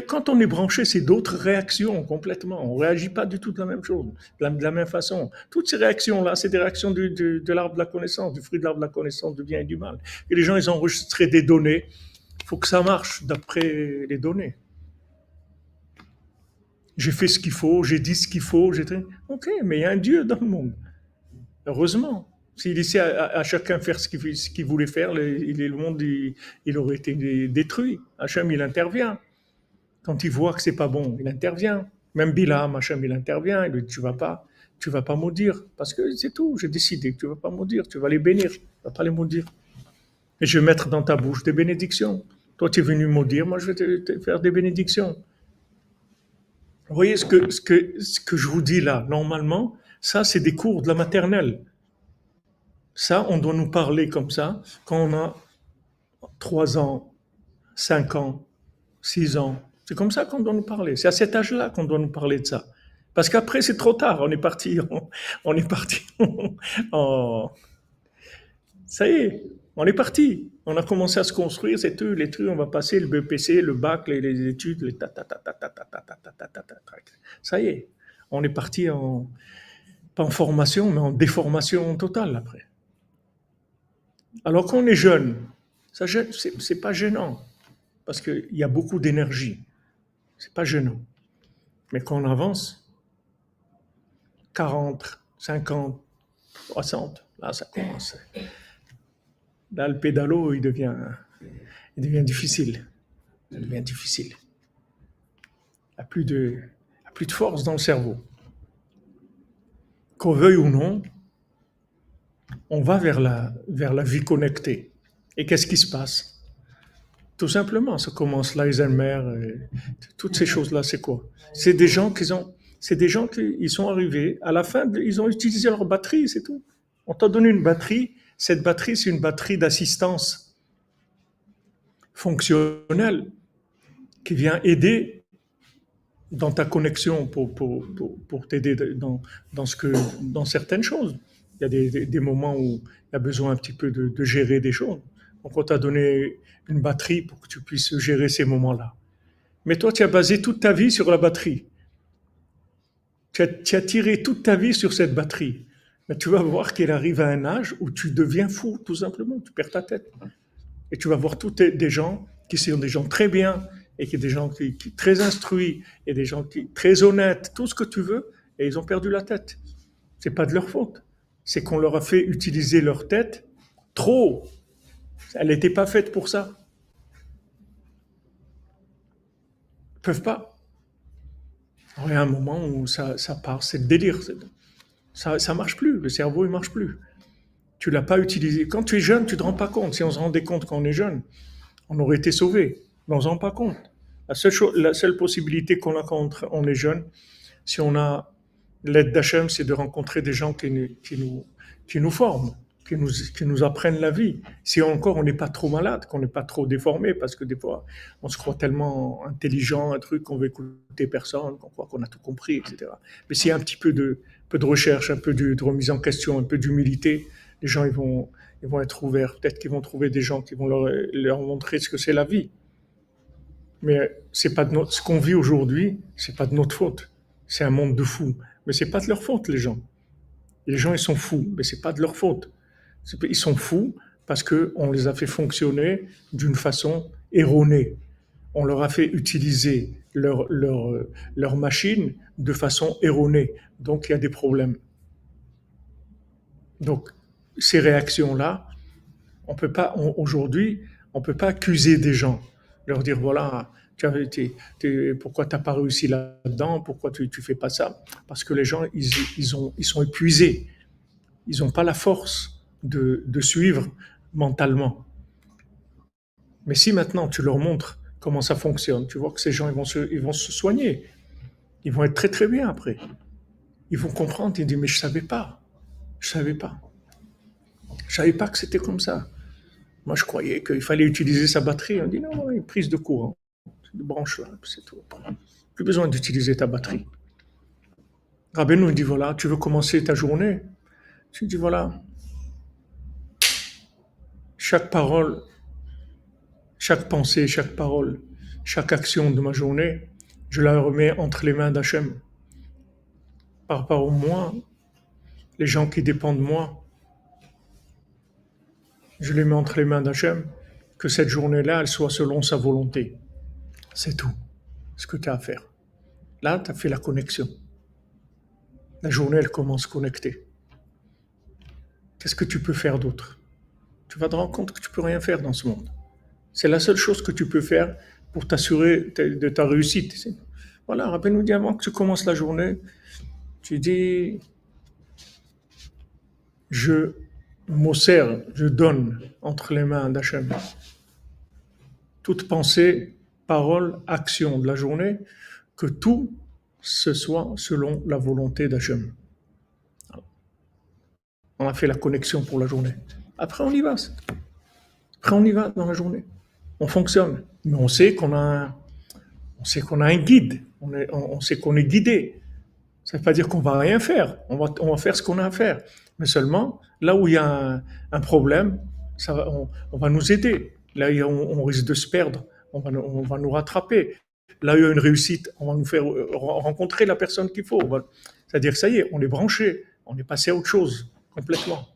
quand 0.00 0.28
on 0.28 0.40
est 0.40 0.46
branché, 0.46 0.84
c'est 0.84 1.00
d'autres 1.00 1.36
réactions 1.36 2.02
complètement. 2.02 2.64
On 2.64 2.76
ne 2.76 2.80
réagit 2.80 3.08
pas 3.08 3.26
du 3.26 3.38
tout 3.38 3.52
de 3.52 3.58
la 3.58 3.66
même 3.66 3.84
chose, 3.84 4.06
de 4.40 4.62
la, 4.62 4.70
même 4.70 4.86
façon. 4.86 5.30
Toutes 5.50 5.68
ces 5.68 5.76
réactions-là, 5.76 6.34
c'est 6.34 6.48
des 6.48 6.58
réactions 6.58 6.90
de 6.90 7.52
l'arbre 7.52 7.74
de 7.74 7.78
la 7.78 7.86
connaissance, 7.86 8.32
du 8.32 8.40
fruit 8.40 8.58
de 8.58 8.64
l'arbre 8.64 8.80
de 8.80 8.84
la 8.84 8.90
connaissance 8.90 9.36
du 9.36 9.44
bien 9.44 9.60
et 9.60 9.64
du 9.64 9.76
mal. 9.76 9.98
Et 10.30 10.34
les 10.34 10.42
gens, 10.42 10.56
ils 10.56 10.68
ont 10.70 10.74
enregistré 10.74 11.26
des 11.26 11.42
données. 11.42 11.86
Il 12.40 12.46
faut 12.46 12.56
que 12.56 12.68
ça 12.68 12.82
marche 12.82 13.24
d'après 13.24 14.06
les 14.08 14.18
données. 14.18 14.56
J'ai 16.96 17.12
fait 17.12 17.28
ce 17.28 17.38
qu'il 17.38 17.52
faut, 17.52 17.82
j'ai 17.82 17.98
dit 17.98 18.14
ce 18.14 18.26
qu'il 18.26 18.40
faut. 18.40 18.72
J'ai 18.72 18.84
Ok, 19.28 19.48
mais 19.64 19.78
il 19.78 19.80
y 19.82 19.84
a 19.84 19.90
un 19.90 19.96
Dieu 19.96 20.24
dans 20.24 20.38
le 20.40 20.46
monde. 20.46 20.72
Heureusement. 21.66 22.28
S'il 22.58 22.72
laissait 22.72 23.00
à, 23.00 23.42
chacun 23.42 23.78
faire 23.80 24.00
ce 24.00 24.08
qu'il 24.08 24.64
voulait 24.64 24.86
faire, 24.86 25.12
le, 25.12 25.68
monde, 25.76 26.00
il, 26.00 26.34
il, 26.64 26.78
aurait 26.78 26.96
été 26.96 27.14
détruit. 27.48 28.00
Hachem, 28.18 28.50
il 28.50 28.62
intervient. 28.62 29.18
Quand 30.06 30.22
il 30.22 30.30
voit 30.30 30.54
que 30.54 30.62
c'est 30.62 30.76
pas 30.76 30.86
bon, 30.86 31.16
il 31.18 31.26
intervient. 31.26 31.84
Même 32.14 32.30
Bilam, 32.30 32.76
Hachem, 32.76 33.04
il 33.04 33.10
intervient. 33.10 33.66
Il 33.66 33.72
lui 33.72 33.82
dit 33.82 33.88
Tu 33.88 34.00
vas 34.00 34.12
pas, 34.12 34.46
tu 34.78 34.88
vas 34.88 35.02
pas 35.02 35.16
maudire. 35.16 35.64
Parce 35.76 35.92
que 35.92 36.14
c'est 36.14 36.30
tout, 36.32 36.56
j'ai 36.58 36.68
décidé 36.68 37.12
que 37.12 37.18
tu 37.18 37.26
vas 37.26 37.34
pas 37.34 37.50
maudire. 37.50 37.88
Tu 37.88 37.98
vas 37.98 38.08
les 38.08 38.20
bénir. 38.20 38.52
Tu 38.52 38.60
vas 38.84 38.92
pas 38.92 39.02
les 39.02 39.10
maudire. 39.10 39.46
Et 40.40 40.46
je 40.46 40.60
vais 40.60 40.64
mettre 40.64 40.88
dans 40.88 41.02
ta 41.02 41.16
bouche 41.16 41.42
des 41.42 41.52
bénédictions. 41.52 42.24
Toi, 42.56 42.70
tu 42.70 42.78
es 42.78 42.82
venu 42.84 43.08
maudire, 43.08 43.46
moi, 43.46 43.58
je 43.58 43.66
vais 43.66 43.74
te, 43.74 44.18
faire 44.20 44.40
des 44.40 44.52
bénédictions. 44.52 45.16
Vous 46.88 46.94
voyez 46.94 47.16
ce 47.16 47.24
que, 47.24 47.50
ce, 47.50 47.60
que, 47.60 48.00
ce 48.00 48.20
que 48.20 48.36
je 48.36 48.46
vous 48.46 48.62
dis 48.62 48.80
là, 48.80 49.04
normalement, 49.10 49.76
ça, 50.00 50.22
c'est 50.22 50.40
des 50.40 50.54
cours 50.54 50.82
de 50.82 50.88
la 50.88 50.94
maternelle. 50.94 51.64
Ça, 52.94 53.26
on 53.28 53.38
doit 53.38 53.54
nous 53.54 53.70
parler 53.72 54.08
comme 54.08 54.30
ça 54.30 54.62
quand 54.84 54.98
on 54.98 55.12
a 55.14 55.36
3 56.38 56.78
ans, 56.78 57.12
5 57.74 58.14
ans, 58.14 58.46
6 59.02 59.36
ans, 59.36 59.60
c'est 59.86 59.94
comme 59.94 60.10
ça 60.10 60.24
qu'on 60.24 60.40
doit 60.40 60.52
nous 60.52 60.62
parler. 60.62 60.96
C'est 60.96 61.08
à 61.08 61.12
cet 61.12 61.34
âge-là 61.34 61.70
qu'on 61.70 61.84
doit 61.84 61.98
nous 61.98 62.10
parler 62.10 62.40
de 62.40 62.46
ça. 62.46 62.66
Parce 63.14 63.28
qu'après, 63.28 63.62
c'est 63.62 63.76
trop 63.76 63.94
tard. 63.94 64.18
On 64.20 64.30
est 64.30 64.36
parti, 64.36 64.78
on, 65.44 65.54
est 65.54 65.66
parti 65.66 66.04
Ça 68.86 69.08
y 69.08 69.12
est, 69.12 69.44
on 69.76 69.86
est 69.86 69.92
parti. 69.92 70.52
On 70.66 70.76
a 70.76 70.82
commencé 70.82 71.20
à 71.20 71.24
se 71.24 71.32
construire, 71.32 71.78
c'est 71.78 71.94
tout, 71.94 72.12
les 72.14 72.30
trucs, 72.30 72.48
on 72.48 72.56
va 72.56 72.66
passer 72.66 72.98
le 72.98 73.06
BPC, 73.06 73.62
le 73.62 73.74
bac, 73.74 74.08
les, 74.08 74.48
études, 74.48 74.82
les 74.82 74.96
ta 74.96 75.06
ta 75.06 75.22
ta 75.22 75.36
ta 75.36 75.52
ta 75.52 75.70
ta 75.70 75.84
ta 75.88 76.62
ta 76.62 76.74
Ça 77.40 77.60
y 77.60 77.66
est, 77.68 77.88
on 78.32 78.42
est 78.42 78.48
parti 78.48 78.90
en, 78.90 79.30
pas 80.16 80.24
en 80.24 80.30
formation, 80.30 80.90
mais 80.90 80.98
en 80.98 81.12
déformation 81.12 81.96
totale 81.96 82.34
après. 82.34 82.66
Alors 84.44 84.66
qu'on 84.66 84.84
est 84.86 84.96
jeune, 84.96 85.36
ça 85.92 86.06
c'est 86.08 86.80
pas 86.80 86.92
gênant, 86.92 87.40
parce 88.04 88.20
qu'il 88.20 88.48
y 88.50 88.64
a 88.64 88.68
beaucoup 88.68 88.98
d'énergie. 88.98 89.65
C'est 90.38 90.52
pas 90.52 90.64
gênant. 90.64 91.00
Mais 91.92 92.00
quand 92.00 92.20
on 92.20 92.30
avance, 92.30 92.88
40, 94.54 95.20
50, 95.38 96.00
60, 96.72 97.24
là, 97.38 97.52
ça 97.52 97.66
commence. 97.72 98.16
Là, 99.72 99.88
le 99.88 99.98
pédalo, 99.98 100.54
il 100.54 100.60
devient, 100.60 100.94
il 101.96 102.02
devient 102.02 102.24
difficile. 102.24 102.86
Il 103.50 103.60
devient 103.60 103.82
difficile. 103.82 104.34
Il 105.92 105.98
n'y 105.98 106.02
a, 106.02 106.04
plus 106.04 106.24
de, 106.24 106.62
a 107.04 107.10
plus 107.10 107.26
de 107.26 107.32
force 107.32 107.64
dans 107.64 107.72
le 107.72 107.78
cerveau. 107.78 108.16
Qu'on 110.18 110.32
veuille 110.32 110.56
ou 110.56 110.68
non, 110.68 111.02
on 112.70 112.82
va 112.82 112.98
vers 112.98 113.20
la, 113.20 113.52
vers 113.68 113.94
la 113.94 114.02
vie 114.02 114.24
connectée. 114.24 114.92
Et 115.36 115.46
qu'est-ce 115.46 115.66
qui 115.66 115.76
se 115.76 115.90
passe? 115.90 116.35
Tout 117.36 117.48
simplement, 117.48 117.98
ça 117.98 118.10
commence 118.10 118.54
l'Eisenmer, 118.54 119.20
toutes 120.16 120.36
ces 120.36 120.46
choses-là, 120.46 120.82
c'est 120.82 121.00
quoi? 121.00 121.28
C'est 121.52 121.74
des 121.74 121.88
gens 121.88 122.10
qui 122.10 122.32
ont, 122.32 122.54
c'est 122.80 122.96
des 122.96 123.08
gens 123.08 123.26
qui 123.26 123.56
ils 123.58 123.70
sont 123.70 123.88
arrivés 123.88 124.38
à 124.42 124.52
la 124.52 124.64
fin, 124.64 124.84
ils 124.94 125.20
ont 125.20 125.28
utilisé 125.28 125.68
leur 125.68 125.84
batterie, 125.84 126.28
c'est 126.28 126.42
tout. 126.42 126.62
On 127.06 127.14
t'a 127.14 127.28
donné 127.28 127.50
une 127.50 127.62
batterie. 127.62 128.12
Cette 128.38 128.62
batterie, 128.62 128.96
c'est 128.96 129.10
une 129.10 129.20
batterie 129.20 129.58
d'assistance 129.58 130.56
fonctionnelle 132.12 133.30
qui 134.24 134.34
vient 134.34 134.60
aider 134.64 135.24
dans 136.32 136.50
ta 136.50 136.64
connexion 136.64 137.26
pour, 137.26 137.54
pour, 137.54 137.86
pour, 138.28 138.48
t'aider 138.48 138.74
dans, 138.74 139.22
dans, 139.52 139.66
ce 139.66 139.76
que, 139.76 139.92
dans 140.22 140.44
certaines 140.44 140.82
choses. 140.82 141.16
Il 141.54 141.62
y 141.62 141.64
a 141.64 141.68
des, 141.68 142.06
des, 142.06 142.20
moments 142.20 142.56
où 142.56 142.82
il 142.82 143.12
y 143.12 143.16
a 143.16 143.18
besoin 143.18 143.52
un 143.52 143.56
petit 143.56 143.72
peu 143.72 143.90
de, 143.90 144.08
de 144.08 144.24
gérer 144.24 144.60
des 144.60 144.72
choses. 144.72 145.00
Donc 145.46 145.56
on 145.56 145.62
t'a 145.62 145.78
donné 145.78 146.40
une 146.66 146.80
batterie 146.80 147.22
pour 147.22 147.38
que 147.38 147.46
tu 147.46 147.60
puisses 147.60 147.96
gérer 147.98 148.28
ces 148.28 148.44
moments-là. 148.44 148.96
Mais 149.64 149.76
toi, 149.76 149.92
tu 149.92 150.02
as 150.02 150.08
basé 150.08 150.42
toute 150.42 150.58
ta 150.58 150.72
vie 150.72 150.90
sur 150.90 151.08
la 151.08 151.18
batterie. 151.18 151.66
Tu 153.32 153.42
as, 153.42 153.80
tiré 153.82 154.24
toute 154.24 154.42
ta 154.42 154.56
vie 154.56 154.74
sur 154.74 154.92
cette 154.92 155.14
batterie. 155.14 155.68
Mais 156.08 156.18
tu 156.18 156.30
vas 156.30 156.42
voir 156.42 156.74
qu'elle 156.74 156.90
arrive 156.90 157.20
à 157.20 157.28
un 157.28 157.44
âge 157.44 157.76
où 157.78 157.92
tu 157.92 158.10
deviens 158.10 158.48
fou, 158.48 158.80
tout 158.84 158.96
simplement. 158.96 159.38
Tu 159.38 159.52
perds 159.52 159.70
ta 159.70 159.82
tête. 159.82 160.10
Et 160.90 160.96
tu 160.96 161.06
vas 161.06 161.14
voir 161.14 161.36
des 161.36 161.90
gens 161.90 162.26
qui 162.48 162.58
sont 162.58 162.78
des 162.78 162.88
gens 162.88 163.04
très 163.04 163.28
bien 163.28 163.68
et 164.00 164.08
qui 164.08 164.18
des 164.18 164.30
gens 164.30 164.50
très 164.96 165.20
instruits 165.20 165.84
et 166.08 166.14
des 166.14 166.24
gens 166.24 166.44
très 166.74 167.04
honnêtes, 167.04 167.52
tout 167.54 167.68
ce 167.68 167.74
que 167.76 167.84
tu 167.84 168.00
veux, 168.00 168.32
et 168.58 168.66
ils 168.66 168.80
ont 168.80 168.84
perdu 168.84 169.10
la 169.10 169.22
tête. 169.22 169.58
C'est 170.18 170.30
pas 170.30 170.44
de 170.44 170.54
leur 170.54 170.68
faute. 170.68 171.04
C'est 171.44 171.62
qu'on 171.62 171.78
leur 171.78 171.94
a 171.94 172.00
fait 172.00 172.20
utiliser 172.20 172.80
leur 172.80 173.06
tête 173.06 173.46
trop 173.94 174.48
elle 175.34 175.48
n'était 175.48 175.70
pas 175.70 175.86
faite 175.86 176.12
pour 176.12 176.28
ça. 176.28 176.50
Ils 179.96 180.00
peuvent 180.00 180.22
pas. 180.22 180.56
il 182.04 182.12
y 182.12 182.12
a 182.12 182.22
un 182.22 182.26
moment 182.26 182.66
où 182.66 182.86
ça, 182.86 183.16
part, 183.42 183.62
c'est 183.62 183.78
le 183.78 183.86
délire. 183.86 184.18
Ça 185.12 185.36
ne 185.36 185.52
marche 185.54 185.76
plus, 185.76 185.98
le 185.98 186.08
cerveau 186.08 186.44
ne 186.44 186.50
marche 186.50 186.70
plus. 186.70 186.98
Tu 187.78 187.90
l'as 187.90 188.02
pas 188.02 188.18
utilisé. 188.18 188.68
Quand 188.68 188.82
tu 188.82 188.96
es 188.96 189.00
jeune, 189.00 189.26
tu 189.26 189.34
ne 189.34 189.38
te 189.38 189.42
rends 189.42 189.52
pas 189.52 189.68
compte. 189.68 189.94
Si 189.94 190.02
on 190.02 190.10
se 190.10 190.18
rendait 190.18 190.44
compte 190.44 190.64
quand 190.64 190.78
on 190.78 190.84
est 190.84 190.92
jeune, 190.92 191.22
on 191.88 191.98
aurait 191.98 192.16
été 192.16 192.32
sauvé. 192.32 192.82
On 193.08 193.16
ne 193.16 193.20
se 193.20 193.28
rend 193.28 193.38
pas 193.38 193.50
compte. 193.50 193.76
La 194.28 194.34
seule, 194.34 194.52
la 194.74 194.94
seule 194.94 195.16
possibilité 195.16 195.78
qu'on 195.78 195.96
a 195.98 196.02
quand 196.02 196.30
on 196.50 196.64
est 196.64 196.74
jeune, 196.74 197.04
si 197.64 197.80
on 197.80 197.94
a 197.96 198.32
l'aide 198.84 199.12
d'Hachem, 199.12 199.48
c'est 199.48 199.64
de 199.64 199.72
rencontrer 199.72 200.22
des 200.22 200.32
gens 200.32 200.52
qui 200.52 200.96
qui 201.02 201.18
nous, 201.18 201.44
qui 201.86 202.00
nous 202.00 202.10
forment 202.10 202.56
qui 202.86 203.44
nous, 203.44 203.64
apprennent 203.64 204.00
la 204.00 204.10
vie. 204.10 204.40
Si 204.64 204.80
encore 204.82 205.16
on 205.16 205.22
n'est 205.22 205.32
pas 205.32 205.48
trop 205.48 205.68
malade, 205.68 206.06
qu'on 206.06 206.18
n'est 206.18 206.26
pas 206.26 206.42
trop 206.42 206.66
déformé, 206.66 207.14
parce 207.14 207.34
que 207.34 207.44
des 207.44 207.56
fois 207.56 207.84
on 208.22 208.28
se 208.28 208.38
croit 208.38 208.54
tellement 208.54 209.26
intelligent, 209.26 209.92
un 209.92 209.98
truc 209.98 210.22
qu'on 210.22 210.38
veut 210.38 210.48
écouter 210.48 211.06
personne, 211.06 211.58
qu'on 211.58 211.68
croit 211.68 211.86
qu'on 211.86 212.02
a 212.02 212.06
tout 212.06 212.18
compris, 212.18 212.56
etc. 212.56 212.90
Mais 213.28 213.34
s'il 213.34 213.48
y 213.48 213.52
a 213.52 213.56
un 213.56 213.60
petit 213.60 213.76
peu 213.76 213.92
de, 213.92 214.20
recherche, 214.62 215.10
un 215.10 215.16
peu 215.16 215.34
de, 215.34 215.62
remise 215.62 215.90
en 215.90 215.98
question, 215.98 216.38
un 216.38 216.44
peu 216.44 216.58
d'humilité, 216.58 217.26
les 217.62 217.68
gens 217.68 217.84
ils 217.84 217.92
vont, 217.92 218.30
être 218.82 219.04
ouverts. 219.04 219.36
Peut-être 219.40 219.58
qu'ils 219.58 219.70
vont 219.70 219.80
trouver 219.80 220.10
des 220.10 220.22
gens 220.22 220.42
qui 220.42 220.54
vont 220.54 220.66
leur, 220.66 221.40
montrer 221.40 221.78
ce 221.78 221.88
que 221.88 221.96
c'est 221.96 222.12
la 222.12 222.24
vie. 222.24 222.50
Mais 223.82 224.10
c'est 224.32 224.54
pas 224.54 224.68
ce 224.88 225.02
qu'on 225.02 225.18
vit 225.18 225.34
aujourd'hui, 225.34 226.00
c'est 226.16 226.36
pas 226.36 226.46
de 226.46 226.54
notre 226.54 226.74
faute. 226.74 227.10
C'est 227.46 227.64
un 227.64 227.70
monde 227.70 227.94
de 227.94 228.02
fous. 228.02 228.34
Mais 228.66 228.72
c'est 228.72 228.90
pas 228.90 229.00
de 229.00 229.06
leur 229.06 229.22
faute, 229.22 229.48
les 229.48 229.58
gens. 229.58 229.78
Les 230.66 230.76
gens, 230.76 230.92
ils 230.92 230.98
sont 230.98 231.14
fous, 231.14 231.46
mais 231.56 231.62
c'est 231.62 231.80
pas 231.80 231.92
de 231.92 232.00
leur 232.00 232.16
faute. 232.16 232.50
Ils 233.22 233.36
sont 233.36 233.56
fous 233.56 233.94
parce 234.26 234.42
qu'on 234.42 234.90
les 234.90 235.06
a 235.06 235.14
fait 235.14 235.26
fonctionner 235.26 236.08
d'une 236.32 236.54
façon 236.54 237.10
erronée. 237.32 237.96
On 238.54 238.64
leur 238.64 238.82
a 238.82 238.88
fait 238.88 239.06
utiliser 239.06 239.92
leur, 240.14 241.56
machine 241.56 242.14
de 242.38 242.52
façon 242.52 242.96
erronée. 243.02 243.52
Donc, 243.78 244.06
il 244.08 244.12
y 244.12 244.14
a 244.14 244.18
des 244.18 244.28
problèmes. 244.28 244.76
Donc, 246.80 247.10
ces 247.58 247.78
réactions-là, 247.78 248.66
on 249.46 249.54
peut 249.54 249.72
pas, 249.72 249.94
aujourd'hui, 250.16 250.80
on 251.14 251.20
peut 251.20 251.36
pas 251.36 251.48
accuser 251.48 251.96
des 251.96 252.12
gens, 252.12 252.42
leur 252.86 253.02
dire 253.02 253.18
voilà, 253.18 253.70
tu 253.96 254.06
as, 254.06 254.12
pourquoi 255.20 255.46
tu 255.46 255.56
n'as 255.56 255.62
pas 255.62 255.72
réussi 255.72 256.08
là-dedans, 256.08 256.80
pourquoi 256.80 257.10
tu 257.10 257.22
ne 257.22 257.42
fais 257.42 257.54
pas 257.54 257.70
ça? 257.70 258.02
Parce 258.26 258.44
que 258.44 258.52
les 258.52 258.64
gens, 258.64 258.82
ils, 258.92 259.08
ils 259.38 259.84
sont 259.84 260.02
épuisés, 260.02 260.66
ils 261.46 261.60
n'ont 261.60 261.70
pas 261.70 261.84
la 261.84 261.94
force 261.94 262.55
de, 262.88 263.40
suivre 263.40 263.88
mentalement. 264.34 265.04
Mais 266.66 266.74
si 266.74 266.92
maintenant 266.92 267.28
tu 267.28 267.42
leur 267.42 267.58
montres 267.58 267.98
comment 268.20 268.40
ça 268.40 268.56
fonctionne, 268.56 269.06
tu 269.06 269.18
vois 269.18 269.32
que 269.32 269.40
ces 269.40 269.52
gens 269.52 269.68
ils 269.68 269.74
vont 269.74 269.84
se, 269.84 270.12
ils 270.12 270.20
vont 270.20 270.32
se 270.32 270.52
soigner, 270.52 271.04
ils 271.84 271.92
vont 271.92 272.04
être 272.04 272.14
très 272.14 272.28
très 272.28 272.48
bien 272.48 272.68
après. 272.68 272.96
Ils 273.90 273.98
vont 273.98 274.10
comprendre, 274.10 274.58
ils 274.58 274.66
disent 274.66 274.78
mais 274.78 274.88
je 274.88 274.98
savais 274.98 275.22
pas, 275.22 275.62
je 276.18 276.28
savais 276.28 276.54
pas, 276.54 276.80
je 278.08 278.14
savais 278.14 278.32
pas 278.32 278.48
que 278.48 278.58
c'était 278.58 278.78
comme 278.78 279.00
ça. 279.00 279.28
Moi 280.06 280.16
je 280.16 280.24
croyais 280.24 280.62
qu'il 280.62 280.80
fallait 280.80 281.04
utiliser 281.04 281.46
sa 281.46 281.60
batterie. 281.60 282.00
On 282.00 282.06
dit 282.06 282.20
non, 282.20 282.50
une 282.50 282.64
prise 282.64 282.88
de 282.88 282.96
courant, 282.96 283.36
de 283.94 284.02
branche 284.02 284.40
là, 284.40 284.48
c'est 284.64 284.84
tout. 284.84 284.98
Plus 285.74 285.84
besoin 285.84 286.08
d'utiliser 286.08 286.56
ta 286.56 286.66
batterie. 286.66 287.06
Rabbi 288.54 288.76
nous 288.76 288.90
dit 288.90 289.02
voilà, 289.02 289.34
tu 289.34 289.48
veux 289.48 289.58
commencer 289.58 290.02
ta 290.02 290.14
journée, 290.14 290.62
tu 291.30 291.46
dis 291.46 291.56
voilà, 291.56 292.02
chaque 294.68 294.90
parole, 294.90 295.44
chaque 296.76 297.08
pensée, 297.08 297.46
chaque 297.46 297.76
parole, 297.76 298.20
chaque 298.64 298.92
action 298.92 299.30
de 299.30 299.40
ma 299.40 299.52
journée, 299.52 300.10
je 300.50 300.60
la 300.60 300.80
remets 300.80 301.12
entre 301.12 301.46
les 301.46 301.52
mains 301.52 301.70
d'Hachem. 301.70 302.18
Par 303.68 303.78
rapport 303.82 304.08
à 304.08 304.10
moi, 304.10 304.52
les 305.60 305.68
gens 305.68 305.88
qui 305.88 306.02
dépendent 306.02 306.38
de 306.38 306.42
moi, 306.42 306.84
je 309.20 309.32
les 309.34 309.44
mets 309.44 309.54
entre 309.54 309.78
les 309.78 309.84
mains 309.84 310.02
d'Hachem, 310.02 310.44
que 310.98 311.06
cette 311.06 311.28
journée-là, 311.28 311.82
elle 311.82 311.86
soit 311.86 312.10
selon 312.10 312.42
sa 312.42 312.56
volonté. 312.56 313.16
C'est 313.94 314.16
tout 314.16 314.34
ce 314.96 315.06
que 315.06 315.16
tu 315.16 315.28
as 315.28 315.34
à 315.34 315.38
faire. 315.38 315.62
Là, 316.42 316.58
tu 316.58 316.72
as 316.72 316.74
fait 316.74 316.88
la 316.88 316.98
connexion. 316.98 317.48
La 319.04 319.10
journée, 319.10 319.36
elle 319.36 319.50
commence 319.50 319.86
connectée. 319.86 320.44
Qu'est-ce 322.18 322.34
que 322.34 322.44
tu 322.44 322.60
peux 322.60 322.72
faire 322.72 322.98
d'autre? 322.98 323.38
Tu 324.08 324.18
vas 324.18 324.28
te 324.28 324.36
rendre 324.36 324.52
compte 324.52 324.72
que 324.72 324.80
tu 324.80 324.90
peux 324.90 325.02
rien 325.02 325.20
faire 325.20 325.40
dans 325.40 325.52
ce 325.52 325.66
monde. 325.66 325.88
C'est 326.52 326.68
la 326.68 326.80
seule 326.80 326.96
chose 326.96 327.22
que 327.22 327.32
tu 327.32 327.48
peux 327.48 327.60
faire 327.60 327.96
pour 328.32 328.46
t'assurer 328.46 329.12
de 329.16 329.48
ta 329.48 329.66
réussite. 329.66 330.28
Voilà, 330.86 331.08
rappelle-nous 331.08 331.50
avant 331.52 331.74
que 331.74 331.82
tu 331.82 331.90
commences 331.90 332.24
la 332.24 332.34
journée, 332.34 332.78
tu 333.62 333.78
dis, 333.78 334.40
je 336.70 337.12
m'ossère, 337.68 338.40
je 338.54 338.66
donne 338.66 339.18
entre 339.42 339.74
les 339.74 339.84
mains 339.84 340.08
d'Hachem 340.10 340.52
toute 342.26 342.48
pensée, 342.48 343.14
parole, 343.46 344.00
action 344.08 344.58
de 344.58 344.66
la 344.66 344.74
journée, 344.74 345.18
que 345.76 345.86
tout 345.86 346.34
ce 346.80 347.14
soit 347.14 347.54
selon 347.56 348.02
la 348.04 348.16
volonté 348.16 348.66
d'Hachem. 348.68 349.12
On 351.60 351.68
a 351.68 351.72
fait 351.72 351.86
la 351.86 351.94
connexion 351.94 352.42
pour 352.42 352.58
la 352.58 352.66
journée. 352.66 352.94
Après, 353.38 353.64
on 353.64 353.70
y 353.70 353.80
va. 353.80 353.94
Après, 355.18 355.34
on 355.34 355.44
y 355.44 355.52
va 355.52 355.70
dans 355.70 355.86
la 355.86 355.92
journée. 355.92 356.24
On 356.80 356.86
fonctionne. 356.86 357.42
Mais 357.64 357.74
on 357.74 357.88
sait 357.88 358.14
qu'on 358.14 358.34
a, 358.34 358.76
on 359.60 359.64
sait 359.64 359.80
qu'on 359.80 360.00
a 360.00 360.06
un 360.06 360.16
guide. 360.16 360.62
On, 360.80 360.92
on, 361.12 361.40
sait 361.40 361.58
qu'on 361.58 361.76
est 361.76 361.84
guidé. 361.84 362.40
Ça 363.04 363.16
ne 363.16 363.20
veut 363.20 363.24
pas 363.24 363.32
dire 363.32 363.48
qu'on 363.48 363.60
va 363.60 363.78
rien 363.78 363.98
faire. 363.98 364.36
On 364.48 364.56
va, 364.56 364.66
on 364.80 364.90
va 364.90 364.96
faire 364.96 365.16
ce 365.16 365.22
qu'on 365.22 365.38
a 365.38 365.46
à 365.46 365.50
faire. 365.50 365.80
Mais 366.18 366.26
seulement, 366.26 366.80
là 367.00 367.16
où 367.16 367.28
il 367.28 367.34
y 367.34 367.36
a 367.36 367.82
un, 368.12 368.20
problème, 368.20 368.80
ça 369.16 369.32
va, 369.32 369.48
on, 369.50 369.96
va 369.96 370.08
nous 370.08 370.32
aider. 370.32 370.74
Là, 370.94 371.08
on, 371.26 371.58
on 371.58 371.64
risque 371.64 371.86
de 371.86 371.94
se 371.94 372.08
perdre. 372.08 372.44
On 372.72 372.80
va, 372.80 372.90
on 372.90 373.22
va 373.22 373.38
nous 373.38 373.50
rattraper. 373.50 374.16
Là 374.62 374.74
où 374.74 374.76
il 374.76 374.82
y 374.82 374.86
a 374.86 374.92
une 374.92 374.98
réussite, 374.98 375.50
on 375.58 375.66
va 375.66 375.74
nous 375.74 375.84
faire 375.84 376.04
rencontrer 376.32 377.06
la 377.06 377.16
personne 377.16 377.50
qu'il 377.50 377.64
faut. 377.64 377.80
C'est-à-dire, 378.46 378.76
ça 378.76 378.88
y 378.88 378.98
est, 378.98 379.08
on 379.12 379.20
est 379.20 379.28
branché. 379.28 379.84
On 380.06 380.16
est 380.16 380.24
passé 380.24 380.50
à 380.50 380.54
autre 380.54 380.68
chose, 380.68 381.10
complètement. 381.34 381.88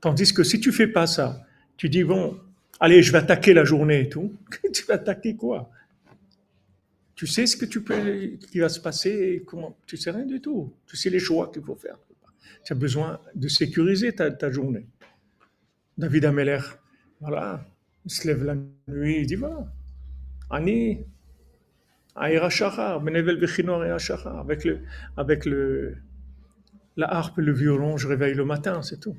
Tandis 0.00 0.32
que 0.32 0.42
si 0.42 0.60
tu 0.60 0.72
fais 0.72 0.86
pas 0.86 1.06
ça, 1.06 1.46
tu 1.76 1.88
dis, 1.88 2.04
bon, 2.04 2.38
allez, 2.78 3.02
je 3.02 3.12
vais 3.12 3.18
attaquer 3.18 3.54
la 3.54 3.64
journée 3.64 4.02
et 4.02 4.08
tout. 4.08 4.34
tu 4.72 4.84
vas 4.86 4.94
attaquer 4.94 5.36
quoi? 5.36 5.70
Tu 7.14 7.26
sais 7.26 7.46
ce 7.46 7.56
que 7.56 7.66
tu 7.66 7.82
peux, 7.82 8.38
qui 8.50 8.60
va 8.60 8.70
se 8.70 8.80
passer 8.80 9.42
comment 9.46 9.76
Tu 9.86 9.98
sais 9.98 10.10
rien 10.10 10.24
du 10.24 10.40
tout. 10.40 10.72
Tu 10.86 10.96
sais 10.96 11.10
les 11.10 11.18
choix 11.18 11.50
qu'il 11.52 11.62
faut 11.62 11.76
faire. 11.76 11.98
Tu 12.64 12.72
as 12.72 12.76
besoin 12.76 13.20
de 13.34 13.48
sécuriser 13.48 14.12
ta, 14.12 14.50
journée. 14.50 14.86
David 15.98 16.24
Ameller, 16.24 16.60
voilà, 17.20 17.66
il 18.06 18.10
se 18.10 18.26
lève 18.26 18.44
la 18.44 18.56
nuit, 18.88 19.20
il 19.20 19.26
dit, 19.26 19.34
voilà, 19.34 19.70
Ani, 20.48 21.04
avec 22.16 22.40
le, 24.64 24.80
avec 25.16 25.44
le, 25.44 25.96
la 26.96 27.12
harpe 27.12 27.38
et 27.38 27.42
le 27.42 27.52
violon, 27.52 27.96
je 27.96 28.08
réveille 28.08 28.34
le 28.34 28.44
matin, 28.44 28.82
c'est 28.82 28.98
tout. 28.98 29.16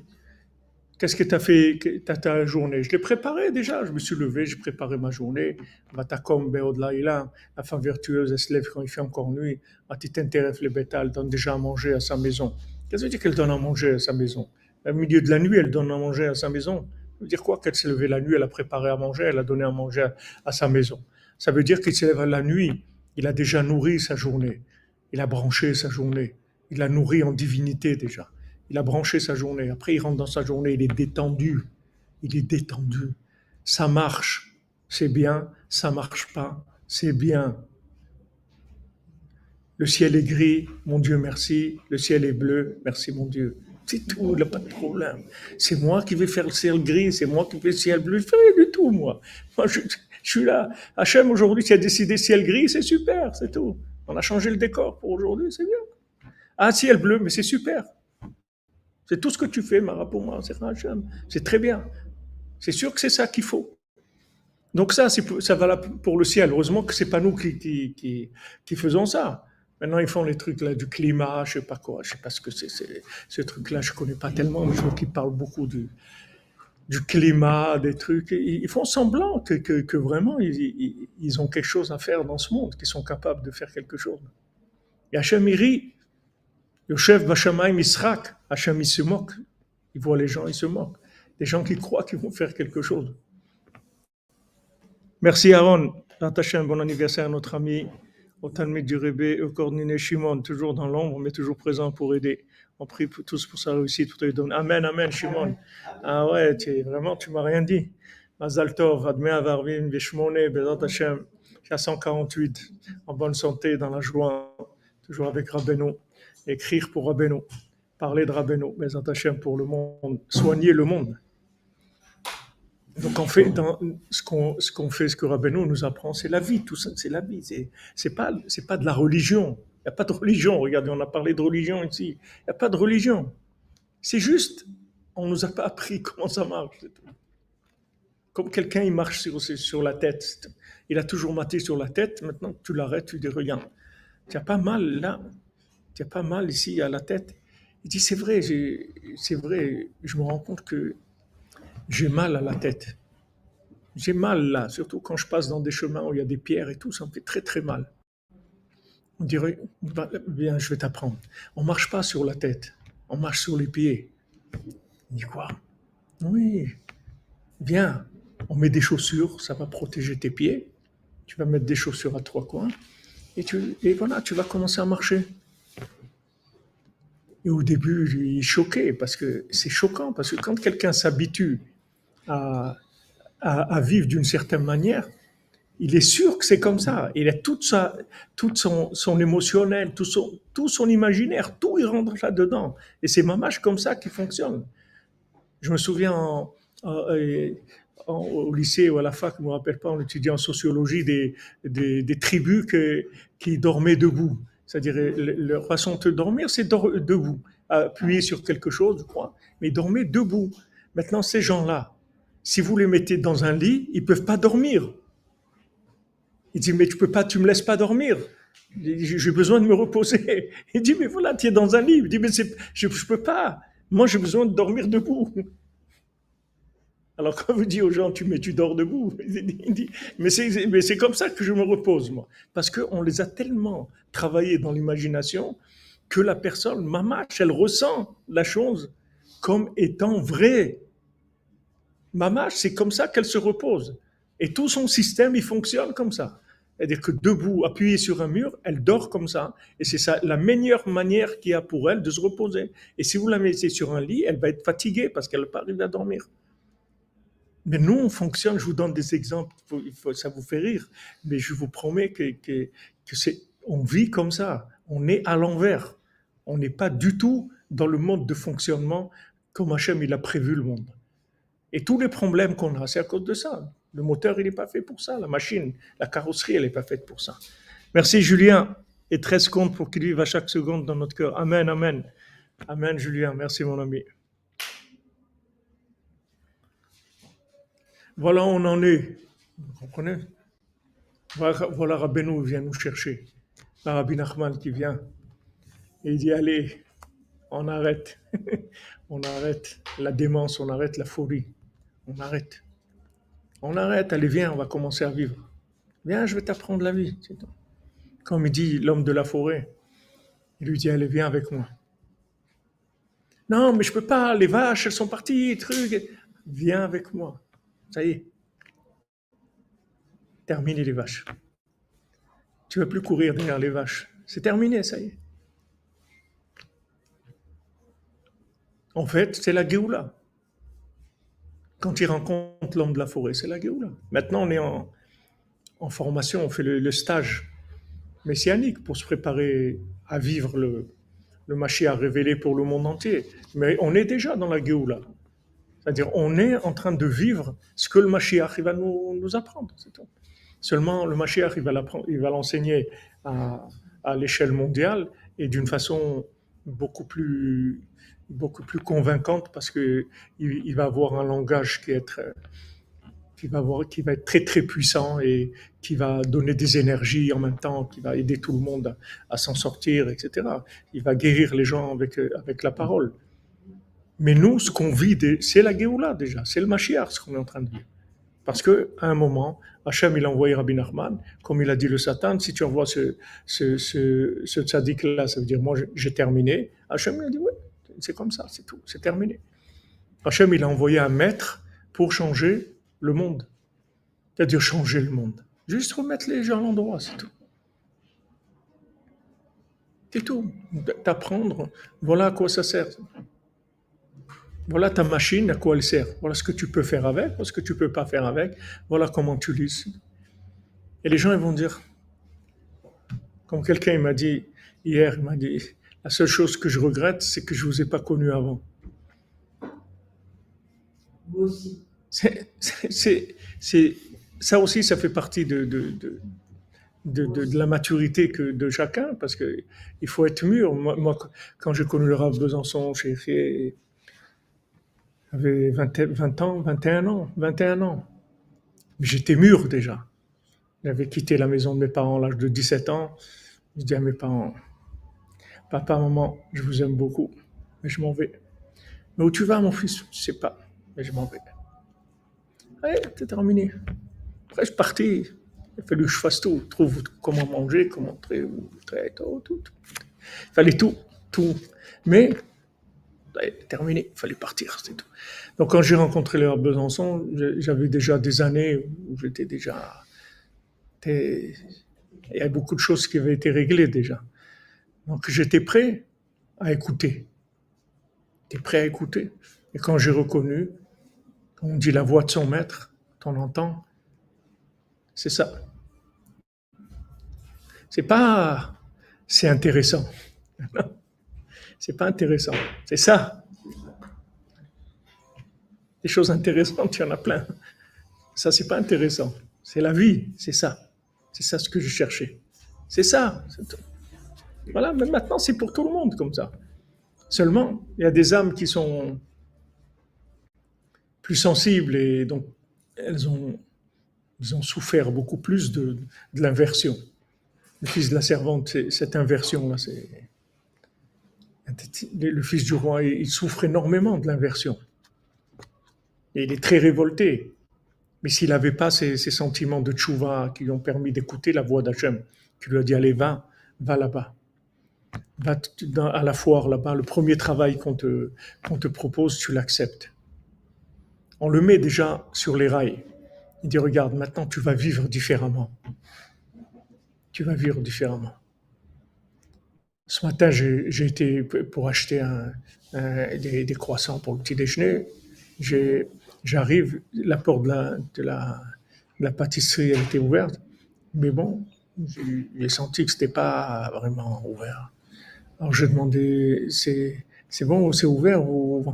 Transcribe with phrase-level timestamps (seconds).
[0.98, 2.82] Qu'est-ce que tu as fait ta, ta journée?
[2.82, 3.84] Je l'ai préparé déjà.
[3.84, 5.56] Je me suis levé, j'ai préparé ma journée.
[5.92, 9.58] Vatakom Beodlaïla, la femme vertueuse, elle se lève quand il fait encore nuit.
[9.88, 12.54] Atitenteref le bétal donne déjà à manger à sa maison.
[12.88, 14.48] Qu'est-ce que dire qu'elle donne à manger à sa maison?
[14.86, 16.88] Au milieu de la nuit, elle donne à manger à sa maison.
[17.18, 19.38] Ça veut dire quoi Qu'elle s'est levée la nuit, elle a préparé à manger, elle
[19.38, 20.08] a donné à manger
[20.44, 21.02] à, sa maison?
[21.38, 22.84] Ça veut dire qu'il se lève la nuit,
[23.16, 24.62] il a déjà nourri sa journée.
[25.12, 26.36] Il a branché sa journée.
[26.70, 28.31] Il a nourri en divinité déjà
[28.72, 29.68] il a branché sa journée.
[29.68, 31.64] Après, il rentre dans sa journée, il est détendu.
[32.22, 33.12] Il est détendu.
[33.64, 34.56] Ça marche,
[34.88, 35.48] c'est bien.
[35.68, 37.54] Ça marche pas, c'est bien.
[39.76, 41.78] Le ciel est gris, mon Dieu, merci.
[41.90, 43.58] Le ciel est bleu, merci, mon Dieu.
[43.84, 45.22] C'est tout, il n'y a pas de problème.
[45.58, 48.18] C'est moi qui vais faire le ciel gris, c'est moi qui fais le ciel bleu.
[48.18, 49.20] Je fais rien du tout, moi.
[49.58, 49.80] Moi, je,
[50.22, 50.70] suis là.
[50.96, 53.76] Hachem, aujourd'hui, tu as décidé ciel gris, c'est super, c'est tout.
[54.06, 56.30] On a changé le décor pour aujourd'hui, c'est bien.
[56.56, 57.84] Ah, ciel bleu, mais c'est super.
[59.12, 60.40] C'est tout ce que tu fais, Mara, pour moi,
[61.28, 61.84] c'est très bien.
[62.58, 63.78] C'est sûr que c'est ça qu'il faut.
[64.72, 66.48] Donc ça, ça va pour le ciel.
[66.48, 68.30] Heureusement que c'est pas nous qui,
[68.74, 69.44] faisons ça.
[69.82, 72.30] Maintenant, ils font les trucs là du climat, je sais pas quoi, je sais pas
[72.30, 72.68] ce que c'est.
[73.28, 75.90] Ce truc-là, je connais pas tellement, mais je vois qu'ils parlent beaucoup du,
[77.06, 78.30] climat, des trucs.
[78.30, 82.86] Ils font semblant que, vraiment, ils, ont quelque chose à faire dans ce monde, qu'ils
[82.86, 84.20] sont capables de faire quelque chose.
[85.12, 85.46] Et Hachem.
[86.88, 89.32] Le chef Bachamaï Misrak, Hachem, il se moque.
[89.94, 90.96] Il voit les gens, il se moque.
[91.38, 93.14] Des gens qui croient qu'ils vont faire quelque chose.
[95.20, 95.92] Merci Aaron.
[96.20, 97.86] Hachem, bon anniversaire à notre ami,
[98.42, 102.44] au Talmud du Rébé, au coordonné Shimon, toujours dans l'ombre, mais toujours présent pour aider.
[102.78, 104.54] On prie tous pour sa réussite, pour te donner.
[104.54, 105.56] Amen, amen, Shimon.
[106.02, 107.90] Ah ouais, tu, vraiment, tu m'as rien dit.
[108.40, 111.24] Mazal Tov, Adme Avarvim, Vishmone, Bezat Hashem,
[111.74, 112.72] 148,
[113.06, 114.56] en bonne santé, dans la joie,
[115.02, 115.92] toujours avec Rabbeinu.
[116.46, 117.40] Écrire pour Rabbeinu,
[117.98, 121.18] parler de Rabbeinu, mais Hachem pour le monde, soigner le monde.
[123.00, 123.78] Donc on fait dans
[124.10, 126.90] ce qu'on ce qu'on fait, ce que Rabbeinu nous apprend, c'est la vie, tout ça,
[126.96, 127.42] c'est la vie.
[127.42, 129.58] C'est c'est pas c'est pas de la religion.
[129.78, 130.60] Il n'y a pas de religion.
[130.60, 132.18] Regardez, on a parlé de religion ici.
[132.40, 133.32] Il n'y a pas de religion.
[134.00, 134.66] C'est juste,
[135.16, 136.78] on nous a pas appris comment ça marche.
[138.32, 140.48] Comme quelqu'un il marche sur sur la tête,
[140.88, 142.20] il a toujours maté sur la tête.
[142.22, 143.64] Maintenant tu l'arrêtes, tu dis regarde,
[144.28, 145.20] tu as pas mal là,
[145.94, 147.34] tu as pas mal ici à la tête.
[147.84, 149.88] Il dit c'est vrai, c'est vrai.
[150.02, 150.94] Je me rends compte que
[151.88, 152.96] j'ai mal à la tête.
[153.94, 156.38] J'ai mal là, surtout quand je passe dans des chemins où il y a des
[156.38, 157.92] pierres et tout, ça me fait très très mal.
[159.20, 159.58] On dirait,
[160.28, 161.18] bien, je vais t'apprendre.
[161.56, 162.72] On marche pas sur la tête,
[163.08, 164.10] on marche sur les pieds.
[165.10, 165.48] Il dit quoi?
[166.22, 166.68] Oui,
[167.60, 168.06] viens,
[168.48, 170.68] on met des chaussures, ça va protéger tes pieds.
[171.26, 172.68] Tu vas mettre des chaussures à trois coins
[173.36, 175.26] et, tu, et voilà, tu vas commencer à marcher.
[177.44, 181.60] Et au début, il choqué parce que c'est choquant, parce que quand quelqu'un s'habitue
[182.28, 182.76] à,
[183.40, 185.08] à, vivre d'une certaine manière,
[185.80, 187.10] il est sûr que c'est comme ça.
[187.16, 187.96] Il a toute, sa,
[188.36, 192.76] toute son, son émotionnel, tout son, tout son imaginaire, tout il rentre là-dedans.
[193.02, 194.64] Et c'est mamage comme ça qui fonctionne.
[195.60, 196.46] Je me souviens
[198.06, 201.04] au lycée ou à la fac, je ne me rappelle pas, on étudiait en sociologie
[201.04, 203.04] des, des, des tribus que,
[203.40, 204.38] qui dormaient debout.
[204.72, 210.06] C'est-à-dire, leur façon de dormir, c'est debout, appuyer sur quelque chose, je crois, mais dormir
[210.08, 210.50] debout.
[210.94, 211.92] Maintenant, ces gens-là,
[212.42, 214.94] si vous les mettez dans un lit, ils peuvent pas dormir.
[216.54, 218.16] Il dit, mais tu peux pas, tu me laisses pas dormir.
[218.80, 220.48] J'ai besoin de me reposer.
[220.72, 221.98] Il dit, mais voilà, tu es dans un lit.
[221.98, 223.60] Il dit, mais je, ne peux pas.
[223.90, 225.34] Moi, j'ai besoin de dormir debout.
[227.22, 229.14] Alors quand vous dites aux gens, tu, mais tu dors debout,
[230.18, 232.26] mais c'est comme ça que je me repose, moi.
[232.52, 235.56] Parce qu'on les a tellement travaillés dans l'imagination
[236.08, 238.92] que la personne, mamache, elle ressent la chose
[239.40, 240.80] comme étant vraie.
[242.12, 243.96] Mamache, c'est comme ça qu'elle se repose.
[244.40, 246.40] Et tout son système, il fonctionne comme ça.
[246.76, 249.54] C'est-à-dire que debout, appuyée sur un mur, elle dort comme ça.
[249.78, 252.72] Et c'est ça la meilleure manière qu'il y a pour elle de se reposer.
[252.98, 255.46] Et si vous la mettez sur un lit, elle va être fatiguée parce qu'elle va
[255.46, 256.28] pas à dormir.
[257.64, 259.54] Mais nous, on fonctionne, je vous donne des exemples,
[260.14, 260.88] ça vous fait rire,
[261.24, 262.70] mais je vous promets que, que,
[263.12, 265.96] c'est, on vit comme ça, on est à l'envers.
[266.46, 269.10] On n'est pas du tout dans le mode de fonctionnement
[269.52, 270.90] comme Hachem il a prévu le monde.
[271.72, 273.72] Et tous les problèmes qu'on a, c'est à cause de ça.
[273.94, 275.18] Le moteur, il n'est pas fait pour ça.
[275.18, 277.38] La machine, la carrosserie, elle n'est pas faite pour ça.
[277.94, 278.76] Merci Julien.
[279.10, 281.38] Et 13 comptes pour qu'il vive à chaque seconde dans notre cœur.
[281.38, 282.02] Amen, amen.
[282.66, 283.34] Amen Julien.
[283.34, 284.02] Merci mon ami.
[288.16, 289.16] Voilà, on en est.
[289.58, 290.16] Vous comprenez?
[291.36, 293.24] Voilà, Rabbeinu vient nous chercher.
[293.84, 295.00] La Rabbi Nachman qui vient.
[296.04, 296.84] Et il dit, allez,
[297.50, 298.18] on arrête.
[299.10, 301.46] on arrête la démence, on arrête la folie.
[302.06, 302.62] On arrête.
[303.62, 305.36] On arrête, allez, viens, on va commencer à vivre.
[306.04, 307.16] Viens, je vais t'apprendre la vie.
[308.24, 309.72] Comme il dit l'homme de la forêt,
[310.60, 311.68] il lui dit, allez, viens avec moi.
[313.48, 315.94] Non, mais je peux pas, les vaches, elles sont parties, truc.
[316.46, 317.40] Viens avec moi.
[317.92, 318.24] Ça y est.
[320.46, 321.24] Terminé les vaches.
[322.68, 324.08] Tu ne vas plus courir derrière les vaches.
[324.26, 325.18] C'est terminé, ça y est.
[328.94, 330.18] En fait, c'est la Géoula.
[331.80, 333.90] Quand il rencontre l'homme de la forêt, c'est la Géoula.
[334.10, 334.88] Maintenant, on est en,
[335.90, 337.50] formation, on fait le, stage
[338.24, 340.94] messianique pour se préparer à vivre le,
[341.46, 343.26] le à révélé pour le monde entier.
[343.54, 345.00] Mais on est déjà dans la Géoula.
[345.82, 349.74] C'est-à-dire, on est en train de vivre ce que le Mashiach va nous, apprendre.
[350.60, 351.62] Seulement, le Mashiach, il
[352.20, 352.88] va l'enseigner
[353.24, 353.68] à,
[354.16, 355.08] l'échelle mondiale
[355.38, 356.24] et d'une façon
[356.66, 357.82] beaucoup plus,
[358.84, 360.06] convaincante parce que
[360.38, 361.92] il, va avoir un langage qui,
[363.48, 368.00] va être très très puissant et qui va donner des énergies en même temps, qui
[368.00, 368.96] va aider tout le monde
[369.30, 370.46] à, s'en sortir, etc.
[370.92, 373.12] Il va guérir les gens avec la parole.
[374.22, 377.38] Mais nous, ce qu'on vit, c'est la Géoula déjà, c'est le Mashiach, ce qu'on est
[377.38, 377.84] en train de vivre.
[378.44, 381.98] Parce qu'à un moment, Hachem, il a envoyé Rabbi Nachman, comme il a dit le
[381.98, 383.16] Satan, si tu envoies ce,
[383.46, 386.70] ce, ce, ce tzaddik-là, ça veut dire, moi, j'ai terminé.
[386.88, 387.50] Hachem, il a dit, oui,
[387.98, 389.40] c'est comme ça, c'est tout, c'est terminé.
[390.24, 393.48] Hachem, il a envoyé un maître pour changer le monde.
[394.36, 395.44] C'est-à-dire changer le monde.
[395.66, 397.30] Juste remettre les gens à l'endroit, c'est tout.
[400.12, 400.48] C'est tout.
[401.02, 401.70] T'apprendre,
[402.00, 402.86] voilà à quoi ça sert.
[404.68, 406.06] Voilà ta machine, à quoi elle sert.
[406.20, 408.56] Voilà ce que tu peux faire avec, voilà ce que tu peux pas faire avec.
[408.88, 410.00] Voilà comment tu l'utilises.
[411.04, 411.80] Et les gens, ils vont dire,
[413.46, 414.44] comme quelqu'un m'a dit
[414.84, 415.60] hier, il m'a dit,
[416.04, 418.60] La seule chose que je regrette, c'est que je vous ai pas connu avant.
[421.28, 421.82] Moi aussi.
[422.10, 422.48] C'est,
[424.40, 426.20] ça aussi, ça fait partie de, de, de,
[427.04, 429.58] de, de- de la maturité que, de chacun, parce que
[430.02, 430.74] il faut être mûr.
[430.74, 431.16] Moi, moi,
[431.58, 433.74] quand j'ai connu le Rav Besançon, j'ai fait,
[435.32, 438.06] j'avais 20, 20 ans, 21 ans, 21 ans.
[439.00, 440.06] J'étais mûr déjà.
[440.84, 443.16] J'avais quitté la maison de mes parents à l'âge de 17 ans.
[443.76, 444.54] Je dis à mes parents,
[445.70, 447.30] papa, maman, je vous aime beaucoup,
[447.82, 448.32] mais je m'en vais.
[449.16, 450.04] Mais où tu vas, mon fils?
[450.10, 450.58] Je sais pas,
[450.96, 451.38] mais je m'en vais.
[452.82, 453.72] Ouais, c'est terminé.
[454.50, 455.26] Après, je suis parti.
[455.78, 456.62] Il fallu que je fasse tout.
[456.68, 458.46] Trouve comment manger, comment traiter,
[459.16, 459.62] tout, tout.
[460.24, 460.94] Il fallait tout,
[461.30, 461.54] tout.
[462.04, 462.30] Mais,
[463.68, 464.10] terminé.
[464.14, 465.06] Il fallait partir, c'est tout.
[465.58, 467.28] Donc, quand j'ai rencontré les Besançon,
[467.58, 468.76] j'avais déjà des années
[469.08, 470.02] où j'étais déjà.
[471.06, 471.54] Il
[472.32, 474.22] y a beaucoup de choses qui avaient été réglées déjà.
[475.06, 476.04] Donc, j'étais prêt
[476.60, 477.26] à écouter.
[478.50, 479.32] J'étais prêt à écouter.
[479.74, 480.70] Et quand j'ai reconnu,
[481.62, 482.92] on dit la voix de son maître,
[483.24, 483.84] on entend,
[485.14, 485.52] c'est ça.
[487.88, 488.74] C'est pas,
[489.26, 490.04] c'est intéressant.
[491.84, 492.52] C'est pas intéressant.
[492.84, 493.44] C'est ça.
[496.00, 497.44] Des choses intéressantes, il y en a plein.
[498.36, 499.34] Ça, c'est pas intéressant.
[499.64, 500.92] C'est la vie, c'est ça.
[501.32, 502.38] C'est ça ce que je cherchais.
[502.88, 503.44] C'est ça.
[504.70, 506.52] Voilà, mais maintenant, c'est pour tout le monde comme ça.
[507.28, 509.18] Seulement, il y a des âmes qui sont
[511.20, 512.46] plus sensibles et donc
[512.94, 513.58] elles ont,
[514.40, 515.98] souffert beaucoup plus de,
[516.32, 516.96] de l'inversion.
[517.80, 520.28] Le fils de la servante, cette inversion-là, c'est.
[522.20, 524.78] Le fils du roi, il souffre énormément de l'inversion.
[526.34, 527.54] Et il est très révolté.
[528.22, 531.82] Mais s'il n'avait pas ces, sentiments de tchouva qui lui ont permis d'écouter la voix
[531.82, 532.22] d'Hachem,
[532.60, 533.48] qui lui a dit Allez, va,
[533.80, 534.34] va là-bas.
[535.38, 535.60] Va
[536.12, 536.94] à la foire là-bas.
[536.94, 538.32] Le premier travail qu'on te,
[538.66, 540.12] qu'on te propose, tu l'acceptes.
[541.40, 543.02] On le met déjà sur les rails.
[543.64, 545.70] Il dit Regarde, maintenant tu vas vivre différemment.
[547.32, 548.34] Tu vas vivre différemment.
[550.14, 552.52] Ce matin, j'ai été pour acheter un-
[552.92, 555.06] un- des, des croissants pour le petit déjeuner.
[556.44, 558.60] J'arrive, la porte de la, de, la,
[559.18, 560.60] de la pâtisserie elle était ouverte,
[561.14, 561.62] mais bon,
[562.04, 564.92] j'ai senti que c'était pas vraiment ouvert.
[565.60, 567.24] Alors j'ai demandé, c'est
[567.62, 568.84] bon, c'est ouvert ou...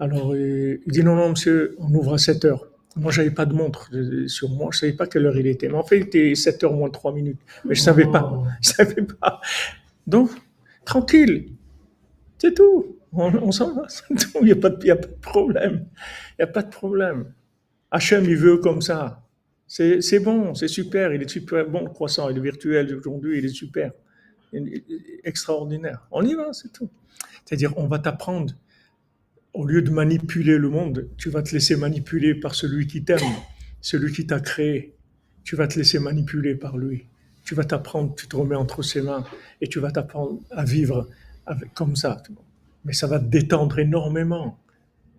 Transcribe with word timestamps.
Alors 0.00 0.32
euh, 0.34 0.80
il 0.86 0.92
dit 0.92 1.02
non, 1.04 1.14
non, 1.16 1.30
monsieur, 1.30 1.76
on 1.78 1.92
ouvre 1.94 2.14
à 2.14 2.18
7 2.18 2.44
heures. 2.46 2.66
Moi, 2.96 3.12
j'avais 3.12 3.30
pas 3.30 3.44
de 3.46 3.52
montre 3.54 3.90
de- 3.92 4.26
sur 4.28 4.48
moi, 4.50 4.68
je 4.72 4.78
savais 4.78 4.92
pas 4.94 5.06
quelle 5.06 5.26
heure 5.26 5.36
il 5.38 5.46
était. 5.46 5.68
Mais 5.68 5.74
en 5.74 5.84
fait, 5.84 5.98
il 5.98 6.02
était 6.04 6.34
7 6.34 6.62
heures 6.64 6.72
moins 6.72 6.90
3 6.90 7.12
minutes. 7.12 7.40
Mais 7.64 7.74
je 7.74 7.82
savais 7.82 8.06
pas, 8.06 8.42
je 8.62 8.70
savais 8.70 9.02
pas. 9.02 9.40
Donc, 10.06 10.30
tranquille, 10.84 11.50
c'est 12.38 12.54
tout. 12.54 12.96
On, 13.12 13.52
s'en 13.52 13.74
va, 13.74 13.84
c'est 13.88 14.14
tout. 14.14 14.38
Il 14.40 14.46
n'y 14.46 14.52
a, 14.52 14.56
pas 14.56 14.70
de- 14.70 14.82
il 14.82 14.88
y 14.88 14.90
a 14.90 14.96
pas 14.96 15.06
de 15.06 15.20
problème. 15.20 15.86
Il 16.38 16.42
a 16.42 16.46
pas 16.46 16.62
de 16.62 16.70
problème. 16.70 17.32
Hachem, 17.90 18.24
il 18.24 18.36
veut 18.36 18.58
comme 18.58 18.82
ça. 18.82 19.24
C'est 19.66 20.18
bon, 20.20 20.54
c'est 20.54 20.68
super. 20.68 21.12
Il 21.14 21.22
est 21.22 21.28
super 21.28 21.68
bon, 21.68 21.84
le 21.84 21.90
croissant. 21.90 22.28
Il 22.28 22.36
est 22.36 22.40
virtuel 22.40 22.94
aujourd'hui, 22.94 23.38
il 23.38 23.44
est 23.44 23.48
super. 23.48 23.92
Extraordinaire. 25.24 26.06
On 26.10 26.24
y 26.24 26.34
va, 26.34 26.52
c'est 26.52 26.72
tout. 26.72 26.90
C'est-à-dire, 27.44 27.72
on 27.76 27.86
va 27.86 27.98
t'apprendre, 27.98 28.52
au 29.52 29.64
lieu 29.66 29.82
de 29.82 29.90
manipuler 29.90 30.58
le 30.58 30.68
monde, 30.68 31.08
tu 31.16 31.30
vas 31.30 31.42
te 31.42 31.52
laisser 31.52 31.76
manipuler 31.76 32.34
par 32.34 32.54
celui 32.54 32.86
qui 32.86 33.04
t'aime, 33.04 33.20
celui 33.80 34.12
qui 34.12 34.26
t'a 34.26 34.40
créé. 34.40 34.96
Tu 35.44 35.56
vas 35.56 35.68
te 35.68 35.78
laisser 35.78 35.98
manipuler 35.98 36.54
par 36.54 36.76
lui. 36.78 37.06
Tu 37.44 37.54
vas 37.54 37.64
t'apprendre, 37.64 38.14
tu 38.16 38.26
te 38.26 38.36
remets 38.36 38.56
entre 38.56 38.82
ses 38.82 39.02
mains 39.02 39.24
et 39.60 39.68
tu 39.68 39.78
vas 39.80 39.90
t'apprendre 39.90 40.40
à 40.50 40.64
vivre 40.64 41.08
avec- 41.46 41.72
comme 41.74 41.96
ça. 41.96 42.22
Mais 42.84 42.92
ça 42.92 43.06
va 43.06 43.18
te 43.18 43.24
détendre 43.26 43.78
énormément. 43.78 44.58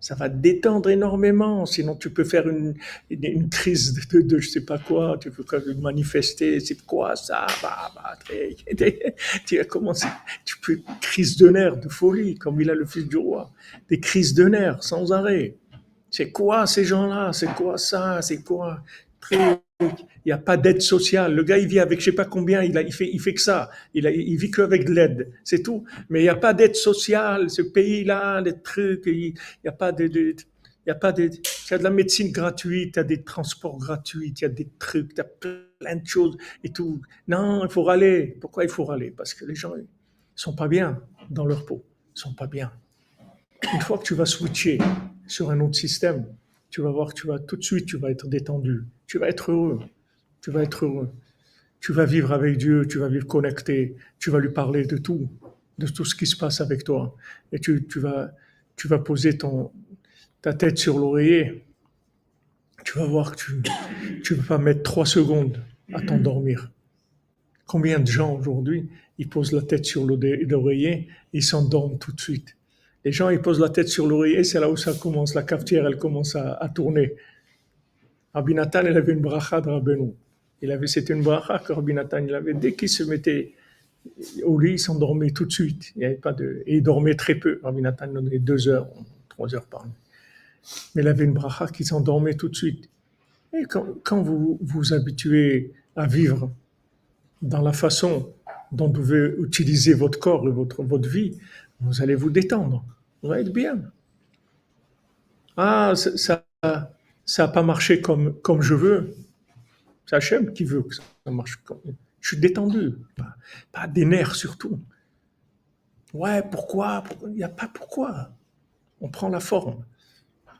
Ça 0.00 0.14
va 0.14 0.28
te 0.28 0.36
détendre 0.36 0.90
énormément. 0.90 1.66
Sinon, 1.66 1.96
tu 1.96 2.10
peux 2.10 2.24
faire 2.24 2.48
une, 2.48 2.74
une, 3.10 3.48
crise 3.48 3.94
de, 4.12 4.20
de, 4.20 4.38
je 4.38 4.48
sais 4.50 4.64
pas 4.64 4.78
quoi. 4.78 5.18
Tu 5.20 5.30
peux 5.30 5.44
manifester. 5.80 6.60
C'est 6.60 6.84
quoi 6.84 7.16
ça? 7.16 7.46
Bah, 7.62 7.90
bah, 7.94 8.16
Tu 9.46 9.58
as 9.58 9.64
commencé. 9.64 10.06
Tu 10.44 10.58
peux 10.60 10.80
crise 11.00 11.36
de 11.36 11.48
nerfs, 11.48 11.78
de 11.78 11.88
folie, 11.88 12.36
comme 12.36 12.60
il 12.60 12.70
a 12.70 12.74
le 12.74 12.86
fils 12.86 13.06
du 13.08 13.16
roi. 13.16 13.50
Des 13.88 13.98
crises 14.00 14.34
de 14.34 14.44
nerfs 14.44 14.82
sans 14.82 15.12
arrêt. 15.12 15.56
C'est 16.10 16.30
quoi 16.30 16.66
ces 16.66 16.84
gens-là? 16.84 17.32
C'est 17.32 17.52
quoi 17.54 17.78
ça? 17.78 18.22
C'est 18.22 18.42
quoi? 18.42 18.82
Très- 19.20 19.60
Il 19.80 20.30
n'y 20.30 20.32
a 20.32 20.38
pas 20.38 20.56
d'aide 20.56 20.80
sociale. 20.80 21.34
Le 21.34 21.42
gars, 21.42 21.58
il 21.58 21.68
vit 21.68 21.80
avec 21.80 22.00
je 22.00 22.06
sais 22.06 22.12
pas 22.12 22.24
combien. 22.24 22.62
Il, 22.62 22.76
a, 22.78 22.90
fait, 22.90 23.10
il 23.12 23.20
fait 23.20 23.34
que 23.34 23.40
ça. 23.40 23.70
Il, 23.92 24.06
a, 24.06 24.10
vit 24.10 24.50
qu'avec 24.50 24.86
de 24.86 24.92
l'aide. 24.92 25.32
C'est 25.44 25.62
tout. 25.62 25.84
Mais 26.08 26.20
il 26.20 26.22
n'y 26.22 26.28
a 26.28 26.34
pas 26.36 26.54
d'aide 26.54 26.74
sociale. 26.74 27.50
Ce 27.50 27.62
pays-là, 27.62 28.40
les 28.40 28.60
trucs, 28.60 29.04
il 29.06 29.34
n'y 29.62 29.68
a 29.68 29.72
pas 29.72 29.92
de. 29.92 30.06
il 30.06 30.34
y 30.86 30.90
a 30.90 30.94
pas 30.94 31.12
de, 31.12 31.24
il 31.24 31.74
y 31.74 31.78
de 31.78 31.82
la 31.82 31.90
médecine 31.90 32.32
gratuite, 32.32 32.96
il 32.96 32.98
y 32.98 33.00
a 33.00 33.04
des 33.04 33.22
transports 33.22 33.78
gratuits, 33.78 34.32
il 34.34 34.40
y 34.40 34.44
a 34.44 34.48
des 34.48 34.68
trucs, 34.78 35.10
il 35.12 35.18
y 35.18 35.20
a 35.20 35.24
plein 35.24 35.96
de 35.96 36.06
choses 36.06 36.36
et 36.64 36.70
tout. 36.70 37.02
Non, 37.28 37.64
il 37.64 37.70
faut 37.70 37.82
râler. 37.82 38.38
Pourquoi 38.40 38.64
il 38.64 38.70
faut 38.70 38.84
râler? 38.84 39.10
Parce 39.10 39.34
que 39.34 39.44
les 39.44 39.54
gens, 39.54 39.74
ils 39.76 39.86
sont 40.34 40.54
pas 40.54 40.68
bien 40.68 41.02
dans 41.28 41.44
leur 41.44 41.66
peau. 41.66 41.84
Ils 42.16 42.20
sont 42.20 42.34
pas 42.34 42.46
bien. 42.46 42.72
Une 43.74 43.80
fois 43.80 43.98
que 43.98 44.04
tu 44.04 44.14
vas 44.14 44.26
switcher 44.26 44.78
sur 45.26 45.50
un 45.50 45.60
autre 45.60 45.76
système, 45.76 46.26
tu 46.70 46.80
vas 46.82 46.90
voir 46.90 47.14
tu 47.14 47.26
vas 47.26 47.38
tout 47.38 47.56
de 47.56 47.64
suite, 47.64 47.86
tu 47.86 47.96
vas 47.96 48.10
être 48.10 48.28
détendu, 48.28 48.84
tu 49.06 49.18
vas 49.18 49.28
être 49.28 49.52
heureux, 49.52 49.80
tu 50.40 50.50
vas 50.50 50.62
être 50.62 50.84
heureux. 50.84 51.10
Tu 51.80 51.92
vas 51.92 52.04
vivre 52.04 52.32
avec 52.32 52.56
Dieu, 52.58 52.86
tu 52.88 52.98
vas 52.98 53.08
vivre 53.08 53.26
connecté, 53.26 53.96
tu 54.18 54.30
vas 54.30 54.40
lui 54.40 54.48
parler 54.48 54.86
de 54.86 54.96
tout, 54.96 55.28
de 55.78 55.86
tout 55.86 56.04
ce 56.04 56.14
qui 56.14 56.26
se 56.26 56.36
passe 56.36 56.60
avec 56.60 56.84
toi. 56.84 57.14
Et 57.52 57.58
tu, 57.60 57.86
tu 57.86 58.00
vas, 58.00 58.32
tu 58.76 58.88
vas 58.88 58.98
poser 58.98 59.38
ton, 59.38 59.70
ta 60.42 60.54
tête 60.54 60.78
sur 60.78 60.98
l'oreiller. 60.98 61.64
Tu 62.84 62.98
vas 62.98 63.06
voir 63.06 63.32
que 63.32 63.36
tu 63.36 63.62
tu 64.22 64.34
vas 64.34 64.42
pas 64.42 64.58
mettre 64.58 64.82
trois 64.82 65.06
secondes 65.06 65.62
à 65.92 66.00
t'endormir. 66.00 66.72
Combien 67.66 67.98
de 67.98 68.06
gens 68.06 68.34
aujourd'hui, 68.34 68.88
ils 69.18 69.28
posent 69.28 69.52
la 69.52 69.62
tête 69.62 69.84
sur 69.84 70.06
l'oreiller, 70.06 71.08
ils 71.32 71.42
s'endorment 71.42 71.98
tout 71.98 72.12
de 72.12 72.20
suite. 72.20 72.56
Les 73.06 73.12
gens, 73.12 73.30
ils 73.30 73.40
posent 73.40 73.60
la 73.60 73.68
tête 73.68 73.88
sur 73.88 74.04
l'oreiller, 74.04 74.42
c'est 74.42 74.58
là 74.58 74.68
où 74.68 74.76
ça 74.76 74.92
commence, 74.92 75.34
la 75.34 75.44
cafetière, 75.44 75.86
elle 75.86 75.96
commence 75.96 76.34
à, 76.34 76.68
tourner. 76.74 77.14
Rabbi 78.34 78.52
Nathan, 78.52 78.80
il 78.84 78.96
avait 78.96 79.12
une 79.12 79.20
bracha 79.20 79.60
de 79.60 79.68
Rabbeinu. 79.68 80.10
Il 80.60 80.72
avait, 80.72 80.88
c'était 80.88 81.14
une 81.14 81.22
bracha 81.22 81.60
que 81.60 81.72
Rabbi 81.72 81.94
Nathan, 81.94 82.18
il 82.18 82.34
avait, 82.34 82.52
dès 82.52 82.72
qu'il 82.72 82.88
se 82.88 83.04
mettait 83.04 83.52
au 84.42 84.58
lit, 84.58 84.72
il 84.72 84.78
s'endormait 84.80 85.30
tout 85.30 85.44
de 85.44 85.52
suite. 85.52 85.92
Il 85.94 86.04
avait 86.04 86.16
pas 86.16 86.32
de, 86.32 86.64
et 86.66 86.78
il 86.78 86.82
dormait 86.82 87.14
très 87.14 87.36
peu. 87.36 87.60
Rabbi 87.62 87.80
Nathan 87.80 88.08
donnait 88.08 88.40
deux 88.40 88.66
heures, 88.66 88.88
trois 89.28 89.54
heures 89.54 89.66
par 89.66 89.86
nuit. 89.86 89.92
Mais 90.96 91.02
il 91.02 91.06
avait 91.06 91.26
une 91.26 91.34
bracha 91.34 91.68
qui 91.68 91.84
s'endormait 91.84 92.34
tout 92.34 92.48
de 92.48 92.56
suite. 92.56 92.90
Et 93.56 93.66
quand, 93.66 93.86
quand 94.02 94.20
vous 94.20 94.58
vous 94.60 94.92
habituez 94.94 95.72
à 95.94 96.08
vivre 96.08 96.50
dans 97.40 97.62
la 97.62 97.72
façon 97.72 98.32
dont 98.72 98.88
vous 98.88 99.00
devez 99.00 99.32
utiliser 99.44 99.94
votre 99.94 100.18
corps 100.18 100.44
et 100.48 100.50
votre, 100.50 100.82
votre 100.82 101.08
vie, 101.08 101.38
vous 101.78 102.02
allez 102.02 102.16
vous 102.16 102.30
détendre. 102.30 102.84
Allez 103.24 103.42
être 103.42 103.52
bien. 103.52 103.80
Ah, 105.56 105.94
ça 105.96 106.44
n'a 107.38 107.48
pas 107.48 107.62
marché 107.62 108.00
comme, 108.00 108.38
comme 108.40 108.62
je 108.62 108.74
veux. 108.74 109.14
C'est 110.06 110.16
Hachem 110.16 110.52
qui 110.52 110.64
veut 110.64 110.82
que 110.82 110.94
ça 110.94 111.02
marche. 111.26 111.56
Comme... 111.64 111.80
Je 112.20 112.30
suis 112.30 112.38
détendu. 112.38 112.94
Pas, 113.72 113.86
des 113.86 114.04
nerfs 114.04 114.34
surtout. 114.34 114.80
Ouais, 116.12 116.42
pourquoi 116.42 117.04
Il 117.28 117.34
n'y 117.34 117.44
a 117.44 117.48
pas 117.48 117.68
pourquoi. 117.68 118.32
On 119.00 119.08
prend 119.08 119.28
la 119.28 119.40
forme. 119.40 119.84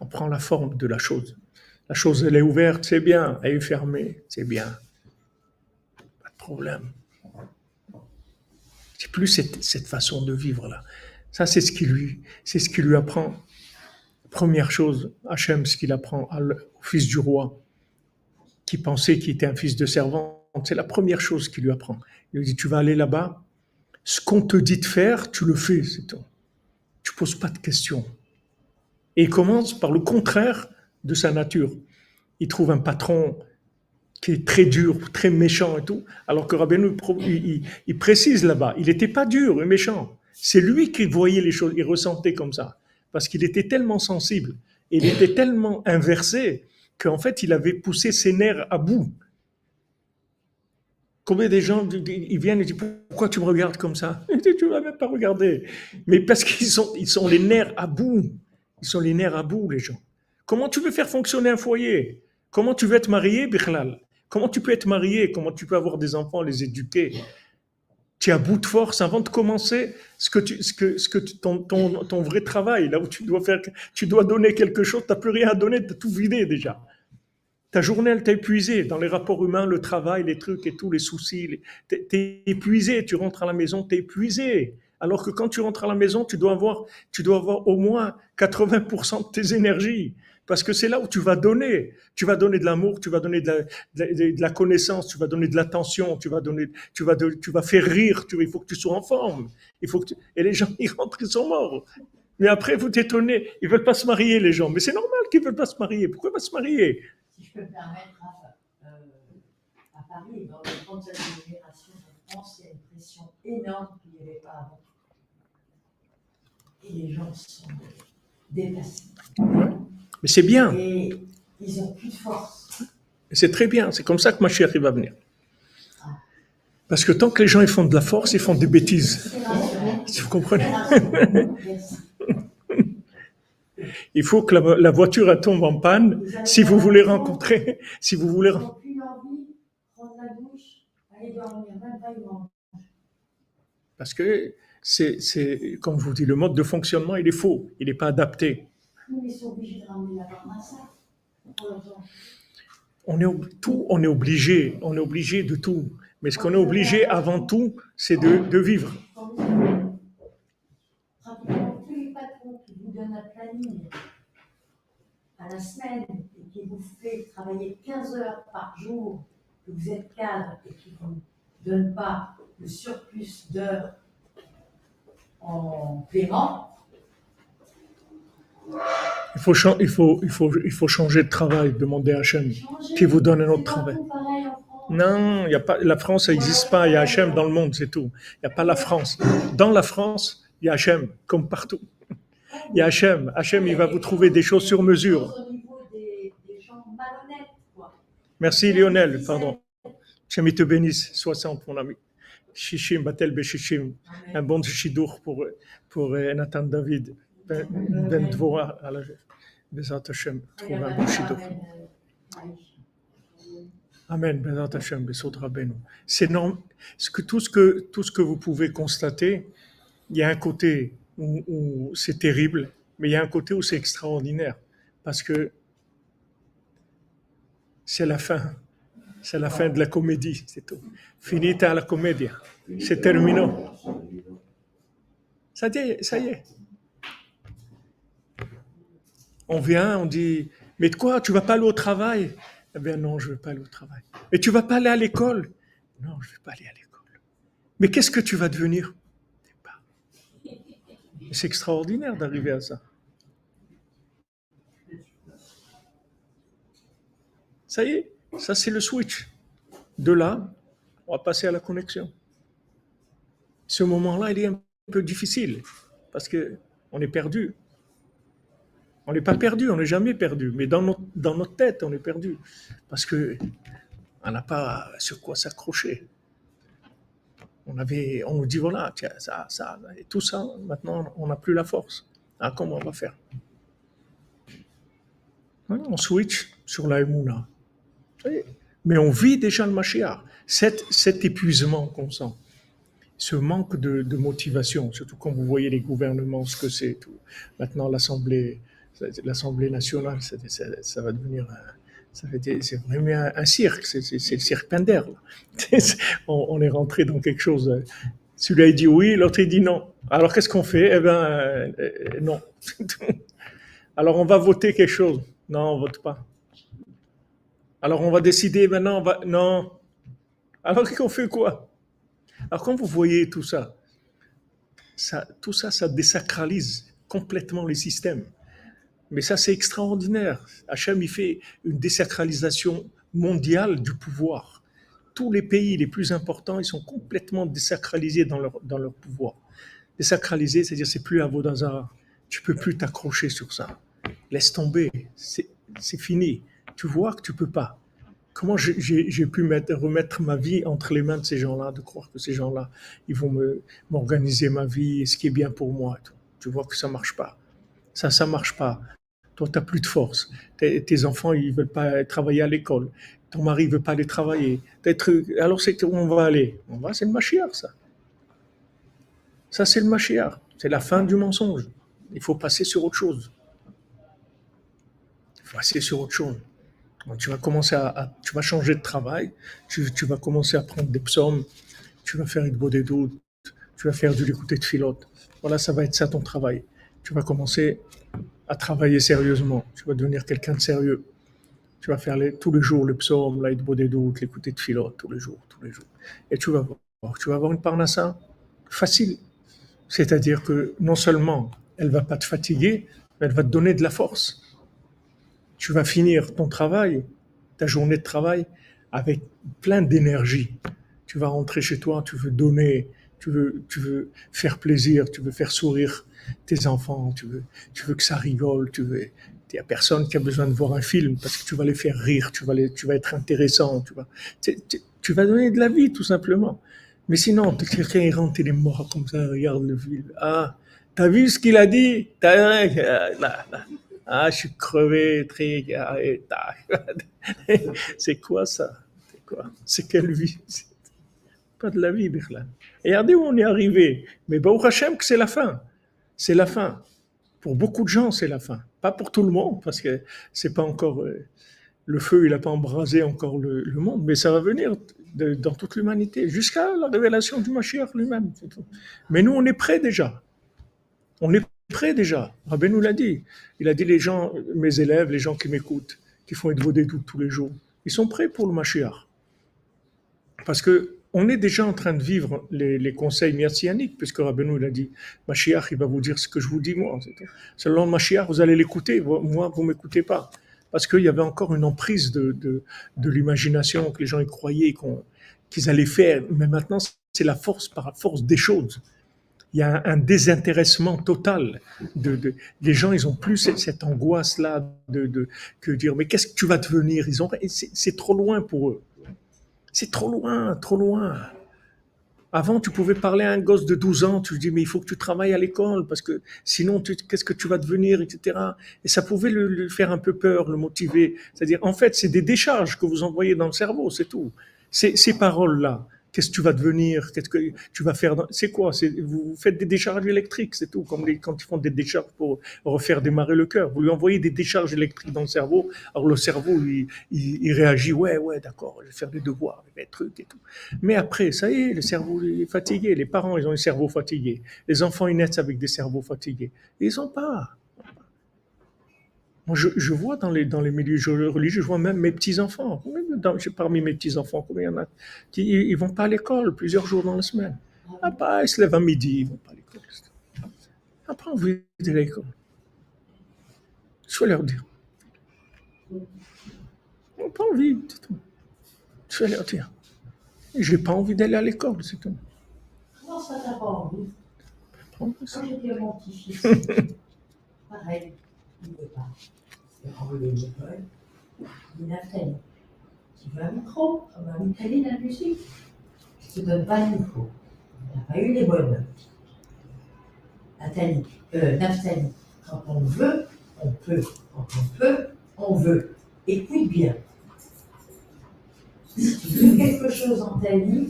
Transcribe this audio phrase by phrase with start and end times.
[0.01, 1.37] On prend la forme de la chose.
[1.89, 3.41] La chose, elle est ouverte, c'est bien.
[3.43, 4.79] Elle est fermée, c'est bien.
[6.23, 6.93] Pas de problème.
[8.99, 10.83] C'est plus cette, cette, façon de vivre là.
[11.33, 13.35] Ça, c'est ce qui lui, c'est ce lui apprend.
[14.31, 17.63] Première chose, Hachem, ce qu'il apprend au fils du roi,
[18.65, 22.01] qui pensait qu'il était un fils de servante, c'est la première chose qu'il lui apprend.
[22.33, 23.43] Il lui dit, tu vas aller là-bas,
[24.05, 26.23] ce qu'on te dit de faire, tu le fais, c'est tout.
[27.03, 28.05] Tu poses pas de questions.
[29.17, 30.69] Et il commence par le contraire
[31.05, 31.73] de sa nature.
[32.41, 33.39] Il trouve un patron
[34.21, 38.75] qui est très dur, très méchant et tout, alors que Rabbeinu, il, il, précise là-bas,
[38.79, 40.16] il n'était pas dur et méchant.
[40.39, 42.79] C'est lui qui voyait les choses, il ressentait comme ça,
[43.11, 44.55] parce qu'il était tellement sensible,
[44.91, 46.67] il était tellement inversé
[46.99, 49.11] qu'en fait, il avait poussé ses nerfs à bout.
[51.25, 52.77] Combien des gens ils viennent et disent
[53.09, 54.27] pourquoi tu me regardes comme ça?
[54.43, 55.67] Tu ne vas même pas regarder.
[56.07, 58.31] Mais parce qu'ils sont, ils sont les nerfs à bout.
[58.83, 60.01] Ils sont les nerfs à bout, les gens.
[60.45, 62.23] Comment tu veux faire fonctionner un foyer?
[62.51, 65.33] Comment tu veux être marié, Bichlal Comment tu peux être marié?
[65.33, 67.15] Comment tu peux avoir des enfants, les éduquer?
[68.19, 71.09] Tu es à bout de force avant de commencer ce que, tu, ce que, ce
[71.09, 73.61] que ton, ton, ton, vrai travail, là où tu dois faire,
[73.95, 76.47] tu dois donner quelque chose, tu n'as plus rien à donner, tu as tout vidé
[76.47, 76.81] déjà.
[77.71, 80.91] Ta journée, elle t'a épuisé dans les rapports humains, le travail, les trucs et tous
[80.91, 81.61] les soucis.
[81.89, 84.77] Tu épuisé, tu rentres à la maison, tu es épuisé.
[84.99, 87.77] Alors que quand tu rentres à la maison, tu dois avoir, tu dois avoir au
[87.77, 90.15] moins 80% de tes énergies.
[90.47, 91.93] Parce que c'est là où tu vas donner.
[92.15, 95.57] Tu vas donner de l'amour, tu vas donner de la, connaissance, tu vas donner de
[95.57, 98.25] l'attention, tu vas donner, tu vas, faire rire.
[98.39, 99.51] Il faut que tu sois en forme.
[99.83, 101.85] Il faut que et les gens, ils rentrent, ils sont morts.
[102.39, 104.69] Mais après, vous t'étonnez, ils veulent pas se marier, les gens.
[104.69, 106.07] Mais c'est normal qu'ils veulent pas se marier.
[106.09, 107.03] Pourquoi pas se marier?
[107.31, 108.21] Si je peux me permettre,
[108.85, 108.89] euh,
[109.95, 114.31] à Paris, dans grandes agglomérations de France, il y a une pression énorme qu'il n'y
[114.31, 114.81] avait pas avant.
[116.85, 117.69] Et les gens sont
[118.51, 119.05] dépassés.
[120.23, 120.73] Mais c'est bien.
[120.75, 121.11] Et
[121.61, 122.83] ils n'ont plus de force.
[123.33, 123.91] C'est très bien.
[123.91, 125.13] C'est comme ça que ma chérie va venir.
[126.89, 129.35] Parce que tant que les gens ils font de la force, ils font des bêtises.
[130.07, 130.67] Si vous comprenez.
[134.15, 138.15] Il faut que la, la voiture elle tombe en panne si vous voulez rencontrer, si
[138.15, 138.53] vous voulez.
[143.99, 145.19] Parce que c'est,
[145.81, 148.69] comme je vous dis, le mode de fonctionnement, il est faux, il n'est pas adapté.
[153.07, 155.93] On est tout, on est obligé, on est obligé de tout.
[156.23, 158.93] Mais ce qu'on est obligé avant tout, c'est de, de vivre.
[161.25, 163.81] Tous les patrons qui vous donnent un planning
[165.39, 166.05] à la semaine
[166.39, 169.23] et qui vous fait travailler 15 heures par jour,
[169.67, 171.21] que vous êtes cadre et qui ne vous
[171.65, 173.95] donnent pas le surplus d'heures
[175.41, 176.76] en paiement,
[179.35, 179.41] il
[179.89, 180.31] faut, il,
[180.65, 182.51] il, il changer de travail, demander à Hachem
[182.97, 183.97] qui vous donne un autre travail.
[184.89, 186.87] Non, il y a pas, la France, n'existe pas.
[186.87, 188.11] Il y a Hachem dans le monde, c'est tout.
[188.35, 189.19] Il n'y a pas la France.
[189.55, 191.81] Dans la France, il y a Hachem, comme partout.
[192.73, 193.33] Il y a Hachem.
[193.35, 195.35] Hachem, il va vous trouver des choses sur mesure.
[198.39, 199.59] Merci Lionel, pardon.
[200.29, 201.11] Hachem, te bénisse.
[201.15, 201.95] 60, mon ami.
[202.55, 203.93] Shishim, Batel Beshishim.
[204.35, 205.45] Un bon chidour pour,
[205.89, 207.17] pour euh, Nathan David.
[210.57, 211.39] Trouve un bon chidour.
[214.09, 215.75] Amen, Bezat Hashem, Besot Rabbeinu.
[216.07, 216.59] C'est normal.
[217.13, 219.49] Que tout, ce que, tout ce que vous pouvez constater,
[220.11, 223.53] il y a un côté où, où c'est terrible, mais il y a un côté
[223.55, 224.57] où c'est extraordinaire.
[225.03, 225.51] Parce que
[227.85, 228.55] c'est la fin.
[229.23, 230.81] C'est la fin de la comédie, c'est tout.
[231.19, 232.29] Finita la comédie.
[232.79, 233.45] C'est terminé.
[235.53, 236.43] Ça y est, ça y est.
[239.49, 242.35] On vient, on dit, mais de quoi, tu vas pas aller au travail?
[242.75, 244.03] Eh bien non, je ne vais pas aller au travail.
[244.33, 245.53] Et tu vas pas aller à l'école?
[246.01, 247.21] Non, je ne vais pas aller à l'école.
[247.79, 248.95] Mais qu'est-ce que tu vas devenir?
[251.33, 252.81] C'est extraordinaire d'arriver à ça.
[257.67, 259.29] Ça y est, ça c'est le switch.
[259.99, 260.53] De là,
[261.07, 262.13] on va passer à la connexion.
[263.67, 264.61] Ce moment-là, il est un
[264.91, 265.63] peu difficile
[266.13, 266.59] parce que
[266.93, 267.55] on est perdu.
[269.07, 271.93] On n'est pas perdu, on n'est jamais perdu, mais dans notre, dans notre tête, on
[271.93, 272.37] est perdu.
[272.89, 273.39] Parce que
[274.25, 276.07] on n'a pas sur quoi s'accrocher.
[277.67, 281.37] On avait, on nous dit voilà, tiens, ça, ça, et tout ça, maintenant, on n'a
[281.37, 282.07] plus la force.
[282.41, 283.17] Ah, comment on va faire?
[285.69, 287.47] Voilà, On switch sur la Emouna.
[288.85, 290.21] Mais on vit déjà le Mashiach.
[290.47, 292.33] Cet, cet épuisement qu'on sent,
[293.19, 297.19] ce manque de, de motivation, surtout quand vous voyez les gouvernements, ce que c'est, tout.
[297.59, 298.61] Maintenant, l'Assemblée,
[299.25, 300.37] l'Assemblée nationale, ça,
[300.83, 301.47] ça- va devenir
[302.13, 305.03] c'est vraiment un, cirque, c'est le cirque Pinder.
[306.29, 307.69] on, on est rentré dans quelque chose.
[307.69, 307.85] euh,
[308.37, 309.87] Celui-là il dit oui, l'autre il dit non.
[310.11, 310.97] Alors qu'est-ce qu'on fait?
[310.97, 312.41] Eh bien, euh, euh, non.
[313.99, 315.21] Alors on va voter quelque chose.
[315.49, 316.27] Non, on vote pas.
[317.83, 319.21] Alors on va décider maintenant, on va...
[319.27, 319.71] non.
[320.65, 321.71] Alors qu'on fait quoi?
[322.51, 323.77] Alors quand vous voyez tout ça,
[324.97, 328.25] ça, tout ça, ça désacralise complètement les systèmes.
[329.11, 330.45] Mais ça, c'est extraordinaire.
[330.69, 334.63] Hachem, il fait une désacralisation mondiale du pouvoir.
[335.15, 339.35] Tous les pays les plus importants, ils sont complètement désacralisés dans leur, dans leur pouvoir.
[339.99, 341.91] Désacralisé, c'est-à-dire c'est plus à Vodazara.
[342.29, 343.81] Tu peux plus t'accrocher sur ça.
[344.31, 344.91] Laisse tomber.
[345.15, 345.49] C'est
[345.99, 346.43] fini.
[346.77, 347.79] Tu vois que tu peux pas.
[348.35, 352.11] Comment j'ai- pu mettre- remettre ma vie entre les mains de ces gens-là, de croire
[352.13, 352.71] que ces gens-là,
[353.09, 353.35] ils vont
[353.91, 355.99] m'organiser ma vie et ce qui est bien pour moi.
[356.41, 357.39] Tu vois que ça marche pas.
[357.97, 358.83] Ça, ça marche pas.
[359.37, 360.31] Toi, tu n'as plus de force.
[360.59, 362.91] Tes, enfants, ils veulent pas travailler à l'école.
[363.31, 364.61] Ton mari veut pas aller travailler.
[365.41, 366.61] Alors, c'est où on va aller?
[366.69, 367.71] On va, c'est le Mashiach, ça.
[369.51, 370.35] Ça, c'est le Mashiach.
[370.59, 371.71] C'est la fin du mensonge.
[372.13, 373.33] Il faut passer sur autre chose.
[375.43, 376.37] Il faut passer sur autre chose.
[377.19, 379.33] Tu vas commencer à, tu vas changer de travail.
[379.69, 381.45] Tu, vas commencer à prendre des psaumes.
[382.05, 383.19] Tu vas faire une des doutes.
[383.79, 385.09] Tu vas faire du l'écouter de filote.
[385.41, 386.63] Voilà, ça va être ça ton travail.
[387.07, 387.79] Tu vas commencer
[388.49, 389.65] à travailler sérieusement.
[389.77, 391.05] Tu vas devenir quelqu'un de sérieux.
[391.81, 395.13] Tu vas faire tous les jours le psaume, l'aide des doutes, l'écouter de filote, tous
[395.13, 395.85] les jours, tous les jours.
[396.33, 398.19] Et tu vas voir, tu vas avoir une parnassa
[398.69, 399.19] facile.
[399.89, 402.89] C'est-à-dire que non seulement elle va pas te fatiguer,
[403.21, 404.43] mais elle va te donner de la force.
[405.59, 407.05] Tu vas finir ton travail,
[407.57, 408.47] ta journée de travail,
[408.91, 409.21] avec
[409.61, 410.57] plein d'énergie.
[411.07, 412.89] Tu vas rentrer chez toi, tu veux donner,
[413.21, 416.07] tu veux, tu veux faire plaisir, tu veux faire sourire
[416.47, 417.43] tes enfants, tu veux,
[417.75, 419.03] tu veux que ça rigole, tu veux.
[419.05, 421.65] Il n'y a personne qui a besoin de voir un film parce que tu vas
[421.65, 424.07] les faire rire, tu vas, les, tu vas être intéressant, tu vas,
[425.03, 426.61] tu, vas donner de la vie tout simplement.
[427.09, 430.13] Mais sinon, quelqu'un il rentre, il est mort comme ça, regarde le film.
[430.19, 430.57] Ah,
[430.95, 432.09] t'as vu ce qu'il a dit?
[432.21, 432.67] T'as-
[433.23, 433.67] ah.
[434.09, 435.65] Ah, je suis crevé, très.
[435.77, 435.97] ah.
[437.99, 438.73] C'est quoi ça?
[439.11, 439.51] C'est quoi?
[439.65, 440.39] C'est quelle vie?
[441.59, 442.47] Pas de la vie, Birlan.
[442.87, 444.07] Regardez où on est arrivé.
[444.29, 445.61] Mais Baruch Hashem, c'est la fin.
[446.17, 446.83] C'est la fin.
[447.41, 448.61] Pour beaucoup de gens, c'est la fin.
[448.81, 450.01] Pas pour tout le monde, parce que
[450.33, 451.03] c'est pas encore.
[451.03, 451.27] euh,
[451.87, 454.75] le feu, il n'a pas embrasé encore le, le monde, mais ça va venir
[455.15, 458.33] dans toute l'humanité, jusqu'à la révélation du Mashiach lui-même.
[459.09, 460.21] Mais nous, on est prêts déjà.
[461.21, 462.35] On est prêts déjà.
[462.49, 463.23] Rabbi nous l'a dit.
[463.61, 466.85] Il a dit les gens, mes élèves, les gens qui m'écoutent, qui font être des
[466.85, 467.53] doutes tous les jours,
[467.85, 469.07] ils sont prêts pour le Mashiach.
[470.45, 474.69] Parce que on est déjà en train de vivre les, conseils messianiques, puisque Rabbeinu l'a
[474.69, 474.91] dit,
[475.29, 477.01] Mashiach, il va vous dire ce que je vous dis moi.
[477.57, 480.29] Selon Mashiach, vous allez l'écouter, moi, vous m'écoutez pas.
[480.71, 482.37] Parce qu'il y avait encore une emprise de,
[482.99, 484.75] de, l'imagination, que les gens y croyaient
[485.49, 486.23] qu'ils allaient faire.
[486.29, 486.77] Mais maintenant,
[487.15, 488.83] c'est la force par la force des choses.
[489.55, 491.63] Il y a un, désintéressement total.
[491.95, 495.29] De, les gens, ils ont plus cette, angoisse-là de, de,
[495.63, 497.09] que dire, mais qu'est-ce que tu vas devenir?
[497.09, 498.83] Ils c'est trop loin pour eux.
[499.79, 501.19] C'est trop loin, trop loin.
[502.33, 504.67] Avant, tu pouvais parler à un gosse de 12 ans, tu lui dis, mais il
[504.67, 508.39] faut que tu travailles à l'école, parce que sinon, qu'est-ce que tu vas devenir, etc.
[508.87, 511.17] Et ça pouvait le, faire un peu peur, le motiver.
[511.35, 514.33] C'est-à-dire, en fait, c'est des décharges que vous envoyez dans le cerveau, c'est tout.
[514.71, 517.39] Ces paroles-là, qu'est-ce que tu vas devenir, qu'est-ce que
[517.73, 518.71] tu vas faire, c'est quoi?
[519.03, 523.03] Vous, faites des décharges électriques, c'est tout, comme quand ils font des décharges pour refaire
[523.03, 523.71] démarrer le cœur.
[523.71, 527.93] Vous lui envoyez des décharges électriques dans le cerveau, alors le cerveau, il, il, réagit,
[527.93, 530.39] ouais, ouais, d'accord, je vais faire des devoirs, des trucs et tout.
[530.83, 532.95] Mais après, ça y est, le cerveau est fatigué.
[532.95, 534.43] Les parents, ils ont un cerveau fatigué.
[534.69, 536.51] Les enfants, ils naissent avec des cerveaux fatigués.
[536.81, 537.57] Ils ont pas.
[539.47, 540.99] Moi, je, je vois dans les, dans les milieux
[541.29, 542.83] religieux, je vois même mes petits-enfants.
[543.57, 544.87] Parmi mes petits-enfants, combien il y en a
[545.31, 547.57] qui ils, vont pas à l'école plusieurs jours dans la semaine.
[548.03, 549.81] Ah bah, ils se lèvent à midi, ils vont pas à l'école.
[550.37, 552.25] Ils n'ont pas envie d'aller à l'école.
[554.09, 554.65] Je vais leur dire.
[555.93, 556.01] Ils
[557.19, 558.17] n'ont pas envie, c'est tout.
[559.09, 559.71] Je vais leur dire.
[560.59, 562.17] J'ai pas envie d'aller à l'école, c'est tout.
[563.01, 564.09] Comment ça t'a pas envie?
[564.99, 566.43] Quand j'étais mon petit-fils,
[567.69, 568.13] pareil,
[568.65, 569.07] il ne veut pas.
[570.01, 570.85] Envoyé une école.
[571.79, 574.09] Tu veux un micro?
[574.19, 575.41] On va Italie la musique.
[576.21, 577.29] Je te donne pas le micro.
[577.93, 578.85] On n'a pas eu les bonnes.
[580.61, 581.59] Nathalie, euh,
[582.49, 583.27] quand on veut,
[583.63, 584.03] on peut.
[584.35, 585.95] Quand on peut, on veut.
[586.27, 586.97] Écoute bien.
[588.97, 590.89] Si tu veux quelque chose dans ta vie,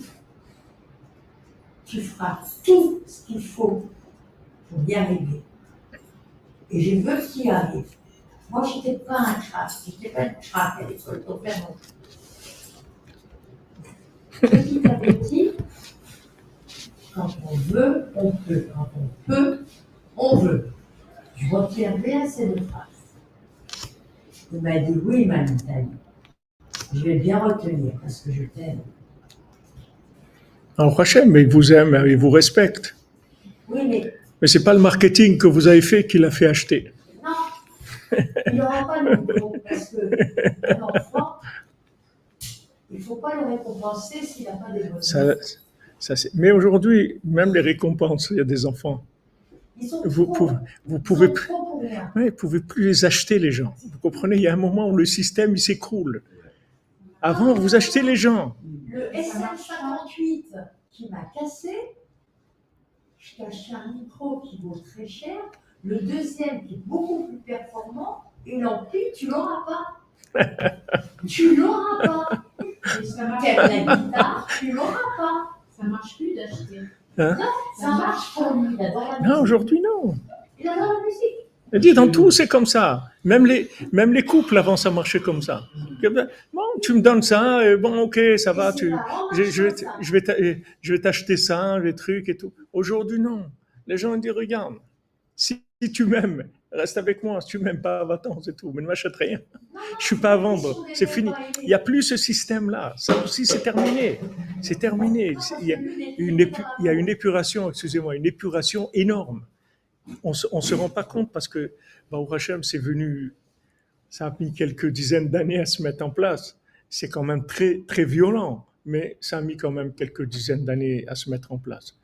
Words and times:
tu 1.84 2.00
feras 2.00 2.40
tout 2.64 3.00
ce 3.06 3.26
qu'il 3.26 3.42
faut 3.42 3.88
pour 4.70 4.88
y 4.88 4.94
arriver. 4.94 5.42
Et 6.70 6.80
je 6.80 7.00
veux 7.00 7.18
tu 7.32 7.46
y 7.46 7.50
arrives. 7.50 7.96
Moi, 8.50 8.62
je 8.64 8.76
n'étais 8.76 9.04
pas 9.04 9.18
un 9.18 9.34
crack, 9.34 9.70
je 9.84 9.90
n'étais 9.90 10.08
pas 10.10 10.22
une 10.26 10.34
crack 10.40 10.82
à 10.82 10.88
l'école. 10.88 11.22
Petit 14.40 14.86
à 14.86 14.90
petit, 14.90 15.50
quand 17.14 17.28
on 17.50 17.56
veut, 17.56 18.06
on 18.14 18.30
peut. 18.30 18.66
Quand 18.74 18.90
on 18.96 19.08
peut, 19.26 19.58
on 20.16 20.36
veut. 20.36 20.68
Je 21.36 21.54
retiens 21.54 21.96
bien 21.96 22.28
ces 22.28 22.46
deux 22.46 22.62
phrases. 22.64 22.86
Il 24.52 24.60
m'a 24.60 24.78
dit 24.78 24.94
oui, 25.04 25.24
ma 25.26 25.38
Nathalie. 25.38 25.88
Je 26.94 27.00
vais 27.00 27.16
bien 27.16 27.38
retenir 27.38 27.94
parce 28.00 28.20
que 28.20 28.32
je 28.32 28.44
t'aime. 28.44 28.80
Alors, 30.78 31.00
Hachem, 31.00 31.30
mais 31.30 31.42
il 31.42 31.48
vous 31.48 31.72
aime, 31.72 32.04
il 32.06 32.16
vous 32.16 32.30
respecte. 32.30 32.94
Oui, 33.68 33.80
mais 33.88 34.14
Mais 34.40 34.48
c'est 34.48 34.62
pas 34.62 34.74
le 34.74 34.80
marketing 34.80 35.38
que 35.38 35.46
vous 35.46 35.66
avez 35.66 35.80
fait 35.80 36.06
qui 36.06 36.18
l'a 36.18 36.30
fait 36.30 36.46
acheter. 36.46 36.92
Il 38.46 38.54
n'y 38.54 38.60
aura 38.60 38.86
pas 38.86 39.02
de 39.02 39.16
nouveau 39.16 39.56
parce 39.68 39.88
que 39.90 40.72
un 40.72 40.82
enfant, 40.82 41.36
il 42.90 42.98
ne 42.98 43.02
faut 43.02 43.16
pas 43.16 43.34
le 43.34 43.46
récompenser 43.56 44.22
s'il 44.24 44.46
n'a 44.46 44.52
pas 44.52 44.70
des 44.72 44.84
bonnes 44.84 45.02
Ça, 45.02 45.34
ça, 45.98 46.14
c'est- 46.16 46.32
mais 46.34 46.50
aujourd'hui, 46.50 47.20
même 47.24 47.54
les 47.54 47.60
récompenses, 47.60 48.28
il 48.30 48.36
y 48.36 48.40
a 48.40 48.44
des 48.44 48.66
enfants. 48.66 49.04
Ils 49.80 49.88
sont 49.88 50.02
Vous 50.04 50.26
pouvez, 50.32 50.54
vous 50.86 50.98
pouvez 50.98 51.28
plus, 51.28 51.52
ouais, 52.14 52.30
pouvez 52.30 52.60
plus 52.60 52.86
les 52.88 53.04
acheter 53.04 53.38
les 53.38 53.50
gens. 53.50 53.74
Vous 53.92 53.98
comprenez 53.98 54.36
Il 54.36 54.42
y 54.42 54.48
a 54.48 54.52
un 54.52 54.56
moment 54.56 54.88
où 54.88 54.96
le 54.96 55.04
système 55.04 55.52
il 55.52 55.60
s'écroule. 55.60 56.22
Avant, 57.20 57.54
vous 57.54 57.74
achetez 57.74 58.02
les 58.02 58.16
gens. 58.16 58.56
Le 58.88 59.10
SM58 59.12 60.44
qui 60.90 61.10
m'a 61.10 61.30
cassé, 61.38 61.74
je 63.18 63.42
acheté 63.42 63.74
un 63.74 63.92
micro 63.92 64.40
qui 64.40 64.60
vaut 64.62 64.78
très 64.78 65.06
cher. 65.06 65.36
Le 65.86 65.98
deuxième 66.00 66.66
qui 66.66 66.74
est 66.74 66.82
beaucoup 66.84 67.28
plus 67.28 67.36
performant, 67.36 68.24
et 68.44 68.58
l'ampli, 68.58 68.98
tu 69.14 69.28
l'auras 69.28 69.64
pas. 69.64 70.34
tu 71.28 71.54
l'auras 71.54 72.04
pas. 72.04 72.28
T'aimes 73.40 73.86
la 73.86 73.96
guitare, 73.96 74.48
tu 74.58 74.72
l'auras 74.72 74.98
pas. 75.16 75.50
ça 75.70 75.84
marche 75.84 76.16
plus 76.16 76.34
d'acheter. 76.34 76.80
Ça 77.16 77.86
marche 77.86 78.34
pour 78.34 78.54
lui, 78.54 78.74
il 78.74 78.84
adore 78.84 79.18
la 79.22 79.28
Non, 79.28 79.40
aujourd'hui, 79.42 79.80
non. 79.80 80.16
Il 80.58 80.68
adore 80.68 80.92
la 80.92 81.04
musique. 81.04 81.80
Dis, 81.80 81.94
dans 81.94 82.08
tout, 82.08 82.32
c'est 82.32 82.48
comme 82.48 82.66
ça. 82.66 83.04
Même 83.22 83.46
les, 83.46 83.70
même 83.92 84.12
les 84.12 84.24
couples, 84.24 84.58
avant, 84.58 84.76
ça 84.76 84.90
marchait 84.90 85.20
comme 85.20 85.40
ça. 85.40 85.62
Ben, 86.02 86.28
Bon, 86.52 86.62
tu 86.82 86.94
me 86.94 87.00
donnes 87.00 87.22
ça, 87.22 87.64
et 87.64 87.76
bon, 87.76 88.00
ok, 88.00 88.18
ça 88.38 88.52
va, 88.52 88.72
tu, 88.72 88.92
je, 89.34 89.62
vais, 89.62 89.74
je 90.80 90.92
vais, 90.92 91.00
t'acheter 91.00 91.36
ça, 91.36 91.78
les 91.78 91.94
trucs 91.94 92.28
et 92.28 92.36
tout. 92.36 92.52
Aujourd'hui, 92.72 93.20
non. 93.20 93.46
Les 93.86 93.96
gens 93.96 94.16
disent, 94.16 94.32
regarde, 94.32 94.74
si, 95.36 95.62
si 95.82 95.92
tu 95.92 96.06
m'aimes, 96.06 96.48
reste 96.72 96.96
avec 96.96 97.22
moi. 97.22 97.40
Si 97.40 97.48
tu 97.48 97.58
m'aimes 97.58 97.80
pas, 97.80 98.04
va-t'en, 98.04 98.40
c'est 98.40 98.56
tout. 98.56 98.72
Mais 98.72 98.82
ne 98.82 98.86
m'achète 98.86 99.16
rien. 99.16 99.40
Non, 99.74 99.80
Je 100.00 100.06
suis 100.06 100.16
pas 100.16 100.32
à 100.32 100.36
vendre. 100.36 100.86
C'est 100.94 101.08
fini. 101.08 101.30
Il 101.62 101.68
n'y 101.68 101.74
a 101.74 101.78
plus 101.78 102.02
ce 102.02 102.16
système-là. 102.16 102.94
Ça 102.96 103.22
aussi, 103.22 103.44
c'est 103.44 103.60
terminé. 103.60 104.20
C'est 104.62 104.78
terminé. 104.78 105.36
Il 105.60 105.68
y 105.68 105.74
a 105.74 106.92
une, 106.92 107.08
épuration, 107.08 107.68
excusez-moi, 107.68 108.16
une 108.16 108.26
épuration 108.26 108.88
énorme. 108.94 109.44
On 110.22 110.32
se, 110.32 110.46
se 110.60 110.74
rend 110.74 110.88
pas 110.88 111.04
compte 111.04 111.32
parce 111.32 111.48
que 111.48 111.72
Baruch 112.10 112.32
Hashem, 112.32 112.62
c'est 112.62 112.78
venu, 112.78 113.34
ça 114.08 114.28
a 114.28 114.36
mis 114.38 114.54
quelques 114.54 114.86
dizaines 114.86 115.28
d'années 115.28 115.58
à 115.58 115.66
se 115.66 115.82
mettre 115.82 116.04
en 116.04 116.10
place. 116.10 116.58
C'est 116.88 117.08
quand 117.08 117.24
même 117.24 117.44
très, 117.44 117.82
très 117.86 118.04
violent, 118.04 118.64
mais 118.84 119.18
ça 119.20 119.38
a 119.38 119.40
mis 119.40 119.56
quand 119.56 119.72
même 119.72 119.92
quelques 119.92 120.24
dizaines 120.24 120.64
d'années 120.64 121.04
à 121.08 121.16
se 121.16 121.28
mettre 121.28 121.52
en 121.52 121.58
place. 121.58 121.98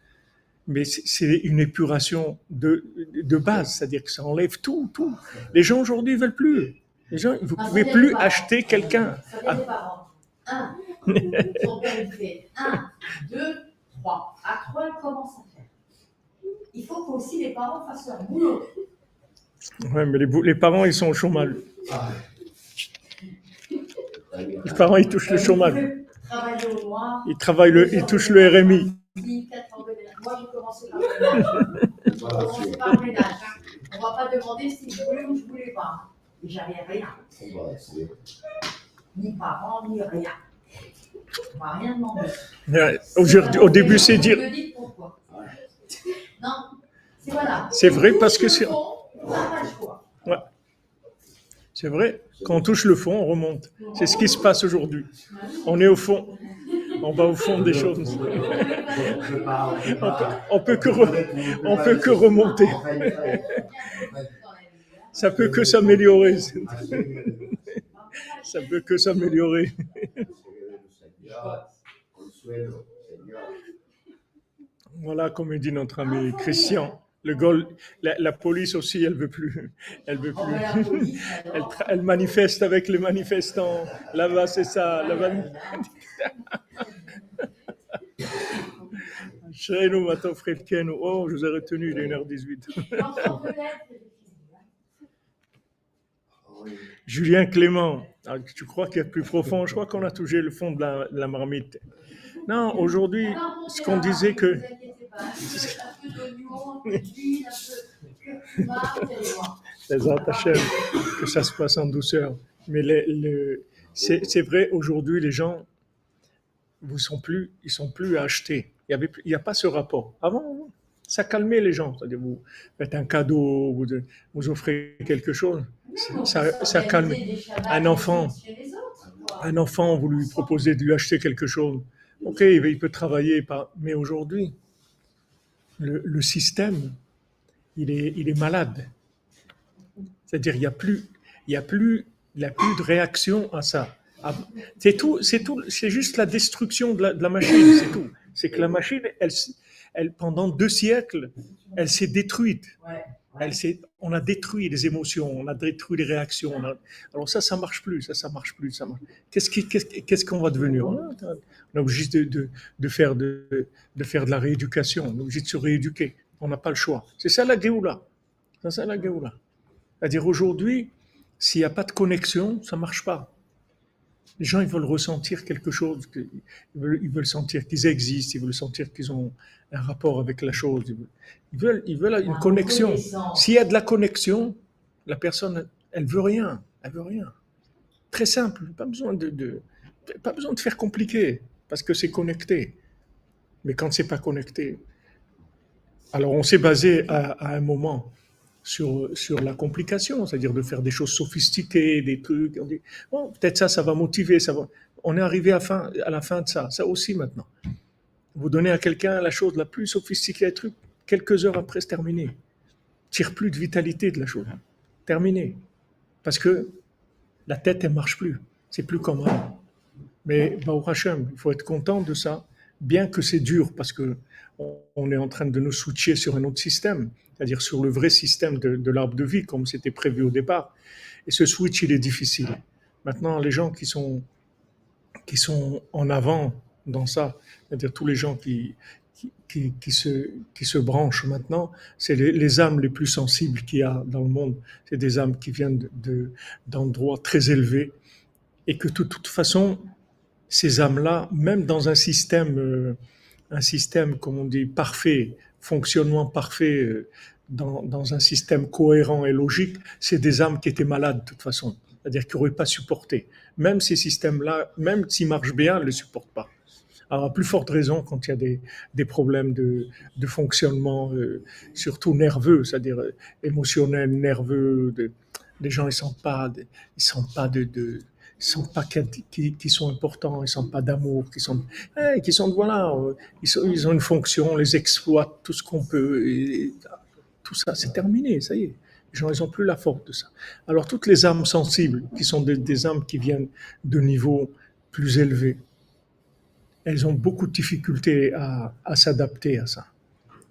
Mais 0.68 0.84
c'est- 0.84 1.38
une 1.38 1.58
épuration 1.60 2.38
de, 2.50 2.84
de 3.14 3.36
base, 3.36 3.74
c'est-à-dire 3.74 4.04
que 4.04 4.10
ça 4.12 4.24
enlève 4.24 4.58
tout, 4.60 4.88
tout. 4.94 5.16
Les 5.54 5.62
gens 5.62 5.80
aujourd'hui 5.80 6.14
ne 6.14 6.20
veulent 6.20 6.34
plus. 6.36 6.76
Les 7.10 7.18
gens, 7.18 7.34
vous 7.42 7.56
Ah, 7.58 7.64
ça 7.64 7.68
pouvez 7.68 7.84
plus 7.84 8.14
acheter 8.14 8.62
quelqu'un. 8.62 9.16
Parents. 9.44 10.06
Un, 10.46 10.76
un, 12.56 12.90
deux, 13.30 13.54
trois. 14.00 14.34
À 14.44 14.60
trois, 14.70 14.88
il 14.88 15.00
commence 15.00 15.30
à 15.30 15.42
faire. 15.56 15.64
Il 16.74 16.86
faut 16.86 17.04
qu'aussi 17.06 17.42
les 17.42 17.50
parents 17.54 17.86
fassent 17.86 18.06
leur 18.08 18.22
boulot. 18.24 18.62
Ouais, 19.94 20.06
mais 20.06 20.18
les, 20.18 20.26
les 20.42 20.54
parents, 20.54 20.84
ils 20.84 20.94
sont 20.94 21.08
au 21.08 21.14
chômage. 21.14 21.54
Les 24.36 24.72
parents, 24.76 24.96
ils 24.96 25.08
touchent 25.08 25.30
le 25.30 25.38
chômage. 25.38 25.74
Ils 27.28 27.36
travaillent 27.36 27.70
le, 27.72 27.92
ils 27.94 28.04
touchent 28.06 28.30
le 28.30 28.48
RMI. 28.48 28.92
Moi, 30.24 30.38
j'ai 30.40 30.46
commencé 30.56 30.88
par 30.88 31.00
le 31.00 32.76
par 32.78 32.92
le 32.94 33.00
ménage. 33.06 33.24
hein. 33.24 33.60
On 33.94 33.96
ne 33.96 34.02
va 34.02 34.12
pas 34.24 34.36
demander 34.36 34.70
si 34.70 34.90
je 34.90 35.04
voulais 35.04 35.24
ou 35.24 35.36
je 35.36 35.42
ne 35.42 35.48
voulais 35.48 35.72
pas. 35.74 36.08
Et 36.44 36.48
j'avais 36.48 36.80
rien. 36.88 37.08
Ni 39.16 39.32
parents, 39.36 39.88
ni 39.88 40.02
rien. 40.02 40.30
On 41.54 41.58
m'a 41.58 41.72
rien 41.78 41.94
demandé. 41.96 42.20
Ouais, 42.68 42.98
Aujourd'hui, 43.16 43.60
au 43.60 43.68
début, 43.68 43.98
c'est 43.98 44.18
dire. 44.18 44.38
Je 44.38 44.44
me 44.46 44.50
dis 44.50 44.74
pourquoi. 44.76 45.18
Non, 46.42 46.48
c'est 47.20 47.30
voilà. 47.30 47.68
C'est 47.70 47.88
vrai 47.88 48.12
parce 48.12 48.38
que 48.38 48.48
c'est-. 48.48 48.68
C'est 51.74 51.88
vrai, 51.88 52.22
quand 52.44 52.54
on 52.56 52.60
touche 52.60 52.84
le 52.84 52.94
fond, 52.94 53.12
on 53.14 53.26
remonte. 53.26 53.72
C'est 53.94 54.06
ce 54.06 54.16
qui 54.16 54.28
se 54.28 54.38
passe 54.38 54.62
aujourd'hui. 54.62 55.04
On 55.66 55.80
est 55.80 55.86
au 55.88 55.96
fond. 55.96 56.38
On 57.02 57.12
va 57.12 57.24
au 57.24 57.34
fond 57.34 57.60
des 57.60 57.72
choses. 57.72 58.18
On 60.50 60.60
peut, 60.60 60.76
que, 60.76 60.88
on 61.66 61.76
peut 61.76 61.96
que 61.96 62.10
remonter. 62.10 62.68
Ça 65.12 65.30
peut 65.30 65.48
que 65.48 65.64
s'améliorer. 65.64 66.38
Ça 68.42 68.60
peut 68.68 68.80
que 68.80 68.96
s'améliorer. 68.96 69.70
Voilà, 75.02 75.30
comme 75.30 75.56
dit 75.58 75.72
notre 75.72 76.00
ami 76.00 76.32
Christian. 76.36 77.00
Le 77.24 77.36
gol, 77.36 77.68
la, 78.02 78.16
la 78.18 78.32
police 78.32 78.74
aussi, 78.74 79.04
elle 79.04 79.14
veut 79.14 79.28
plus. 79.28 79.72
Elle 80.06 80.18
veut 80.18 80.32
plus. 80.32 80.54
alors. 80.54 81.14
Elle, 81.54 81.62
elle 81.88 82.02
manifeste 82.02 82.62
avec 82.62 82.88
les 82.88 82.98
manifestants. 82.98 83.84
Là-bas, 84.12 84.46
c'est 84.48 84.64
ça. 84.64 85.06
Là-bas. 85.06 85.30
Oh, 91.00 91.28
je 91.28 91.36
vous 91.36 91.44
ai 91.44 91.48
retenu, 91.48 91.90
il 91.92 91.98
est 91.98 92.08
1h18. 92.08 92.96
L'enfant 92.96 93.40
de 93.40 93.48
lettres, 93.48 93.58
j'ai 93.90 93.96
fini. 96.66 96.78
Julien 97.06 97.46
Clément, 97.46 98.06
ah, 98.26 98.38
tu 98.38 98.64
crois 98.64 98.86
qu'il 98.86 98.98
y 98.98 99.00
a 99.00 99.04
plus 99.04 99.22
profond? 99.22 99.66
Je 99.66 99.72
crois 99.74 99.86
qu'on 99.86 100.04
a 100.04 100.10
touché 100.10 100.40
le 100.40 100.50
fond 100.50 100.72
de 100.72 100.80
la, 100.80 101.08
de 101.08 101.18
la 101.18 101.28
marmite. 101.28 101.78
Non, 102.48 102.74
aujourd'hui, 102.76 103.26
Alors, 103.26 103.58
on 103.64 103.68
ce 103.68 103.82
qu'on 103.82 103.98
disait 103.98 104.34
que. 104.34 104.60
Bezat 109.90 110.24
Hashem, 110.26 110.54
que 111.20 111.26
ça 111.26 111.42
se 111.42 111.52
passe 111.52 111.76
en 111.76 111.86
douceur. 111.86 112.36
Mais 112.68 112.82
le- 112.82 113.04
le- 113.08 113.64
c'est 113.94 114.40
vrai, 114.42 114.68
aujourd'hui, 114.70 115.20
les 115.20 115.30
gens, 115.30 115.66
vous 116.82 116.98
sont 116.98 117.20
plus, 117.20 117.50
ils 117.64 117.70
sont 117.70 117.90
plus 117.90 118.16
à 118.16 118.22
acheter. 118.22 118.72
Il 118.88 118.96
n'y 118.98 119.06
il 119.24 119.30
y 119.30 119.34
a 119.34 119.38
pas 119.38 119.54
ce 119.54 119.66
rapport. 119.66 120.14
Avant, 120.22 120.68
ça 121.06 121.24
calmait 121.24 121.60
les 121.60 121.72
gens. 121.72 121.96
C'est-à-dire, 121.98 122.18
vous 122.18 122.40
faites 122.78 122.94
un 122.94 123.04
cadeau, 123.04 123.72
vous, 123.72 123.86
vous 124.34 124.48
offrez 124.48 124.96
quelque 125.06 125.32
chose. 125.32 125.64
Non, 126.14 126.24
Ça- 126.24 126.64
ça 126.64 126.82
calme. 126.82 127.12
Un 127.68 127.80
les 127.80 127.86
enfant. 127.86 128.28
les. 128.46 128.72
Un 129.42 129.56
enfant, 129.56 129.98
vous 129.98 130.08
lui 130.08 130.28
proposez 130.28 130.74
de 130.74 130.82
lui 130.84 130.92
acheter 130.92 131.18
quelque 131.18 131.46
chose. 131.46 131.80
Ok, 132.24 132.40
il 132.40 132.78
peut 132.78 132.88
travailler, 132.88 133.44
mais 133.80 133.94
aujourd'hui, 133.94 134.54
le, 135.82 136.22
système, 136.22 136.92
il 137.76 137.90
est, 137.90 138.12
il 138.16 138.28
est 138.28 138.38
malade. 138.38 138.88
C'est-à-dire, 140.26 140.54
il 140.54 140.60
n'y 140.60 140.66
a 140.66 140.70
plus, 140.70 141.04
il 141.46 141.52
y 141.52 141.56
a 141.56 141.62
plus, 141.62 142.06
il 142.34 142.42
y 142.42 142.44
a 142.44 142.50
plus 142.50 142.76
de 142.76 142.82
réaction 142.82 143.52
à 143.52 143.62
ça. 143.62 143.96
Ah, 144.22 144.34
C'est 144.78 144.96
tout, 144.96 145.22
c'est 145.22 145.42
tout, 145.42 145.62
c'est 145.68 145.90
juste 145.90 146.16
la 146.16 146.26
destruction 146.26 146.94
de 146.94 147.02
la, 147.02 147.28
machine, 147.28 147.78
c'est 147.78 147.90
tout. 147.90 148.08
C'est 148.34 148.50
que 148.50 148.60
la 148.60 148.68
machine, 148.68 149.02
elle, 149.20 149.30
elle, 149.94 150.12
pendant 150.12 150.48
deux 150.48 150.68
siècles, 150.68 151.30
elle 151.76 151.88
s'est 151.88 152.06
détruite. 152.06 152.64
On 154.00 154.12
a 154.12 154.20
détruit 154.20 154.68
les 154.68 154.86
émotions, 154.86 155.30
on 155.30 155.46
a 155.46 155.54
détruit 155.54 155.96
les 155.98 156.04
réactions. 156.04 156.52
on 156.54 156.64
a- 156.64 156.76
alors 157.14 157.28
ça, 157.28 157.40
ça 157.40 157.56
marche 157.56 157.82
plus, 157.82 158.02
ça, 158.02 158.14
ça 158.14 158.28
marche 158.28 158.54
plus. 158.54 158.82
Qu'est-ce 159.30 160.24
qu'on 160.24 160.40
va 160.40 160.50
devenir? 160.50 160.86
On 160.86 160.98
est 161.74 161.78
obligé 161.78 162.08
de, 162.08 162.50
faire 162.88 163.16
de, 163.16 163.68
la 163.96 164.38
rééducation, 164.38 165.06
on 165.08 165.16
est 165.18 165.20
obligé 165.20 165.40
de 165.40 165.46
se 165.46 165.56
rééduquer. 165.56 166.14
On 166.40 166.48
n'a 166.48 166.56
pas 166.56 166.70
le 166.70 166.76
choix. 166.76 167.04
C'est 167.18 167.28
ça 167.28 167.44
la 167.44 167.58
Géoula. 167.58 168.02
C'est 168.60 168.70
ça 168.70 168.84
la 168.84 169.00
Géoula. 169.00 169.32
C'est-à-dire 169.98 170.26
aujourd'hui, 170.26 170.90
s'il 171.38 171.60
n'y 171.60 171.64
a 171.64 171.70
pas 171.70 171.84
de 171.84 171.92
connexion, 171.92 172.62
ça 172.62 172.76
marche 172.76 173.04
pas. 173.04 173.32
Les 174.42 174.48
gens, 174.52 174.60
ils 174.60 174.66
veulent 174.66 174.90
ressentir 174.96 175.44
quelque 175.44 175.70
chose, 175.70 176.00
ils 176.16 176.80
veulent, 176.82 176.98
ils 177.00 177.08
veulent 177.16 177.32
sentir 177.38 177.64
qu'ils 177.68 177.86
existent, 177.86 178.32
ils 178.36 178.42
veulent 178.44 178.60
sentir 178.66 178.92
qu'ils 178.92 179.12
ont 179.12 179.32
un 179.70 179.80
rapport 179.80 180.18
avec 180.18 180.42
la 180.42 180.50
chose. 180.50 180.82
Ils 180.88 180.96
veulent, 180.96 181.08
ils 181.52 181.58
veulent, 181.60 181.82
ils 181.86 181.96
veulent 181.96 182.24
une 182.26 182.38
connexion. 182.40 182.90
S'il 183.36 183.54
y 183.54 183.58
a 183.58 183.64
de 183.64 183.72
la 183.72 183.82
connexion, 183.82 184.56
la 185.06 185.14
personne, 185.14 185.68
elle 185.92 186.06
veut 186.06 186.20
rien. 186.34 186.60
Elle 186.82 186.90
veut 186.90 187.02
rien. 187.14 187.32
Très 188.10 188.26
simple. 188.26 188.64
Pas 188.76 188.84
besoin 188.84 189.14
de, 189.14 189.30
de- 189.30 189.62
pas 190.24 190.32
besoin 190.32 190.52
de 190.54 190.58
faire 190.58 190.76
compliqué 190.76 191.40
parce 191.68 191.84
que 191.84 191.94
c'est 191.94 192.10
connecté. 192.10 192.76
Mais 193.64 193.74
quand 193.74 193.92
c'est 193.92 194.08
pas 194.08 194.18
connecté, 194.18 194.80
alors 196.12 196.32
on 196.32 196.42
s'est 196.42 196.58
basé 196.58 197.08
à, 197.08 197.30
à 197.46 197.56
un 197.56 197.60
moment 197.60 198.12
sur, 198.62 199.10
sur 199.14 199.40
la 199.40 199.54
complication, 199.54 200.24
c'est-à-dire 200.26 200.52
de 200.52 200.62
faire 200.62 200.82
des 200.82 200.90
choses 200.90 201.12
sophistiquées, 201.12 202.02
des 202.02 202.20
trucs. 202.20 202.58
On 202.60 202.66
dit, 202.66 202.80
bon, 203.10 203.32
peut-être 203.32 203.58
ça, 203.58 203.68
ça 203.68 203.82
va 203.82 203.94
motiver. 203.94 204.38
Ça. 204.38 204.54
On 205.04 205.16
est 205.16 205.20
arrivé 205.20 205.52
à, 205.52 205.60
fin, 205.60 205.90
à 206.04 206.10
la 206.10 206.20
fin 206.20 206.42
de 206.42 206.48
ça. 206.48 206.70
Ça 206.70 206.86
aussi 206.86 207.14
maintenant. 207.14 207.46
Vous 208.34 208.48
donnez 208.48 208.70
à 208.70 208.78
quelqu'un 208.78 209.20
la 209.20 209.30
chose 209.30 209.56
la 209.56 209.64
plus 209.64 209.86
sophistiquée, 209.86 210.52
truc, 210.54 210.74
quelques 211.06 211.44
heures 211.44 211.58
après, 211.58 211.80
c'est 211.80 211.88
terminé. 211.88 212.30
Tire 213.10 213.34
plus 213.34 213.50
de 213.50 213.58
vitalité 213.58 214.10
de 214.10 214.20
la 214.20 214.26
chose. 214.26 214.46
Terminé. 215.04 215.56
Parce 216.22 216.38
que 216.38 216.70
la 217.46 217.56
tête, 217.56 217.84
elle 217.84 217.92
marche 217.92 218.16
plus. 218.16 218.40
C'est 218.70 218.84
plus 218.84 219.00
comme 219.00 219.20
avant. 219.20 219.60
Mais 220.24 220.58
Baruch 220.64 220.88
Hashem, 220.88 221.28
il 221.32 221.38
faut 221.38 221.50
être 221.50 221.64
content 221.64 222.00
de 222.00 222.14
ça, 222.14 222.46
bien 222.80 223.06
que 223.08 223.20
c'est 223.20 223.40
dur, 223.40 223.72
parce 223.76 223.92
que 223.92 224.16
on- 224.96 225.10
est 225.12 225.16
en 225.16 225.28
train 225.28 225.46
de 225.46 225.60
nous 225.60 225.72
switcher 225.72 226.16
sur 226.16 226.36
un 226.36 226.44
autre 226.44 226.60
système, 226.60 227.10
c'est-à-dire 227.36 227.60
sur 227.62 227.82
le 227.82 227.90
vrai 227.90 228.10
système 228.10 228.58
de, 228.58 228.76
de 228.76 228.90
l'arbre 228.90 229.14
de 229.14 229.24
vie, 229.24 229.44
comme 229.44 229.66
c'était 229.66 229.90
prévu 229.90 230.22
au 230.22 230.30
départ. 230.30 230.74
Et 231.26 231.30
ce 231.30 231.46
switch, 231.46 231.82
il 231.82 231.92
est 231.92 231.98
difficile. 231.98 232.48
Maintenant, 233.04 233.38
les 233.38 233.50
gens 233.50 233.70
qui 233.70 233.86
sont, 233.86 234.22
qui 235.26 235.36
sont 235.36 235.82
en 235.92 236.10
avant 236.10 236.52
dans 236.86 237.06
ça, 237.06 237.36
c'est-à-dire 237.68 237.92
tous 237.92 238.06
les 238.06 238.14
gens 238.14 238.34
qui, 238.36 238.74
qui, 239.14 239.30
qui, 239.48 239.72
qui 239.80 239.92
se, 239.92 240.30
qui 240.54 240.64
se 240.64 240.78
branchent 240.78 241.24
maintenant, 241.26 241.70
c'est 241.98 242.16
les, 242.16 242.32
les 242.32 242.60
âmes 242.60 242.80
les 242.80 242.88
plus 242.88 243.06
sensibles 243.06 243.60
qu'il 243.62 243.80
y 243.80 243.82
a 243.82 244.02
dans 244.06 244.22
le 244.22 244.28
monde. 244.28 244.56
C'est 244.88 244.96
des 244.96 245.18
âmes 245.18 245.38
qui 245.38 245.50
viennent 245.52 245.78
de- 245.78 245.90
de- 246.02 246.30
d'endroits 246.66 247.18
très 247.22 247.50
élevés 247.50 247.92
et 248.66 248.78
que 248.78 248.88
de 248.88 249.02
toute 249.04 249.28
façon, 249.28 249.78
ces 250.48 250.80
âmes-là, 250.80 251.28
même 251.32 251.64
dans 251.66 251.88
un 251.88 251.94
système, 251.94 252.58
euh, 252.58 252.94
un 253.52 253.60
système, 253.60 254.18
comme 254.18 254.38
on 254.38 254.44
dit, 254.44 254.66
parfait, 254.66 255.36
fonctionnement 255.60 256.26
parfait, 256.26 256.82
euh, 256.82 257.08
dans, 257.48 258.14
un 258.14 258.18
système 258.18 258.68
cohérent 258.70 259.26
et 259.26 259.32
logique, 259.32 259.76
c'est 260.00 260.18
des 260.18 260.40
âmes 260.40 260.58
qui 260.58 260.70
étaient 260.70 260.84
malades 260.84 261.20
de 261.20 261.24
toute 261.24 261.42
façon, 261.42 261.76
c'est-à-dire 262.02 262.26
qui 262.26 262.36
n'auraient 262.36 262.50
pas 262.50 262.64
supporté. 262.64 263.28
Même 263.58 263.80
ces 263.80 263.94
systèmes-là, 263.94 264.72
même 264.78 265.08
s'ils 265.08 265.28
marchent 265.28 265.54
bien, 265.54 265.78
ne 265.78 265.84
les 265.84 265.92
supportent 265.92 266.32
pas. 266.32 266.48
Alors, 267.10 267.26
à 267.26 267.32
plus 267.32 267.44
forte 267.44 267.68
raison 267.68 268.02
quand 268.02 268.26
il 268.26 268.30
y 268.30 268.32
a 268.32 268.36
des, 268.36 268.60
des 268.94 269.04
problèmes 269.04 269.52
de, 269.52 269.88
de 270.16 270.26
fonctionnement, 270.26 271.12
euh, 271.12 271.44
surtout 271.74 272.14
nerveux, 272.14 272.64
c'est-à-dire 272.64 272.98
euh, 272.98 273.14
émotionnel, 273.42 274.10
nerveux, 274.10 274.94
de, 274.96 275.12
les 275.60 275.70
gens 275.70 275.86
ils 275.86 275.92
sentent 275.92 276.22
pas, 276.22 276.50
ils 276.96 277.02
sentent 277.02 277.34
pas 277.34 277.48
de, 277.48 277.64
de 277.64 278.00
ils 278.42 278.48
sentent 278.54 278.72
pas 278.74 278.84
qui, 278.84 279.68
sont 279.70 279.88
importants, 279.90 280.42
ils 280.42 280.48
sentent 280.48 280.72
pas 280.72 280.82
d'amour, 280.82 281.30
qui 281.32 281.38
sont, 281.40 281.64
eh, 281.96 282.20
qui 282.20 282.32
sont 282.32 282.52
voilà, 282.52 282.92
ils, 283.42 283.48
sont- 283.48 283.64
ils 283.70 283.86
ont 283.86 283.92
une 283.92 284.00
fonction, 284.00 284.52
on 284.52 284.56
les 284.56 284.74
exploite 284.76 285.30
tout 285.44 285.52
ce 285.52 285.62
qu'on 285.62 285.84
peut, 285.84 286.24
tout 287.44 287.54
ça 287.54 287.74
c'est 287.74 287.92
terminé, 287.92 288.40
ça 288.40 288.54
y 288.56 288.64
est. 288.64 288.74
Les 289.12 289.18
gens 289.20 289.28
ils 289.30 289.42
ont 289.42 289.48
plus 289.48 289.64
la 289.64 289.76
force 289.76 290.04
de 290.06 290.12
ça. 290.12 290.26
Alors 290.66 290.86
toutes 290.86 291.06
les 291.06 291.24
âmes 291.26 291.44
sensibles, 291.46 292.02
qui 292.16 292.24
sont 292.24 292.40
des, 292.42 292.56
âmes 292.86 293.04
qui 293.04 293.18
viennent 293.18 293.48
de 293.84 294.00
niveaux 294.00 294.50
plus 294.90 295.18
élevés, 295.18 295.56
elles 296.84 297.06
ont 297.06 297.12
beaucoup 297.12 297.46
de 297.46 297.52
difficultés 297.52 298.32
à, 298.34 298.74
s'adapter 298.96 299.58
à 299.58 299.66
ça. 299.66 299.86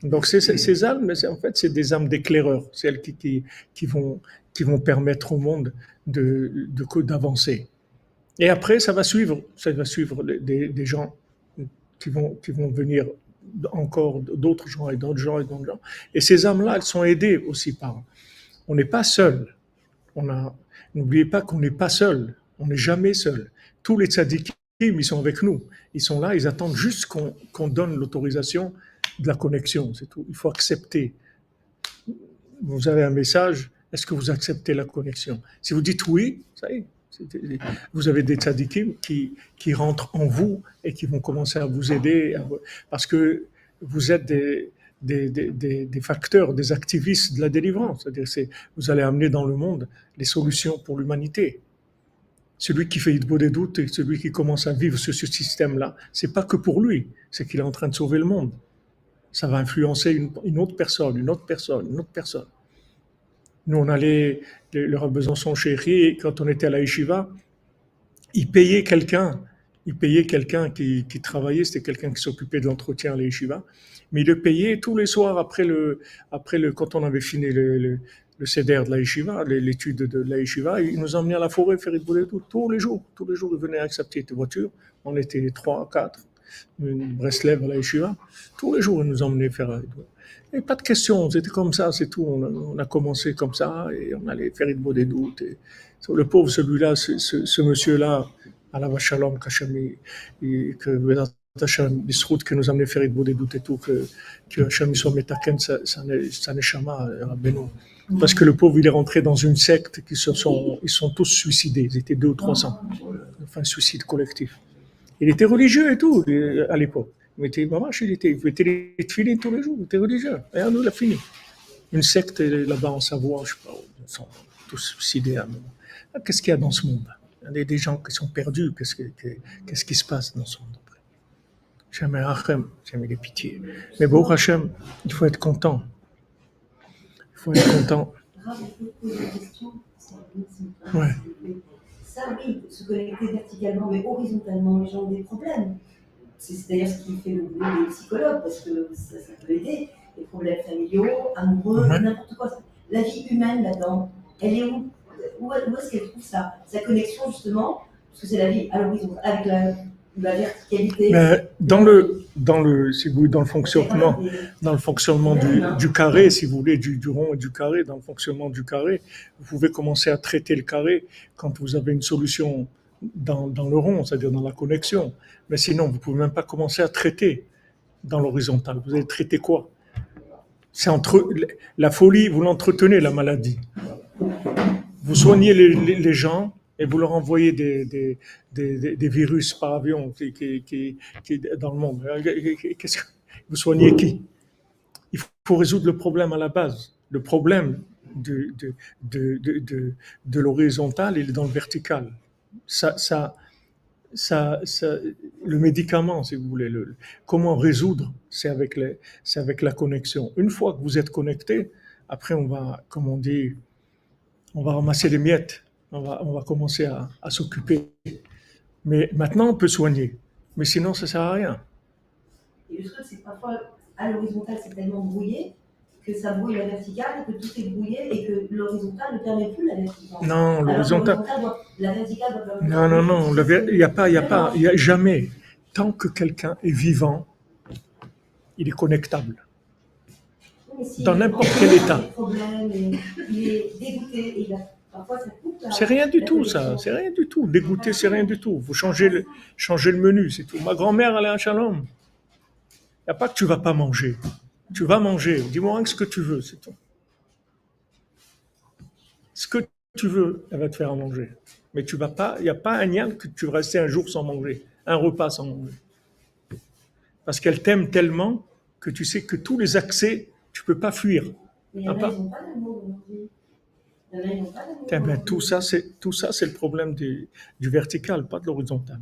Donc 0.04 0.26
c'est- 0.26 0.58
ces 0.58 0.84
âmes, 0.84 1.12
en 1.30 1.36
fait, 1.38 1.58
c'est 1.58 1.70
des 1.70 1.94
âmes 1.94 2.08
d'éclaireurs, 2.08 2.66
c'est 2.74 2.88
elles 2.88 3.02
qui, 3.02 3.44
qui, 3.74 3.86
vont, 3.86 4.20
qui 4.54 4.64
vont 4.64 4.80
permettre 4.80 5.34
au 5.34 5.38
monde 5.38 5.74
de, 6.08 6.68
de- 6.70 7.02
d'avancer. 7.02 7.68
Et 8.40 8.50
après, 8.50 8.80
ça 8.80 8.94
va 8.94 9.04
suivre, 9.04 9.42
ça 9.56 9.72
va 9.72 9.86
suivre 9.86 10.24
des, 10.24 10.86
gens 10.86 11.16
qui 12.00 12.10
vont, 12.10 12.36
qui 12.36 12.52
vont 12.52 12.70
venir 12.70 13.06
encore 13.72 14.22
d'autres 14.22 14.68
gens 14.68 14.90
et 14.90 14.98
d'autres 14.98 15.20
gens 15.20 15.40
et 15.40 15.44
d'autres 15.44 15.66
gens. 15.66 15.80
Et 16.14 16.22
ces 16.22 16.46
âmes-là, 16.46 16.76
elles 16.78 16.84
sont 16.84 17.04
aidées 17.04 17.38
aussi 17.38 17.74
par. 17.74 18.02
On 18.68 18.76
n'est 18.76 18.86
pas 18.86 19.04
seul. 19.04 19.56
On 20.16 20.30
a, 20.30 20.56
n'oubliez 20.96 21.26
pas 21.26 21.42
qu'on 21.42 21.60
n'est 21.60 21.72
pas 21.72 21.90
seul. 21.90 22.36
On 22.60 22.68
n'est 22.68 22.78
jamais 22.78 23.14
seul. 23.14 23.52
Tous 23.84 23.98
les 23.98 24.06
tzadikim, 24.06 24.54
ils 24.80 25.04
sont 25.04 25.20
avec 25.20 25.42
nous. 25.44 25.64
Ils 25.94 26.02
sont 26.02 26.20
là, 26.20 26.36
ils 26.36 26.48
attendent 26.48 26.76
juste 26.76 27.06
qu'on, 27.08 27.36
qu'on 27.52 27.68
donne 27.68 27.96
l'autorisation 27.96 28.74
de 29.20 29.28
la 29.28 29.36
connexion. 29.36 29.94
C'est 29.94 30.08
tout. 30.08 30.26
Il 30.30 30.36
faut 30.36 30.50
accepter. 30.50 31.14
Vous 32.64 32.88
avez 32.88 33.04
un 33.04 33.10
message. 33.10 33.72
Est-ce 33.92 34.06
que 34.06 34.14
vous 34.14 34.30
acceptez 34.30 34.74
la 34.74 34.86
connexion? 34.86 35.42
Si 35.62 35.74
vous 35.74 35.82
dites 35.82 36.08
oui, 36.08 36.44
ça 36.56 36.72
y 36.72 36.78
est. 36.78 36.86
Vous 37.94 38.08
avez 38.08 38.24
des 38.24 38.36
tzadikim 38.36 38.94
qui, 39.02 39.34
qui 39.58 39.74
rentrent 39.74 40.10
en 40.16 40.28
vous 40.28 40.62
et 40.84 40.94
qui 40.94 41.06
vont 41.06 41.20
commencer 41.20 41.60
à 41.60 41.66
vous 41.66 41.92
aider 41.92 42.36
parce 42.90 43.06
que 43.06 43.46
vous 43.82 44.12
êtes 44.12 44.26
des, 44.26 44.72
des, 45.02 45.30
des, 45.30 45.86
des- 45.86 46.02
facteurs, 46.02 46.54
des 46.54 46.72
activistes 46.72 47.36
de 47.36 47.42
la 47.42 47.50
délivrance. 47.50 48.04
C'est-à-dire 48.04 48.28
c'est 48.28 48.50
vous 48.78 48.92
allez 48.92 49.02
amener 49.02 49.30
dans 49.30 49.46
le 49.46 49.56
monde 49.56 49.88
les 50.18 50.26
solutions 50.26 50.78
pour 50.80 50.98
l'humanité. 51.00 51.60
Celui 52.58 52.88
qui 52.88 53.00
fait 53.00 53.16
Hitbo 53.16 53.40
des 53.40 53.50
doutes 53.50 53.80
et 53.80 53.88
celui 53.88 54.20
qui 54.20 54.32
commence 54.32 54.68
à 54.68 54.74
vivre 54.74 54.98
sur 54.98 55.14
ce 55.14 55.26
système-là, 55.26 55.96
c'est 56.14 56.32
pas 56.32 56.44
que 56.44 56.58
pour 56.58 56.80
lui, 56.82 57.08
c'est 57.32 57.48
qu'il 57.48 57.60
est 57.60 57.64
en 57.64 57.72
train 57.72 57.88
de 57.88 57.96
sauver 57.96 58.20
le 58.20 58.26
monde. 58.26 58.52
Ça 59.32 59.48
va 59.48 59.58
influencer 59.58 60.12
une, 60.12 60.32
une 60.44 60.60
autre 60.60 60.76
personne, 60.76 61.18
une 61.18 61.30
autre 61.30 61.46
personne, 61.46 61.88
une 61.88 62.00
autre 62.00 62.12
personne. 62.14 62.46
Nous, 63.68 63.78
on 63.78 63.88
allait, 63.88 64.42
le, 64.74 64.98
Rav 64.98 65.12
Besançon 65.12 65.56
chéri, 65.56 66.18
quand 66.18 66.42
on 66.42 66.48
était 66.48 66.68
à 66.68 66.70
la 66.70 66.80
yeshiva, 66.80 67.30
il 68.34 68.50
payait 68.50 68.84
quelqu'un, 68.84 69.42
il 69.86 69.96
payait 69.96 70.26
quelqu'un 70.26 70.70
qui, 70.70 71.06
travaillait, 71.22 71.64
c'était 71.64 71.82
quelqu'un 71.82 72.12
qui 72.12 72.22
s'occupait 72.22 72.60
de 72.60 72.66
l'entretien 72.68 73.14
à 73.14 73.18
la 73.18 73.24
mais 74.14 74.22
il 74.22 74.28
le 74.28 74.42
payait 74.42 74.80
tous 74.80 74.98
les 74.98 75.06
soirs 75.06 75.38
après 75.38 75.64
le, 75.64 76.00
après 76.32 76.58
le, 76.58 76.74
quand 76.74 76.96
on 76.96 77.04
avait 77.04 77.22
fini 77.22 77.50
le, 77.50 77.78
le, 77.78 78.00
le 78.42 78.48
CEDER 78.48 78.84
de 78.86 78.90
la 78.90 79.60
l'étude 79.60 79.98
de 79.98 80.20
la 80.20 80.40
il 80.82 81.00
nous 81.00 81.16
emmenait 81.16 81.36
à 81.36 81.40
la 81.40 81.50
forêt 81.50 81.78
faire 81.78 81.94
tout, 82.28 82.42
tous 82.50 82.70
les 82.72 82.80
jours, 82.80 83.04
tous 83.16 83.26
les 83.30 83.36
jours, 83.36 83.52
il 83.54 83.60
venait 83.60 83.78
accepter 83.78 84.24
des 84.24 84.34
voitures, 84.34 84.72
on 85.06 85.16
était 85.16 85.48
trois, 85.52 85.88
quatre, 85.94 86.22
une 86.82 87.14
Breslev 87.14 87.64
à 87.64 87.68
la 87.68 88.16
tous 88.58 88.74
les 88.76 88.82
jours, 88.82 89.04
il 89.04 89.10
nous 89.10 89.22
emmenait 89.22 89.52
faire 89.52 89.82
et 90.54 90.62
pas 90.62 90.76
de 90.76 90.82
questions, 90.82 91.30
c'était 91.30 91.50
comme 91.50 91.74
ça, 91.74 91.92
c'est 91.92 92.08
tout. 92.08 92.24
On 92.24 92.44
a, 92.44 92.50
on 92.50 92.78
a 92.78 92.86
commencé 92.86 93.34
comme 93.34 93.54
ça 93.54 93.88
et 93.98 94.14
on 94.16 94.28
allait 94.28 94.52
faire 94.52 94.68
une 94.68 94.82
des 94.94 95.06
doutes. 95.06 95.42
Et, 95.42 95.58
le 96.10 96.26
pauvre, 96.26 96.50
celui-là, 96.50 96.96
ce, 96.96 97.18
ce, 97.18 97.46
ce 97.46 97.62
monsieur-là, 97.62 98.28
à 98.74 98.80
la 98.80 98.98
Shalom 98.98 99.38
Kachami, 99.40 99.98
que 100.42 100.90
Hachem, 101.62 102.02
Bisrout, 102.02 102.38
qui 102.38 102.56
nous 102.56 102.70
amenait 102.70 102.86
faire 102.86 103.04
une 103.04 103.24
des 103.24 103.34
doutes 103.34 103.56
et 103.56 103.60
tout, 103.60 103.78
que, 103.78 104.06
que 104.50 104.62
Hachem 104.62 104.96
soit 104.96 105.14
metaken, 105.14 105.60
ça 105.60 106.04
n'est 106.04 106.62
chama, 106.62 107.08
Rabbeinu. 107.22 107.68
Parce 108.20 108.34
que 108.34 108.44
le 108.44 108.56
pauvre, 108.56 108.80
il 108.80 108.88
est 108.88 108.90
rentré 108.90 109.22
dans 109.22 109.36
une 109.36 109.56
secte 109.56 110.04
qui 110.06 110.16
se 110.16 110.34
sont, 110.34 110.80
ils 110.84 110.90
sont 110.90 111.12
tous 111.12 111.26
suicidés. 111.26 111.88
Ils 111.90 111.98
étaient 111.98 112.16
deux 112.16 112.30
ou 112.30 112.34
trois 112.34 112.56
cents. 112.56 112.82
Enfin, 113.44 113.64
suicide 113.64 114.04
collectif. 114.04 114.60
Il 115.20 115.30
était 115.30 115.46
religieux 115.46 115.92
et 115.92 115.98
tout, 115.98 116.24
à 116.70 116.78
l'époque. 116.78 117.12
Il 117.38 117.44
mettait 117.44 118.64
les 118.64 118.96
tefilines 119.08 119.40
tous 119.40 119.52
les 119.52 119.64
jours, 119.64 119.78
était 119.84 119.98
religieux. 119.98 120.40
Il 120.54 120.88
a 120.88 120.92
fini. 120.92 121.18
Une 121.92 122.04
secte 122.04 122.40
là-bas 122.40 122.92
en 122.92 123.00
Savoie, 123.00 123.44
je 123.46 123.54
sais 123.54 123.60
pas, 123.64 123.76
ils 124.00 124.10
sont 124.10 124.28
tous 124.68 124.78
suicidés 124.78 125.38
à 125.38 125.44
un 125.44 125.48
moment. 125.48 125.74
Qu'est-ce 126.26 126.42
qu'il 126.42 126.52
y 126.52 126.54
a 126.54 126.58
dans 126.58 126.72
ce 126.72 126.86
monde? 126.88 127.08
Il 127.50 127.58
y 127.58 127.62
a 127.62 127.64
des 127.64 127.78
gens 127.78 127.98
qui 127.98 128.12
sont 128.12 128.28
perdus. 128.28 128.72
Qu'est-ce, 128.78 128.96
que, 128.96 129.04
qu'est-ce 129.66 129.84
qui 129.84 129.96
se 129.96 130.06
passe 130.06 130.36
dans 130.36 130.46
ce 130.46 130.60
monde 130.60 130.78
après? 130.86 131.00
Jamais 131.90 132.20
Hachem, 132.20 132.68
jamais 132.86 133.08
les 133.08 133.18
pitiés. 133.18 133.62
Mais 134.00 134.08
bon, 134.08 134.24
Hachem, 134.26 134.70
il 135.06 135.14
faut 135.14 135.26
être 135.26 135.40
content. 135.40 135.82
Il 137.34 137.40
faut 137.40 137.54
être 137.54 137.82
content. 137.82 138.14
Ouais. 140.94 141.10
Ça, 142.04 142.38
oui, 142.38 142.62
se 142.70 142.84
connecter 142.84 143.32
verticalement, 143.32 143.90
mais 143.90 144.06
horizontalement, 144.06 144.80
les 144.80 144.90
gens 144.90 145.04
ont 145.04 145.12
des 145.12 145.24
problèmes. 145.24 145.78
C'est 146.44 146.68
d'ailleurs 146.70 146.88
ce 146.88 147.04
qui 147.06 147.18
fait 147.24 147.30
le 147.32 147.44
boulot 147.44 147.84
des 147.86 147.90
psychologues, 147.94 148.42
parce 148.42 148.62
que 148.62 148.72
ça, 148.94 149.16
ça 149.20 149.34
peut 149.46 149.54
aider. 149.54 149.90
Les 150.18 150.24
problèmes 150.24 150.58
familiaux, 150.68 151.08
amoureux, 151.36 151.88
Ouais. 151.88 152.00
n'importe 152.00 152.36
quoi. 152.36 152.50
la 152.90 153.02
vie 153.04 153.28
humaine 153.30 153.62
là-dedans, 153.64 154.12
elle 154.42 154.54
est 154.58 154.64
où? 154.64 154.90
Où, 155.40 155.48
où 155.50 155.54
est-ce 155.54 155.92
qu'elle 155.92 156.10
trouve 156.10 156.24
ça? 156.24 156.54
Sa 156.66 156.80
connexion 156.80 157.24
justement, 157.32 157.82
parce 158.12 158.22
que 158.22 158.28
c'est 158.28 158.38
la 158.40 158.50
vie 158.50 158.68
à 158.72 158.82
l'horizon, 158.82 159.16
avec 159.24 159.46
la, 159.46 159.74
la 160.18 160.36
verticalité. 160.36 161.10
Mais 161.12 161.48
dans 161.60 161.82
le, 161.82 162.24
dans 162.36 162.60
le, 162.60 162.92
si 162.92 163.08
vous 163.08 163.16
voulez, 163.20 163.30
dans 163.30 163.40
le 163.40 163.46
fonctionnement, 163.46 164.20
dans 164.64 164.72
le 164.74 164.78
fonctionnement 164.80 165.36
du, 165.36 165.62
du 165.78 165.92
carré, 165.94 166.30
si 166.32 166.46
vous 166.48 166.58
voulez, 166.58 166.78
du, 166.80 166.98
du 166.98 167.08
rond 167.10 167.36
et 167.36 167.38
du 167.38 167.52
carré, 167.52 167.84
dans 167.84 167.96
le 167.98 168.02
fonctionnement 168.02 168.50
du 168.50 168.66
carré, 168.66 169.02
vous 169.40 169.46
pouvez 169.46 169.70
commencer 169.70 170.10
à 170.10 170.18
traiter 170.18 170.56
le 170.56 170.64
carré 170.64 171.06
quand 171.36 171.58
vous 171.60 171.76
avez 171.76 171.94
une 171.94 172.02
solution 172.02 172.68
dans, 173.02 173.48
le 173.48 173.78
rond, 173.78 174.04
c'est-à-dire 174.06 174.32
dans 174.32 174.42
la 174.42 174.52
connexion. 174.52 175.14
Mais 175.50 175.58
sinon, 175.58 175.88
vous 175.90 176.00
pouvez 176.00 176.20
même 176.20 176.32
pas 176.32 176.44
commencer 176.44 176.82
à 176.82 176.88
traiter 176.88 177.48
dans 178.04 178.20
l'horizontal. 178.20 178.82
Vous 178.86 178.94
allez 178.94 179.08
traiter 179.08 179.38
quoi? 179.38 179.70
C'est 180.72 180.90
entre 180.90 181.30
la 181.78 181.92
folie, 181.92 182.30
vous 182.30 182.42
l'entretenez 182.42 183.00
la 183.00 183.12
maladie. 183.12 183.60
Vous 185.04 185.16
soignez 185.16 185.54
les, 185.54 186.14
gens 186.14 186.54
et 186.80 186.86
vous 186.86 186.98
leur 186.98 187.12
envoyez 187.12 187.52
des, 187.52 188.18
virus 188.54 189.54
par 189.54 189.74
avion 189.74 190.12
qui, 190.12 190.32
qui, 190.34 191.42
dans 191.58 191.74
le 191.74 191.80
monde. 191.80 192.04
Que 192.04 192.88
vous 193.50 193.56
soignez 193.56 193.96
qui? 193.96 194.22
Il 195.12 195.20
faut 195.46 195.58
résoudre 195.58 195.88
le 195.88 195.98
problème 195.98 196.32
à 196.32 196.38
la 196.38 196.48
base. 196.48 196.96
Le 197.10 197.22
problème 197.22 197.82
de, 198.16 198.54
de 199.04 200.40
l'horizontal, 200.40 201.18
il 201.18 201.30
est 201.30 201.34
dans 201.34 201.44
le 201.44 201.50
vertical. 201.50 202.14
Le 205.44 205.58
médicament, 205.58 206.24
si 206.24 206.36
vous 206.36 206.48
voulez, 206.48 206.70
le, 206.70 206.96
comment 207.26 207.56
résoudre, 207.56 208.14
c'est 208.30 208.50
avec, 208.50 208.80
avec 209.36 209.62
la 209.62 209.72
connexion. 209.72 210.32
Une 210.38 210.50
fois 210.50 210.74
que 210.74 210.82
vous 210.82 210.98
êtes 210.98 211.10
connecté, 211.10 211.72
après 212.10 212.34
on 212.34 212.48
va, 212.48 212.84
comme 212.90 213.08
on 213.08 213.18
dit, 213.18 213.56
on 214.54 214.64
va 214.64 214.74
ramasser 214.74 215.10
les 215.10 215.18
miettes, 215.18 215.64
on 215.92 216.02
va, 216.02 216.24
on 216.24 216.34
va 216.34 216.44
commencer 216.44 216.86
à, 216.86 217.10
à 217.22 217.30
s'occuper. 217.30 217.90
Mais 218.84 219.10
maintenant, 219.14 219.50
on 219.50 219.56
peut 219.56 219.68
soigner. 219.68 220.18
Mais 220.58 220.66
sinon, 220.66 220.94
ça 220.94 221.08
sert 221.08 221.22
à 221.22 221.34
rien. 221.34 221.62
Et 222.70 222.82
le 222.82 222.90
truc, 222.90 223.06
c'est 223.08 223.18
que 223.18 223.24
parfois, 223.24 223.60
à 223.98 224.12
l'horizontale, 224.12 224.58
c'est 224.62 224.74
tellement 224.74 225.02
brouillé 225.02 225.56
que 226.06 226.14
ça 226.14 226.34
brouille 226.34 226.58
la 226.58 226.66
verticale, 226.66 227.26
que 227.28 227.32
tout 227.34 227.60
est 227.60 227.70
brouillé 227.70 228.00
et 228.12 228.26
que 228.28 228.48
l'horizontale 228.54 229.14
ne 229.14 229.20
permet 229.20 229.54
plus 229.54 229.68
la 229.68 229.76
verticale. 229.76 230.28
Non, 230.28 230.62
l'horizontal. 230.62 231.20
la 231.80 231.94
verticale 231.94 232.34
doit 232.34 232.42
permettre- 232.42 232.76
Non, 232.76 232.88
non, 232.90 233.04
non, 233.04 233.32
ver- 233.44 233.66
il 233.70 233.78
n'y 233.78 233.84
a 233.84 233.90
pas, 233.90 234.10
il 234.10 234.14
y 234.14 234.18
a 234.18 234.22
pas, 234.24 234.52
il 234.56 234.62
y 234.62 234.68
a 234.68 234.76
jamais. 234.76 235.30
Tant 235.74 235.92
que 235.92 236.08
quelqu'un 236.08 236.58
est 236.64 236.72
vivant, 236.72 237.26
il 238.58 238.68
est 238.68 238.72
connectable. 238.72 239.36
Si 240.84 241.04
dans 241.04 241.16
n'importe 241.16 241.48
quel 241.60 241.74
état. 241.74 242.02
dégoûté 243.30 244.48
C'est 245.72 245.86
rien 245.86 246.08
du 246.08 246.24
tout, 246.26 246.44
ça. 246.44 246.76
C'est 246.78 246.92
rien 246.92 247.12
du 247.12 247.28
tout. 247.28 247.46
Dégoûter, 247.48 247.94
c'est 247.94 248.08
rien 248.08 248.24
du 248.24 248.40
tout. 248.40 248.60
Vous 248.60 248.74
changez 248.74 249.10
le, 249.10 249.26
changez 249.56 249.92
le 249.92 250.00
menu, 250.00 250.30
c'est 250.32 250.44
tout. 250.44 250.58
Ma 250.60 250.74
grand-mère, 250.74 251.16
elle 251.18 251.26
est 251.26 251.30
un 251.30 251.38
shalom. 251.38 251.86
Il 251.86 253.08
n'y 253.08 253.12
a 253.12 253.14
pas 253.14 253.30
que 253.30 253.36
tu 253.36 253.46
vas 253.46 253.58
pas 253.58 253.74
manger. 253.74 254.16
Tu 254.74 254.84
vas 254.86 255.00
manger. 255.00 255.42
Dis-moi 255.44 255.86
ce 255.86 255.96
que 255.96 256.04
tu 256.04 256.22
veux, 256.22 256.42
c'est 256.42 256.60
tout. 256.60 256.74
Ce 259.34 259.48
que 259.48 259.58
tu 259.98 260.08
veux, 260.08 260.46
elle 260.52 260.60
va 260.60 260.70
te 260.70 260.76
faire 260.78 260.92
à 260.92 260.96
manger. 260.96 261.32
Mais 261.74 261.84
tu 261.84 261.96
vas 261.98 262.08
pas, 262.10 262.36
il 262.40 262.44
n'y 262.44 262.50
a 262.50 262.56
pas 262.56 262.78
un 262.78 262.86
nian 262.86 263.12
que 263.12 263.28
tu 263.28 263.46
vas 263.46 263.54
rester 263.54 263.80
un 263.80 263.88
jour 263.88 264.08
sans 264.10 264.24
manger, 264.24 264.66
un 264.86 264.96
repas 264.96 265.30
sans 265.30 265.46
manger. 265.46 265.74
Parce 267.26 267.40
qu'elle 267.40 267.62
t'aime 267.62 267.90
tellement 267.90 268.46
que 268.80 268.90
tu 268.90 269.06
sais 269.06 269.24
que 269.24 269.36
tous 269.36 269.58
les 269.60 269.78
accès, 269.78 270.30
tu 270.54 270.64
peux 270.64 270.78
pas 270.80 270.92
fuir. 270.92 271.24
Mais 271.74 271.84
Ah, 271.88 271.94
pas- 271.96 272.12
pas. 272.12 272.16
Eh 274.92 275.00
ben, 275.00 275.18
tout 275.24 275.42
ça, 275.42 275.62
c'est 275.62 276.00
tout 276.00 276.12
ça, 276.12 276.32
c'est 276.32 276.46
le 276.46 276.54
problème 276.54 276.94
du, 276.96 277.30
du 277.60 277.70
vertical, 277.70 278.28
pas 278.28 278.40
de 278.40 278.46
l'horizontal. 278.48 279.00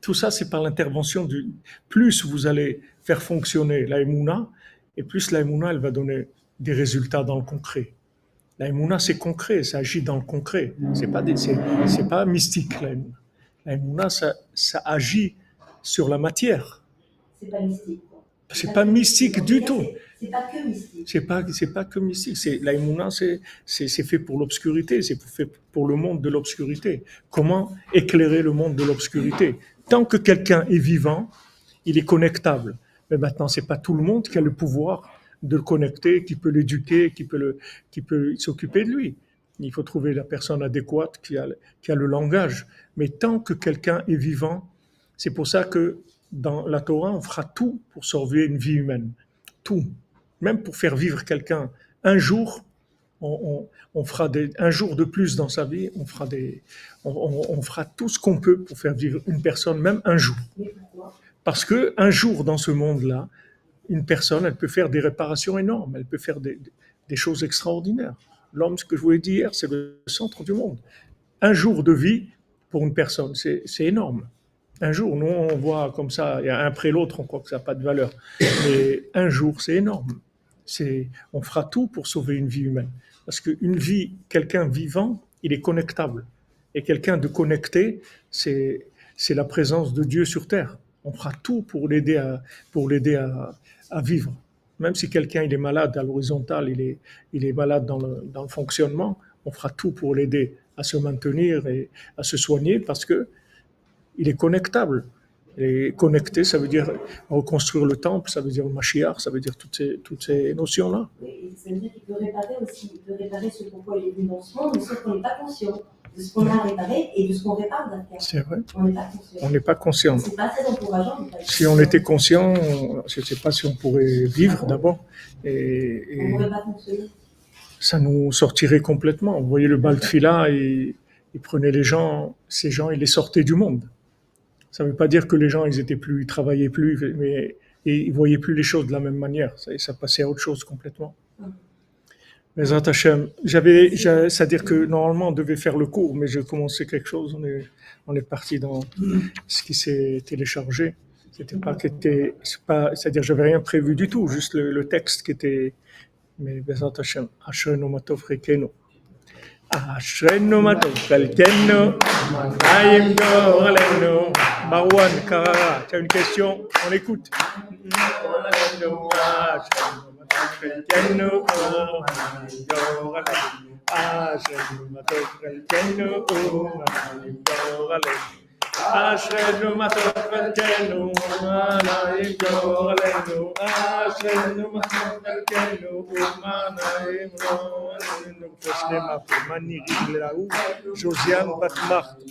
Tout 0.00 0.14
ça, 0.14 0.30
c'est 0.30 0.48
par 0.48 0.62
l'intervention 0.62 1.24
du. 1.24 1.52
Plus 1.88 2.24
vous 2.24 2.46
allez 2.46 2.80
faire 3.02 3.22
fonctionner 3.22 3.86
la 3.86 4.00
Emouna, 4.00 4.48
et 4.96 5.02
plus 5.02 5.30
la 5.30 5.40
Emouna, 5.40 5.70
elle 5.70 5.78
va 5.78 5.90
donner 5.90 6.28
des 6.58 6.72
résultats 6.72 7.24
dans 7.24 7.36
le 7.36 7.44
concret. 7.44 7.92
La 8.58 8.68
Emouna, 8.68 8.98
c'est 8.98 9.18
concret, 9.18 9.62
ça 9.62 9.78
agit 9.78 10.02
dans 10.02 10.16
le 10.16 10.22
concret. 10.22 10.74
C'est 10.94 11.06
pas 11.06 11.22
des, 11.22 11.34
pas 12.08 12.24
mystique 12.26 12.80
la 12.80 12.92
Emouna. 12.92 13.16
La 13.64 13.72
Emouna, 13.74 14.10
ça, 14.10 14.34
ça 14.54 14.82
agit 14.84 15.36
sur 15.82 16.08
la 16.08 16.18
matière. 16.18 16.82
Pas 17.50 17.60
mystique. 17.60 18.00
C'est 18.52 18.72
pas 18.72 18.84
mystique 18.84 19.44
du 19.44 19.62
tout. 19.62 19.82
c'est- 20.20 20.30
pas 20.30 20.42
que 20.52 20.66
mystique. 20.66 21.08
C'est 21.08 21.20
pas, 21.22 21.46
c'est 21.52 21.72
pas 21.72 21.84
que 21.84 21.98
mystique. 22.00 22.36
C'est, 22.36 22.58
la 22.62 22.72
Emouna, 22.74 23.10
c'est, 23.10 23.40
c'est, 23.64 23.88
c'est 23.88 24.02
fait 24.02 24.18
pour 24.18 24.38
l'obscurité. 24.38 25.02
C'est 25.02 25.20
fait 25.22 25.48
pour 25.72 25.86
le 25.88 25.96
monde 25.96 26.20
de 26.20 26.28
l'obscurité. 26.28 27.04
Comment 27.30 27.72
éclairer 27.94 28.42
le 28.42 28.52
monde 28.52 28.76
de 28.76 28.84
l'obscurité? 28.84 29.56
Tant 29.88 30.04
que 30.04 30.16
quelqu'un 30.16 30.64
est 30.68 30.78
vivant, 30.78 31.30
il 31.86 31.96
est 31.98 32.04
connectable. 32.04 32.76
Mais 33.10 33.18
maintenant, 33.18 33.48
c'est 33.48 33.66
pas 33.66 33.76
tout 33.76 33.94
le 33.94 34.02
monde 34.02 34.28
qui 34.28 34.38
a 34.38 34.40
le 34.40 34.52
pouvoir 34.52 35.10
de 35.42 35.56
le 35.56 35.62
connecter, 35.62 36.24
qui 36.24 36.36
peut 36.36 36.50
l'éduquer, 36.50 37.12
qui 37.12 37.24
peut 37.24 37.38
le, 37.38 37.58
qui 37.90 38.02
peut 38.02 38.34
s'occuper 38.36 38.84
de 38.84 38.90
lui. 38.90 39.16
Il 39.58 39.72
faut 39.72 39.82
trouver 39.82 40.12
la 40.14 40.24
personne 40.24 40.62
adéquate 40.62 41.20
qui 41.22 41.36
a, 41.38 41.46
qui 41.82 41.92
a 41.92 41.94
le 41.94 42.06
langage. 42.06 42.66
Mais 42.96 43.08
tant 43.08 43.38
que 43.40 43.52
quelqu'un 43.54 44.02
est 44.08 44.16
vivant, 44.16 44.68
c'est 45.16 45.30
pour 45.30 45.46
ça 45.46 45.64
que 45.64 45.98
dans 46.32 46.66
la 46.66 46.80
Torah, 46.80 47.12
on 47.12 47.20
fera 47.20 47.44
tout 47.44 47.80
pour 47.90 48.04
sauver 48.04 48.44
une 48.44 48.58
vie 48.58 48.74
humaine. 48.74 49.12
Tout 49.64 49.84
même 50.40 50.62
pour 50.62 50.76
faire 50.76 50.96
vivre 50.96 51.24
quelqu'un 51.24 51.70
un 52.02 52.18
jour, 52.18 52.64
on, 53.20 53.68
fera 54.04 54.30
des, 54.30 54.50
un 54.58 54.70
jour 54.70 54.96
de 54.96 55.04
plus 55.04 55.36
dans 55.36 55.50
sa 55.50 55.64
vie, 55.66 55.90
on 55.94 56.06
fera, 56.06 56.26
des, 56.26 56.62
on, 57.04 57.60
fera 57.60 57.84
tout 57.84 58.08
ce 58.08 58.18
qu'on 58.18 58.40
peut 58.40 58.60
pour 58.60 58.78
faire 58.78 58.94
vivre 58.94 59.20
une 59.26 59.42
personne, 59.42 59.78
même 59.78 60.00
un 60.06 60.16
jour. 60.16 60.36
Parce 61.44 61.66
que 61.66 61.92
un 61.98 62.10
jour 62.10 62.44
dans 62.44 62.56
ce 62.56 62.70
monde-là, 62.70 63.28
une 63.90 64.06
personne, 64.06 64.46
elle 64.46 64.56
peut 64.56 64.68
faire 64.68 64.88
des 64.88 65.00
réparations 65.00 65.58
énormes, 65.58 65.96
elle 65.96 66.06
peut 66.06 66.18
faire 66.18 66.40
des, 66.40 66.58
des 67.08 67.16
choses 67.16 67.44
extraordinaires. 67.44 68.14
L'homme, 68.54 68.78
ce 68.78 68.86
que 68.86 68.96
je 68.96 69.02
vous 69.02 69.12
ai 69.12 69.18
dit 69.18 69.32
hier, 69.32 69.54
c'est 69.54 69.70
le 69.70 70.00
centre 70.06 70.42
du 70.42 70.54
monde. 70.54 70.78
Un 71.42 71.52
jour 71.52 71.84
de 71.84 71.92
vie 71.92 72.28
pour 72.70 72.82
une 72.82 72.94
personne, 72.94 73.34
c'est 73.34 73.64
énorme. 73.80 74.26
Un 74.80 74.92
jour, 74.92 75.14
nous, 75.16 75.26
on 75.26 75.56
voit 75.56 75.92
comme 75.94 76.10
ça, 76.10 76.38
un 76.38 76.66
après 76.66 76.90
l'autre, 76.90 77.20
on 77.20 77.24
croit 77.24 77.40
que 77.40 77.48
ça 77.48 77.56
n'a 77.56 77.62
pas 77.62 77.74
de 77.74 77.82
valeur. 77.82 78.10
Mais 78.40 79.02
un 79.14 79.28
jour, 79.28 79.60
c'est 79.60 79.76
énorme. 79.76 80.20
C'est, 80.64 81.08
on 81.32 81.42
fera 81.42 81.64
tout 81.64 81.86
pour 81.86 82.06
sauver 82.06 82.36
une 82.36 82.48
vie 82.48 82.62
humaine. 82.62 82.90
Parce 83.26 83.40
qu'une 83.40 83.76
vie, 83.76 84.12
quelqu'un 84.28 84.68
vivant, 84.68 85.20
il 85.42 85.52
est 85.52 85.60
connectable. 85.60 86.24
Et 86.74 86.82
quelqu'un 86.82 87.16
de 87.16 87.28
connecté, 87.28 88.00
c'est, 88.30 88.86
c'est 89.16 89.34
la 89.34 89.44
présence 89.44 89.92
de 89.92 90.04
Dieu 90.04 90.24
sur 90.24 90.46
terre. 90.46 90.78
On 91.04 91.12
fera 91.12 91.32
tout 91.42 91.62
pour 91.62 91.88
l'aider 91.88 92.16
à, 92.16 92.42
pour 92.72 92.88
l'aider 92.88 93.16
à, 93.16 93.58
à 93.90 94.00
vivre. 94.00 94.32
Même 94.78 94.94
si 94.94 95.10
quelqu'un 95.10 95.42
il 95.42 95.52
est 95.52 95.58
malade 95.58 95.96
à 95.98 96.02
l'horizontale, 96.02 96.70
il 96.70 96.80
est, 96.80 96.98
il 97.32 97.44
est 97.44 97.52
malade 97.52 97.84
dans 97.84 97.98
le, 97.98 98.24
dans 98.32 98.42
le 98.42 98.48
fonctionnement, 98.48 99.18
on 99.44 99.50
fera 99.50 99.68
tout 99.70 99.92
pour 99.92 100.14
l'aider 100.14 100.56
à 100.76 100.82
se 100.82 100.96
maintenir 100.96 101.66
et 101.66 101.90
à 102.16 102.22
se 102.22 102.36
soigner 102.36 102.78
parce 102.80 103.04
que 103.04 103.28
il 104.16 104.28
est 104.28 104.36
connectable. 104.36 105.04
Et 105.58 105.92
connecté, 105.96 106.44
ça 106.44 106.58
veut 106.58 106.68
dire 106.68 106.90
reconstruire 107.28 107.84
le 107.84 107.96
temple, 107.96 108.30
ça 108.30 108.40
veut 108.40 108.50
dire 108.50 108.64
le 108.64 108.72
Mashiach, 108.72 109.20
ça 109.20 109.30
veut 109.30 109.40
dire 109.40 109.56
toutes 109.56 109.76
ces, 109.76 109.98
toutes 109.98 110.22
ces 110.22 110.54
notions-là. 110.54 111.08
Ça 111.56 111.70
veut 111.70 111.76
dire 111.76 111.92
qu'il 111.92 112.02
peut 112.02 112.14
réparer 112.18 112.54
aussi, 112.62 112.92
il 112.94 113.00
peut 113.00 113.14
réparer 113.18 113.50
ce 113.50 113.64
pourquoi 113.64 113.98
il 113.98 114.08
est 114.08 114.12
venu 114.12 114.28
dans 114.28 114.40
ce 114.40 114.56
monde, 114.56 114.72
mais 114.76 114.80
sauf 114.80 115.02
qu'on 115.02 115.16
n'est 115.16 115.22
pas 115.22 115.36
conscient 115.40 115.82
de 116.16 116.22
ce 116.22 116.32
qu'on 116.32 116.46
a 116.46 116.62
réparé 116.62 117.10
et 117.14 117.28
de 117.28 117.34
ce 117.34 117.42
qu'on 117.42 117.54
répare 117.54 117.88
derrière. 117.88 118.06
C'est 118.20 118.40
vrai. 118.40 118.58
On 118.74 118.84
n'est 118.84 118.92
pas 118.92 119.04
conscient. 119.04 119.38
On 119.42 119.50
n'est 119.50 119.60
pas 119.60 119.74
conscient. 119.74 120.18
C'est 120.18 120.36
pas 120.36 120.48
très 120.48 120.66
encourageant. 120.66 121.28
Si 121.42 121.66
on 121.66 121.78
était 121.78 122.02
conscient, 122.02 122.54
je 123.06 123.20
ne 123.20 123.24
sais 123.24 123.36
pas 123.36 123.50
si 123.50 123.66
on 123.66 123.74
pourrait 123.74 124.24
vivre 124.26 124.66
d'abord. 124.66 125.04
Et, 125.44 126.04
On 126.20 126.24
ne 126.24 126.32
pourrait 126.32 126.50
pas 126.50 126.62
fonctionner. 126.62 127.10
ça 127.80 127.98
nous 127.98 128.32
sortirait 128.32 128.80
complètement. 128.80 129.40
Vous 129.40 129.48
voyez 129.48 129.68
le 129.68 129.76
bal 129.76 129.98
de 129.98 130.04
fila, 130.04 130.48
il, 130.48 130.94
il 131.34 131.40
prenait 131.40 131.70
les 131.70 131.84
gens, 131.84 132.34
ces 132.48 132.70
gens, 132.70 132.90
il 132.90 133.00
les 133.00 133.06
sortait 133.06 133.44
du 133.44 133.54
monde. 133.54 133.82
Ça 134.70 134.84
ne 134.84 134.90
veut 134.90 134.96
pas 134.96 135.08
dire 135.08 135.26
que 135.26 135.36
les 135.36 135.48
gens, 135.48 135.64
ils 135.66 135.80
étaient 135.80 135.96
plus, 135.96 136.22
ils 136.22 136.26
travaillaient 136.26 136.68
plus, 136.70 137.14
mais 137.16 137.56
et 137.86 137.96
ils 137.96 138.12
voyaient 138.12 138.38
plus 138.38 138.54
les 138.54 138.62
choses 138.62 138.86
de 138.86 138.92
la 138.92 139.00
même 139.00 139.16
manière. 139.16 139.58
Ça, 139.58 139.70
ça 139.78 139.94
passait 139.94 140.22
à 140.22 140.28
autre 140.28 140.40
chose 140.40 140.64
complètement. 140.64 141.14
Mais 142.56 142.70
Hashem, 142.72 143.28
j'avais, 143.44 143.96
j'a- 143.96 144.28
c'est-à-dire 144.28 144.64
que 144.64 144.84
normalement 144.84 145.28
on 145.28 145.32
devait 145.32 145.56
faire 145.56 145.76
le 145.78 145.86
cours, 145.86 146.14
mais 146.14 146.26
j'ai 146.26 146.42
commencé 146.42 146.84
quelque 146.86 147.08
chose. 147.08 147.34
On 147.38 147.44
est, 147.44 147.64
on 148.06 148.14
est 148.14 148.22
parti 148.22 148.58
dans 148.60 148.80
ce 149.46 149.62
qui 149.62 149.72
s'est 149.72 150.22
téléchargé. 150.26 150.94
C'était 151.32 151.56
pas 151.56 151.74
qui 151.74 151.86
était, 151.86 152.34
pas, 152.66 152.94
c'est-à-dire 152.94 153.22
j'avais 153.22 153.44
rien 153.44 153.60
prévu 153.60 153.94
du 153.94 154.08
tout, 154.08 154.26
juste 154.28 154.52
le, 154.54 154.72
le 154.72 154.88
texte 154.88 155.22
qui 155.24 155.30
était. 155.30 155.72
Mais 156.38 156.60
Bezat 156.60 156.92
Hashem, 156.98 157.28
Ashrenu 157.46 157.88
Matov 157.88 158.24
Rekenu. 158.28 158.66
Ashrenu 159.70 160.60
Matov 160.60 160.92
Kalkenu. 161.08 161.92
Marwan 164.69 165.11
Karara, 165.27 165.81
tu 165.87 165.95
as 165.95 165.99
une 165.99 166.07
question 166.07 166.67
On 166.87 166.91
écoute. 166.91 167.29
Ashrenu 167.87 168.89
Matov 170.35 170.45
חלקנו, 170.59 171.29
ומנה 171.43 172.45
יגדור 172.47 173.15
עלינו. 173.15 173.75
אשרינו 173.97 174.85
מה 174.95 175.01
טוב 175.03 175.27
חלקנו, 175.33 176.31
ומנה 176.61 177.35
יגדור 177.39 177.91
עלינו. 177.91 178.33
אשרינו 178.79 179.75
מה 179.75 179.89
טוב 179.89 180.13
חלקנו, 180.43 181.13
ומנה 181.19 182.21
יגדור 182.21 182.91
עלינו. 182.91 183.53
אשרינו 183.59 184.71
מה 184.71 184.81
טוב 184.81 185.23
חלקנו, 185.25 186.07
ומנה 186.09 187.11
יגדור 187.21 187.93
עלינו. 187.95 188.47
כשלמה 188.61 189.19
פה, 189.19 189.35
מה 189.47 189.55
נראים 189.59 190.15
להוא? 190.15 190.47
ז'וזיאן 190.95 191.47
בת 191.61 191.71
מחט. 191.71 192.21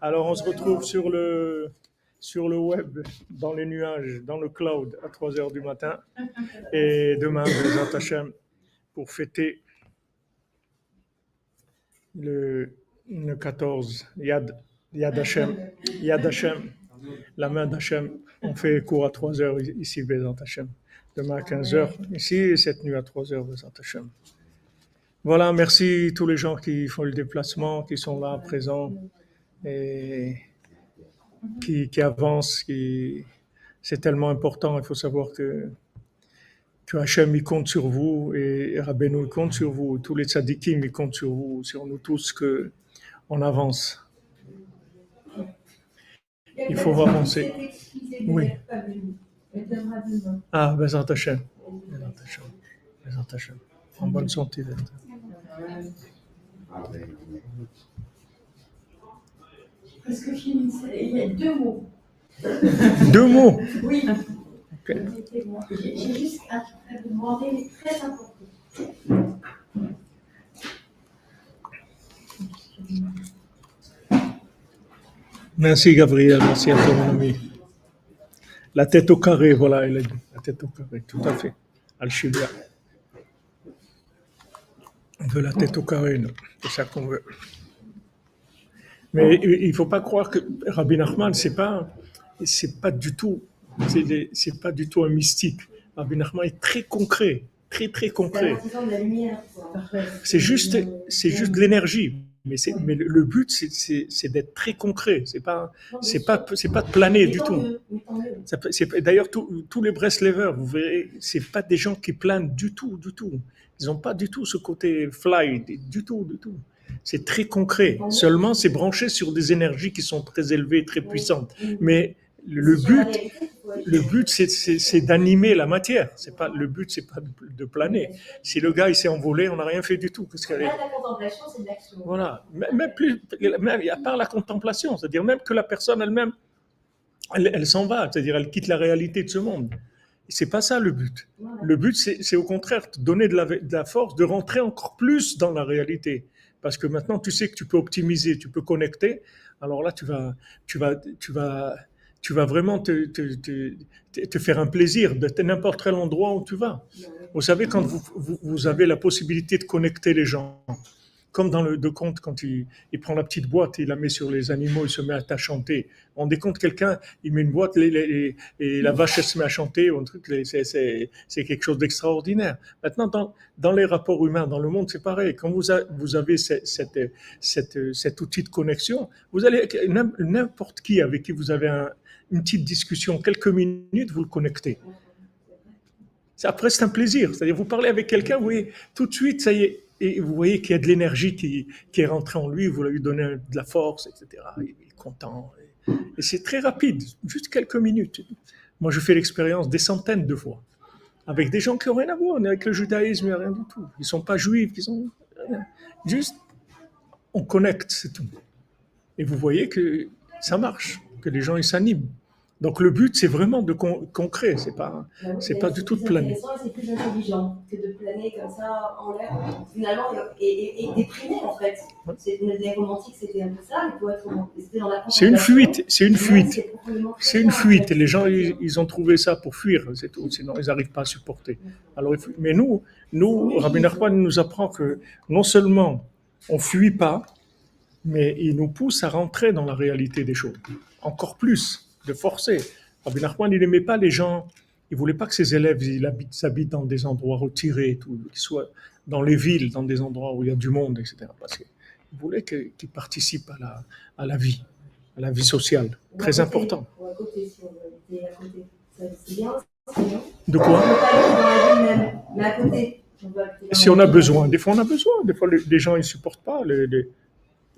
Alors 0.00 0.26
on 0.26 0.34
se 0.34 0.44
retrouve 0.44 0.82
sur 0.82 1.10
le 1.10 1.72
sur 2.22 2.48
le 2.48 2.56
web, 2.56 3.00
dans 3.28 3.52
les 3.52 3.66
nuages, 3.66 4.22
dans 4.22 4.38
le 4.38 4.48
cloud 4.48 4.96
à 5.02 5.08
3 5.08 5.40
heures 5.40 5.50
du 5.50 5.60
matin. 5.60 5.98
Et 6.72 7.16
demain, 7.20 7.42
Bezat 7.42 7.96
Hashem, 7.96 8.32
pour 8.94 9.10
fêter 9.10 9.60
le, 12.14 12.72
le 13.10 13.34
14, 13.34 14.06
Yad, 14.18 14.56
Yad 14.94 15.18
Hashem, 15.18 15.56
Yad 16.00 16.24
Hashem, 16.24 16.70
la 17.36 17.48
main 17.48 17.66
d'Hashem. 17.66 18.10
On 18.40 18.54
fait 18.54 18.84
cours 18.84 19.04
à 19.04 19.10
3 19.10 19.42
heures 19.42 19.60
ici, 19.60 20.04
Bezat 20.04 20.36
Hashem. 20.40 20.68
Demain 21.16 21.38
à 21.38 21.42
15 21.42 21.74
heures 21.74 21.98
ici 22.12 22.36
et 22.36 22.56
cette 22.56 22.84
nuit 22.84 22.94
à 22.94 23.02
3 23.02 23.32
heures, 23.32 23.44
Bezat 23.44 23.72
Hashem. 23.80 24.08
Voilà, 25.24 25.52
merci 25.52 26.12
tous 26.14 26.28
les 26.28 26.36
gens 26.36 26.54
qui 26.54 26.86
font 26.86 27.02
le 27.02 27.12
déplacement, 27.12 27.82
qui 27.82 27.98
sont 27.98 28.20
là 28.20 28.38
présents 28.38 28.92
et 29.64 30.36
qui, 31.60 32.00
avancent. 32.00 32.62
Qui... 32.64 33.24
C'est 33.82 34.00
tellement 34.00 34.30
important, 34.30 34.78
il 34.78 34.84
faut 34.84 34.94
savoir 34.94 35.32
que 35.32 35.70
que 36.86 36.98
Hachem 36.98 37.34
il 37.34 37.42
compte 37.42 37.68
sur 37.68 37.88
vous 37.88 38.34
et 38.34 38.80
Rabbeinu 38.80 39.28
compte 39.28 39.52
sur 39.52 39.70
vous, 39.70 39.98
tous 39.98 40.14
les 40.14 40.24
tzadikim 40.24 40.80
ils 40.84 40.92
comptent 40.92 41.14
sur 41.14 41.30
vous, 41.30 41.62
sur 41.64 41.86
nous 41.86 41.98
tous 41.98 42.32
que 42.32 42.72
on 43.28 43.40
avance. 43.40 44.04
Il 46.68 46.76
faut 46.76 46.92
avancer. 47.00 47.52
Oui. 48.26 48.50
Ah, 50.52 50.74
Bezat 50.74 51.06
Hachem. 51.08 51.40
Bezat 53.04 53.26
Hachem. 53.32 53.56
En 53.98 54.08
bonne 54.08 54.28
santé. 54.28 54.62
Bezat. 54.62 54.84
Fini, 60.04 60.70
c'est- 60.70 61.04
il 61.04 61.16
y 61.16 61.22
a 61.22 61.28
deux 61.28 61.54
mots. 61.58 61.88
Deux 63.12 63.26
mots. 63.26 63.60
Oui. 63.84 64.04
J'ai 64.88 66.14
juste 66.18 66.40
à 66.50 66.58
vous 67.02 67.08
demander, 67.08 67.46
mais 67.52 67.68
très 67.90 68.00
important. 68.04 68.92
Merci 75.58 75.94
Gabriel, 75.94 76.38
merci 76.40 76.70
à 76.70 76.76
toi 76.76 76.94
mon 76.94 77.10
ami. 77.10 77.36
La 78.74 78.86
tête 78.86 79.10
au 79.10 79.16
carré, 79.18 79.52
voilà, 79.52 79.78
a 79.78 79.88
dit. 79.88 80.06
La 80.34 80.40
tête 80.40 80.62
au 80.64 80.68
carré, 80.68 81.02
tout 81.06 81.20
à 81.24 81.34
fait. 81.34 81.52
Al-Shibia. 82.00 82.48
On 85.20 85.26
veut 85.28 85.42
la 85.42 85.52
tête 85.52 85.76
au 85.76 85.82
carré, 85.82 86.20
c'est 86.62 86.70
ça 86.70 86.84
qu'on 86.84 87.06
veut. 87.06 87.22
Mais 89.14 89.38
il 89.42 89.68
ne 89.68 89.72
faut 89.74 89.86
pas 89.86 90.00
croire 90.00 90.30
que 90.30 90.38
Rabbi 90.66 90.96
Nachman, 90.96 91.34
c'est 91.34 91.54
pas, 91.54 91.88
c'est 92.44 92.80
pas 92.80 92.90
du 92.90 93.14
tout, 93.14 93.42
c'est 94.32 94.60
pas 94.60 94.72
du 94.72 94.88
tout 94.88 95.04
un 95.04 95.08
mystique. 95.10 95.60
Rabbi 95.96 96.16
Nachman 96.16 96.46
est 96.46 96.58
très 96.60 96.82
concret, 96.82 97.44
très 97.68 97.88
très 97.88 98.06
C'est 98.06 98.12
concret. 98.12 98.54
C'est 100.24 100.38
juste, 100.38 100.78
c'est 101.08 101.30
juste 101.30 101.52
de 101.52 101.60
l'énergie. 101.60 102.14
Mais, 102.44 102.56
c'est- 102.56 102.74
mais 102.84 102.96
le, 102.96 103.22
but, 103.22 103.48
c'est- 103.50 104.28
d'être 104.28 104.52
très 104.54 104.74
concret. 104.74 105.22
C'est 105.26 105.38
pas, 105.44 105.72
c'est 106.00 106.24
pas, 106.24 106.44
c'est 106.54 106.72
pas 106.72 106.82
de 106.82 106.90
planer 106.90 107.28
du 107.28 107.38
tout. 107.38 107.62
D'ailleurs, 109.00 109.30
tous- 109.30 109.64
tous 109.70 109.80
les 109.82 109.92
Breslevers, 109.92 110.52
vous 110.56 110.66
verrez, 110.66 111.10
c'est 111.20 111.44
pas 111.52 111.62
des 111.62 111.76
gens 111.76 111.94
qui 111.94 112.12
planent 112.12 112.52
du 112.54 112.74
tout, 112.74 112.96
du 112.96 113.12
tout. 113.12 113.30
Ils 113.80 113.86
n'ont 113.86 113.96
pas 113.96 114.14
du 114.14 114.28
tout 114.28 114.44
ce 114.44 114.56
côté 114.56 115.08
fly, 115.12 115.60
du 115.88 116.04
tout, 116.04 116.24
du 116.28 116.36
tout. 116.38 116.54
C'est 117.04 117.24
très 117.24 117.46
concret. 117.46 117.98
Seulement, 118.10 118.54
c'est 118.54 118.68
branché 118.68 119.08
sur 119.08 119.32
des 119.32 119.52
énergies 119.52 119.92
qui 119.92 120.02
sont 120.02 120.22
très 120.22 120.52
élevées, 120.52 120.84
très 120.84 121.00
puissantes. 121.00 121.54
Mais 121.80 122.16
le 122.46 122.76
but, 122.76 123.08
le 123.86 124.00
but, 124.00 124.28
c'est- 124.28 125.00
d'animer 125.00 125.54
la 125.54 125.66
matière. 125.66 126.10
C'est 126.16 126.36
pas 126.36 126.48
le 126.48 126.66
but, 126.66 126.90
c'est 126.90 127.06
pas 127.06 127.20
de, 127.20 127.64
planer. 127.64 128.10
Si 128.42 128.60
le 128.60 128.72
gars 128.72 128.88
il 128.88 128.94
s'est 128.94 129.08
envolé, 129.08 129.48
on 129.48 129.56
n'a 129.56 129.64
rien 129.64 129.82
fait 129.82 129.96
du 129.96 130.10
tout. 130.10 130.26
Qu'est-ce 130.26 130.52
la 130.52 130.68
contemplation, 130.68 131.44
c'est 131.54 131.62
de 131.62 131.66
l'action. 131.66 131.98
voilà. 132.04 132.44
Même 132.52 132.92
plus, 132.94 133.22
même, 133.40 133.80
à 133.90 133.96
part 133.96 134.16
la 134.16 134.26
contemplation, 134.26 134.96
c'est-à-dire 134.96 135.24
même 135.24 135.38
que 135.40 135.54
la 135.54 135.62
personne 135.62 136.02
elle-même, 136.02 136.32
elle, 137.34 137.50
elle 137.54 137.66
s'en 137.66 137.86
va, 137.86 138.10
c'est-à-dire 138.12 138.36
elle 138.36 138.50
quitte 138.50 138.66
la 138.66 138.76
réalité 138.76 139.22
de 139.22 139.28
ce 139.28 139.38
monde. 139.38 139.70
C'est 140.28 140.48
pas 140.48 140.60
ça 140.60 140.78
le 140.80 140.92
but. 140.92 141.28
Le 141.62 141.76
but, 141.76 141.94
c'est 141.94 142.36
au 142.36 142.44
contraire 142.44 142.86
donner 142.98 143.28
de 143.28 143.34
la, 143.34 143.44
de 143.44 143.72
la 143.72 143.84
force, 143.84 144.14
de 144.14 144.24
rentrer 144.24 144.60
encore 144.60 144.96
plus 144.96 145.36
dans 145.36 145.50
la 145.50 145.64
réalité. 145.64 146.26
Parce 146.62 146.78
que 146.78 146.86
maintenant, 146.86 147.18
tu 147.18 147.30
sais 147.30 147.48
que 147.48 147.54
tu 147.54 147.66
peux 147.66 147.76
optimiser, 147.76 148.38
tu 148.38 148.48
peux 148.48 148.62
connecter. 148.62 149.22
Alors 149.60 149.82
là, 149.82 149.92
tu 149.92 150.04
vas, 150.04 150.34
tu 150.66 150.78
vas, 150.78 150.94
tu 151.20 151.32
vas, 151.32 151.76
tu 152.20 152.32
vas 152.32 152.46
vraiment 152.46 152.78
te, 152.78 153.06
te, 153.06 153.34
te, 153.34 153.74
te- 154.12 154.20
te 154.24 154.38
faire 154.38 154.58
un 154.58 154.66
plaisir 154.66 155.16
de 155.16 155.42
n'importe 155.42 155.82
quel 155.82 155.94
endroit 155.94 156.34
où 156.34 156.44
tu 156.44 156.56
vas. 156.56 156.84
Vous 157.34 157.40
savez, 157.40 157.66
quand 157.66 157.80
vous, 157.82 158.02
vous, 158.14 158.38
vous 158.42 158.66
avez 158.66 158.86
la 158.86 158.96
possibilité 158.96 159.58
de 159.58 159.64
connecter 159.64 160.14
les 160.14 160.24
gens, 160.24 160.64
comme 161.32 161.50
dans 161.50 161.62
le 161.62 161.78
de 161.78 161.88
compte, 161.88 162.20
quand 162.20 162.42
il, 162.42 162.66
prend 163.00 163.14
la 163.14 163.24
petite 163.24 163.48
boîte 163.48 163.78
il 163.78 163.88
la 163.88 163.96
met 163.96 164.10
sur 164.10 164.30
les 164.30 164.50
animaux, 164.50 164.84
il 164.84 164.90
se 164.90 165.00
met 165.02 165.14
à 165.14 165.36
chanter. 165.36 165.88
On 166.14 166.26
décompte 166.26 166.58
quelqu'un, 166.58 166.98
il 167.24 167.32
met 167.32 167.40
une 167.40 167.50
boîte 167.50 167.76
et 167.78 168.36
la 168.60 168.92
vache 168.92 169.16
elle 169.18 169.24
se 169.24 169.38
met 169.38 169.44
à 169.44 169.48
chanter, 169.48 169.90
ou 169.90 169.98
un 169.98 170.04
truc, 170.04 170.26
c'est- 170.44 171.44
quelque 171.44 171.62
chose 171.62 171.78
d'extraordinaire. 171.78 172.58
Maintenant, 172.82 173.10
dans, 173.58 173.72
les 173.72 173.86
rapports 173.86 174.24
humains, 174.26 174.46
dans 174.46 174.58
le 174.58 174.68
monde, 174.68 174.90
c'est 174.90 175.02
pareil. 175.02 175.34
Quand 175.34 175.50
vous, 175.50 175.70
avez 176.16 176.36
cet 176.36 178.20
outil 178.20 178.42
de 178.42 178.48
connexion, 178.50 179.08
vous 179.32 179.44
allez, 179.46 179.66
n'im- 179.88 180.12
n'importe 180.18 180.82
qui 180.82 181.00
avec 181.00 181.22
qui 181.22 181.32
vous 181.32 181.50
avez 181.50 181.68
un- 181.68 181.90
une 182.30 182.42
petite 182.42 182.64
discussion, 182.64 183.18
quelques 183.18 183.48
minutes, 183.48 184.10
vous 184.10 184.22
le 184.22 184.28
connectez. 184.28 184.78
Après, 186.44 186.70
c'est 186.70 186.82
un 186.82 186.88
plaisir. 186.88 187.34
C'est-à-dire, 187.34 187.54
vous 187.54 187.64
parlez 187.64 187.88
avec 187.88 188.06
quelqu'un, 188.06 188.36
vous 188.36 188.44
voyez, 188.44 188.72
tout 188.94 189.06
de 189.06 189.12
suite, 189.14 189.40
ça 189.40 189.52
y 189.52 189.62
est, 189.62 189.80
et 190.00 190.20
vous 190.20 190.34
voyez 190.34 190.60
qu'il 190.60 190.72
y 190.72 190.74
a 190.74 190.78
de 190.78 190.86
l'énergie 190.86 191.36
qui, 191.36 191.66
est 192.00 192.06
rentrée 192.06 192.38
en 192.38 192.48
lui, 192.48 192.66
vous 192.66 192.82
lui 192.82 193.00
donnez 193.00 193.36
de 193.36 193.56
la 193.56 193.64
force, 193.64 194.06
etc. 194.06 194.42
Il 194.58 194.70
est 194.70 194.96
content. 194.96 195.52
Et, 195.88 195.92
et 196.18 196.22
c'est 196.22 196.42
très 196.42 196.60
rapide, 196.60 197.02
juste 197.26 197.48
quelques 197.48 197.76
minutes. 197.76 198.20
Moi, 198.80 198.90
je 198.90 199.00
fais 199.00 199.14
l'expérience 199.14 199.68
des 199.70 199.78
centaines 199.78 200.26
de 200.26 200.34
fois, 200.34 200.62
avec 201.26 201.50
des 201.50 201.60
gens 201.60 201.78
qui 201.78 201.88
n'ont 201.88 201.94
rien 201.94 202.08
à 202.08 202.16
voir 202.16 202.36
avec 202.44 202.64
le 202.64 202.72
judaïsme, 202.72 203.32
rien 203.32 203.52
du 203.52 203.64
tout. 203.72 203.86
Ils 203.98 204.02
ne 204.02 204.04
sont 204.04 204.22
pas 204.22 204.36
juifs, 204.36 204.72
ils 204.76 204.82
sont. 204.82 205.08
Juste, 206.04 206.34
on 207.32 207.44
connecte, 207.44 207.92
c'est 207.92 208.12
tout. 208.12 208.26
Et 209.18 209.24
vous 209.24 209.36
voyez 209.36 209.68
que 209.68 210.08
ça 210.40 210.58
marche, 210.58 211.00
que 211.20 211.30
les 211.30 211.40
gens 211.40 211.56
ils 211.56 211.64
s'animent. 211.64 212.08
Donc 212.62 212.78
le 212.80 212.90
but, 212.90 213.12
c'est 213.16 213.26
vraiment 213.26 213.60
de 213.60 213.72
con- 213.72 214.08
concret, 214.12 214.54
c'est 214.56 214.76
pas. 214.76 215.06
C'est 215.40 215.58
pas 215.58 215.70
du 215.70 215.82
tout 215.84 215.96
de 215.96 216.04
planer. 216.10 216.36
C'est 216.62 216.72
plus 216.72 216.88
intelligent 216.96 217.44
que 217.68 217.76
de 217.76 217.90
planer 218.00 218.32
comme 218.38 218.50
ça 218.50 218.68
en 219.00 219.10
l'air, 219.18 219.32
finalement, 219.74 220.04
et, 220.40 220.46
et, 220.46 220.84
et 220.84 220.88
déprimé 220.94 221.36
en 221.44 221.54
fait. 221.60 221.76
Les 222.62 222.72
romantiques, 222.74 223.16
c'était 223.18 223.42
un 223.42 223.48
peu 223.48 223.62
ça, 223.68 223.76
mais 223.86 223.98
pour 223.98 224.10
être 224.12 224.24
dans 224.78 224.88
la 224.88 225.04
C'est 225.08 225.26
une 225.26 225.36
fuite, 225.48 225.84
c'est 225.88 226.06
une 226.06 226.16
fuite. 226.16 226.54
c'est 227.18 227.40
une 227.42 227.50
fuite. 227.50 227.90
Et 227.90 227.94
les 228.02 228.06
gens, 228.06 228.26
ils, 228.26 228.54
ils 228.60 228.78
ont 228.80 228.86
trouvé 228.86 229.16
ça 229.16 229.34
pour 229.36 229.54
fuir, 229.56 229.80
c'est 229.94 230.10
tout. 230.12 230.30
Sinon, 230.30 230.54
ils 230.60 230.66
n'arrivent 230.66 230.90
pas 230.92 231.02
à 231.02 231.04
supporter. 231.04 231.58
Alors, 231.96 232.14
il 232.14 232.20
faut- 232.20 232.30
mais 232.38 232.52
nous, 232.54 232.82
nous, 233.12 233.58
Rabbi 233.58 233.80
Nachman 233.80 234.14
nous 234.26 234.38
apprend 234.38 234.68
que 234.68 235.00
non 235.28 235.42
seulement 235.42 236.04
on 236.48 236.58
fuit 236.58 236.92
pas, 236.92 237.24
mais 238.04 238.36
il 238.38 238.54
nous 238.56 238.68
pousse 238.68 239.02
à 239.02 239.08
rentrer 239.08 239.52
dans 239.52 239.64
la 239.64 239.74
réalité 239.74 240.22
des 240.24 240.34
choses. 240.34 240.58
Encore 241.02 241.36
plus, 241.36 241.88
de 242.06 242.12
forcer. 242.14 242.58
Rabbi 243.04 243.20
Nachman, 243.20 243.52
il 243.52 243.60
n'aimait 243.60 243.80
pas 243.80 243.96
les 243.96 244.10
gens, 244.10 244.46
il 244.90 244.96
voulait 244.96 245.14
pas 245.14 245.26
que 245.26 245.34
ses 245.34 245.54
élèves 245.54 245.82
ils 245.82 246.04
habitent, 246.06 246.32
s'habitent 246.34 246.68
dans 246.70 246.84
des 246.84 247.06
endroits 247.06 247.36
retirés, 247.38 247.98
qu'ils 248.02 248.18
soient 248.38 248.68
dans 249.06 249.22
les 249.22 249.36
villes, 249.36 249.70
dans 249.72 249.82
des 249.82 250.00
endroits 250.00 250.34
où 250.34 250.44
il 250.44 250.48
y 250.48 250.52
a 250.52 250.54
du 250.56 250.68
monde, 250.68 250.98
etc. 250.98 251.16
Parce 251.40 251.56
qu'il 251.56 251.66
voulait 252.18 252.42
qu'ils 252.42 252.88
participent 252.92 253.50
à 253.50 253.56
la, 253.60 253.84
à 254.18 254.26
la 254.26 254.36
vie, 254.36 254.62
à 255.16 255.20
la 255.20 255.30
vie 255.30 255.44
sociale. 255.44 255.90
Très 256.18 256.38
important. 256.40 256.86
De 260.48 260.58
quoi 260.58 260.82
Si 263.72 263.88
on 263.90 263.98
a 263.98 264.06
besoin, 264.06 264.48
des 264.48 264.58
fois 264.58 264.74
on 264.74 264.78
a 264.78 264.84
besoin, 264.84 265.12
des 265.24 265.34
fois 265.34 265.48
les, 265.50 265.58
les 265.68 265.78
gens 265.78 265.96
ils 265.96 266.04
supportent 266.04 266.42
pas. 266.42 266.64
les- 266.64 266.86
les- 266.86 267.08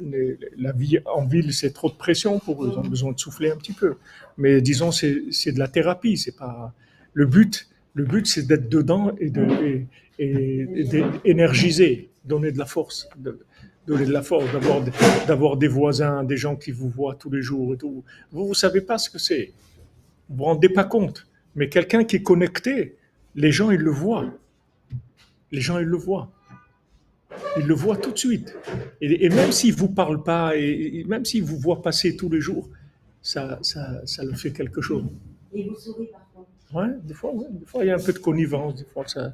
les- 0.01 0.39
la 0.57 0.73
vie 0.73 0.99
en 1.07 1.25
ville 1.25 1.53
c'est 1.53 1.73
trop 1.73 1.89
de 1.89 1.95
pression 1.95 2.39
pour 2.39 2.65
eux, 2.65 2.71
ils 2.73 2.79
ont 2.79 2.83
besoin 2.89 3.13
de 3.13 3.19
souffler 3.19 3.51
un 3.51 3.57
petit 3.57 3.73
peu. 3.73 3.95
Mais 4.39 4.61
disons 4.61 4.91
c'est 4.93 5.53
de 5.53 5.59
la 5.59 5.69
thérapie, 5.69 6.17
c'est 6.17 6.37
pas 6.37 6.73
le 7.13 7.27
but. 7.27 7.69
Le 7.95 8.05
but 8.05 8.27
c'est 8.27 8.47
d'être 8.47 8.69
dedans 8.69 9.15
et 9.19 9.31
de 9.31 9.43
et, 9.65 9.87
et- 10.19 10.67
et 10.81 10.85
d'énergiser, 11.25 12.11
donner 12.25 12.51
de 12.53 12.59
la 12.59 12.67
force, 12.67 13.09
de- 13.17 13.39
donner 13.87 14.07
de 14.07 14.13
la 14.13 14.23
force, 14.23 14.51
d'avoir 14.53 14.83
des- 14.83 14.93
d'avoir 15.27 15.57
des 15.57 15.69
voisins, 15.69 16.25
des 16.25 16.37
gens 16.37 16.57
qui 16.57 16.71
vous 16.73 16.89
voient 16.89 17.15
tous 17.15 17.31
les 17.31 17.43
jours 17.43 17.75
et 17.75 17.77
tout. 17.77 18.03
Vous 18.33 18.47
vous 18.49 18.55
savez 18.55 18.81
pas 18.81 18.99
ce 18.99 19.11
que 19.11 19.19
c'est, 19.19 19.53
vous 20.29 20.37
vous 20.39 20.45
rendez 20.45 20.69
pas 20.69 20.85
compte. 20.85 21.27
Mais 21.55 21.69
quelqu'un 21.69 22.03
qui 22.05 22.17
est 22.17 22.23
connecté, 22.23 22.97
les 23.37 23.53
gens 23.53 23.71
ils 23.71 23.81
le 23.81 23.91
voient. 23.93 24.33
Les 25.53 25.61
gens, 25.61 25.79
ils 25.79 25.87
le 25.87 25.97
voient. 25.97 26.33
Ils 27.57 27.67
le 27.67 27.75
voient 27.75 27.97
tout 27.97 28.11
de 28.13 28.19
suite. 28.19 28.55
Et, 29.01 29.25
et 29.27 29.29
même 29.29 29.53
s'ils 29.53 29.75
ne 29.75 29.79
vous 29.79 29.89
parlent 29.89 30.23
pas, 30.23 30.57
et, 30.57 31.01
et 31.01 31.05
même 31.05 31.25
s'ils 31.25 31.43
vous 31.45 31.59
voient 31.59 31.83
passer 31.83 32.17
tous 32.17 32.29
les 32.29 32.41
jours, 32.41 32.69
ça, 33.23 33.59
ça, 33.63 34.01
ça 34.07 34.25
leur 34.25 34.37
fait 34.37 34.53
quelque 34.53 34.81
chose. 34.81 35.05
Et 35.53 35.65
vous 35.69 35.77
souriez 35.77 36.09
parfois. 36.09 36.47
Ouais, 36.73 36.89
des 37.03 37.15
fois, 37.15 37.33
ouais, 37.35 37.47
des 37.51 37.65
fois, 37.67 37.85
il 37.85 37.89
y 37.89 37.91
a 37.91 37.95
un 37.95 38.03
peu 38.03 38.13
de 38.13 38.19
connivence, 38.19 38.75
des 38.75 38.85
fois, 38.85 39.05
ça, 39.07 39.33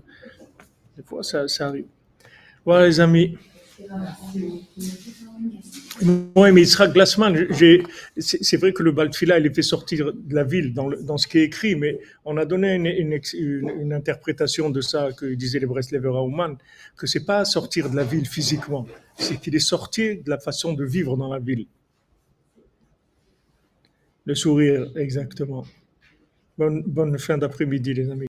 des 0.96 1.02
fois, 1.02 1.22
ça, 1.22 1.48
ça 1.48 1.68
arrive. 1.68 1.86
Voilà, 2.64 2.86
les 2.86 3.00
amis. 3.00 3.38
Oui, 6.36 6.52
mais 6.52 6.62
Yitzhak 6.62 6.92
Glassman, 6.92 7.34
j'ai- 7.50 7.82
c'est 8.18 8.56
vrai 8.56 8.72
que 8.72 8.82
le 8.82 8.92
Baltfila, 8.92 9.38
il 9.38 9.46
est 9.46 9.54
fait 9.54 9.62
sortir 9.62 10.12
de 10.12 10.34
la 10.34 10.44
ville 10.44 10.72
dans, 10.72 10.88
dans 10.90 11.18
ce 11.18 11.26
qui 11.26 11.38
est 11.38 11.44
écrit, 11.44 11.74
mais 11.74 11.98
on 12.24 12.36
a 12.36 12.44
donné 12.44 12.74
une, 12.74 12.86
une- 12.86 13.70
une 13.80 13.92
interprétation 13.92 14.70
de 14.70 14.80
ça 14.80 15.10
que 15.12 15.26
disait 15.34 15.58
les 15.58 15.66
Breslever 15.66 16.08
Aumann, 16.08 16.56
que 16.96 17.06
c'est 17.06 17.24
pas 17.24 17.44
sortir 17.44 17.90
de 17.90 17.96
la 17.96 18.04
ville 18.04 18.26
physiquement, 18.26 18.86
c'est 19.18 19.38
qu'il 19.40 19.54
est 19.54 19.58
sorti 19.74 20.16
de 20.16 20.30
la 20.30 20.38
façon 20.38 20.72
de 20.72 20.84
vivre 20.84 21.16
dans 21.16 21.32
la 21.32 21.38
ville. 21.38 21.66
Le 24.24 24.34
sourire, 24.34 24.90
exactement. 24.96 25.64
Bonne, 26.58 26.82
bonne 26.86 27.18
fin 27.18 27.38
d'après-midi, 27.38 27.94
les 27.94 28.10
amis. 28.10 28.18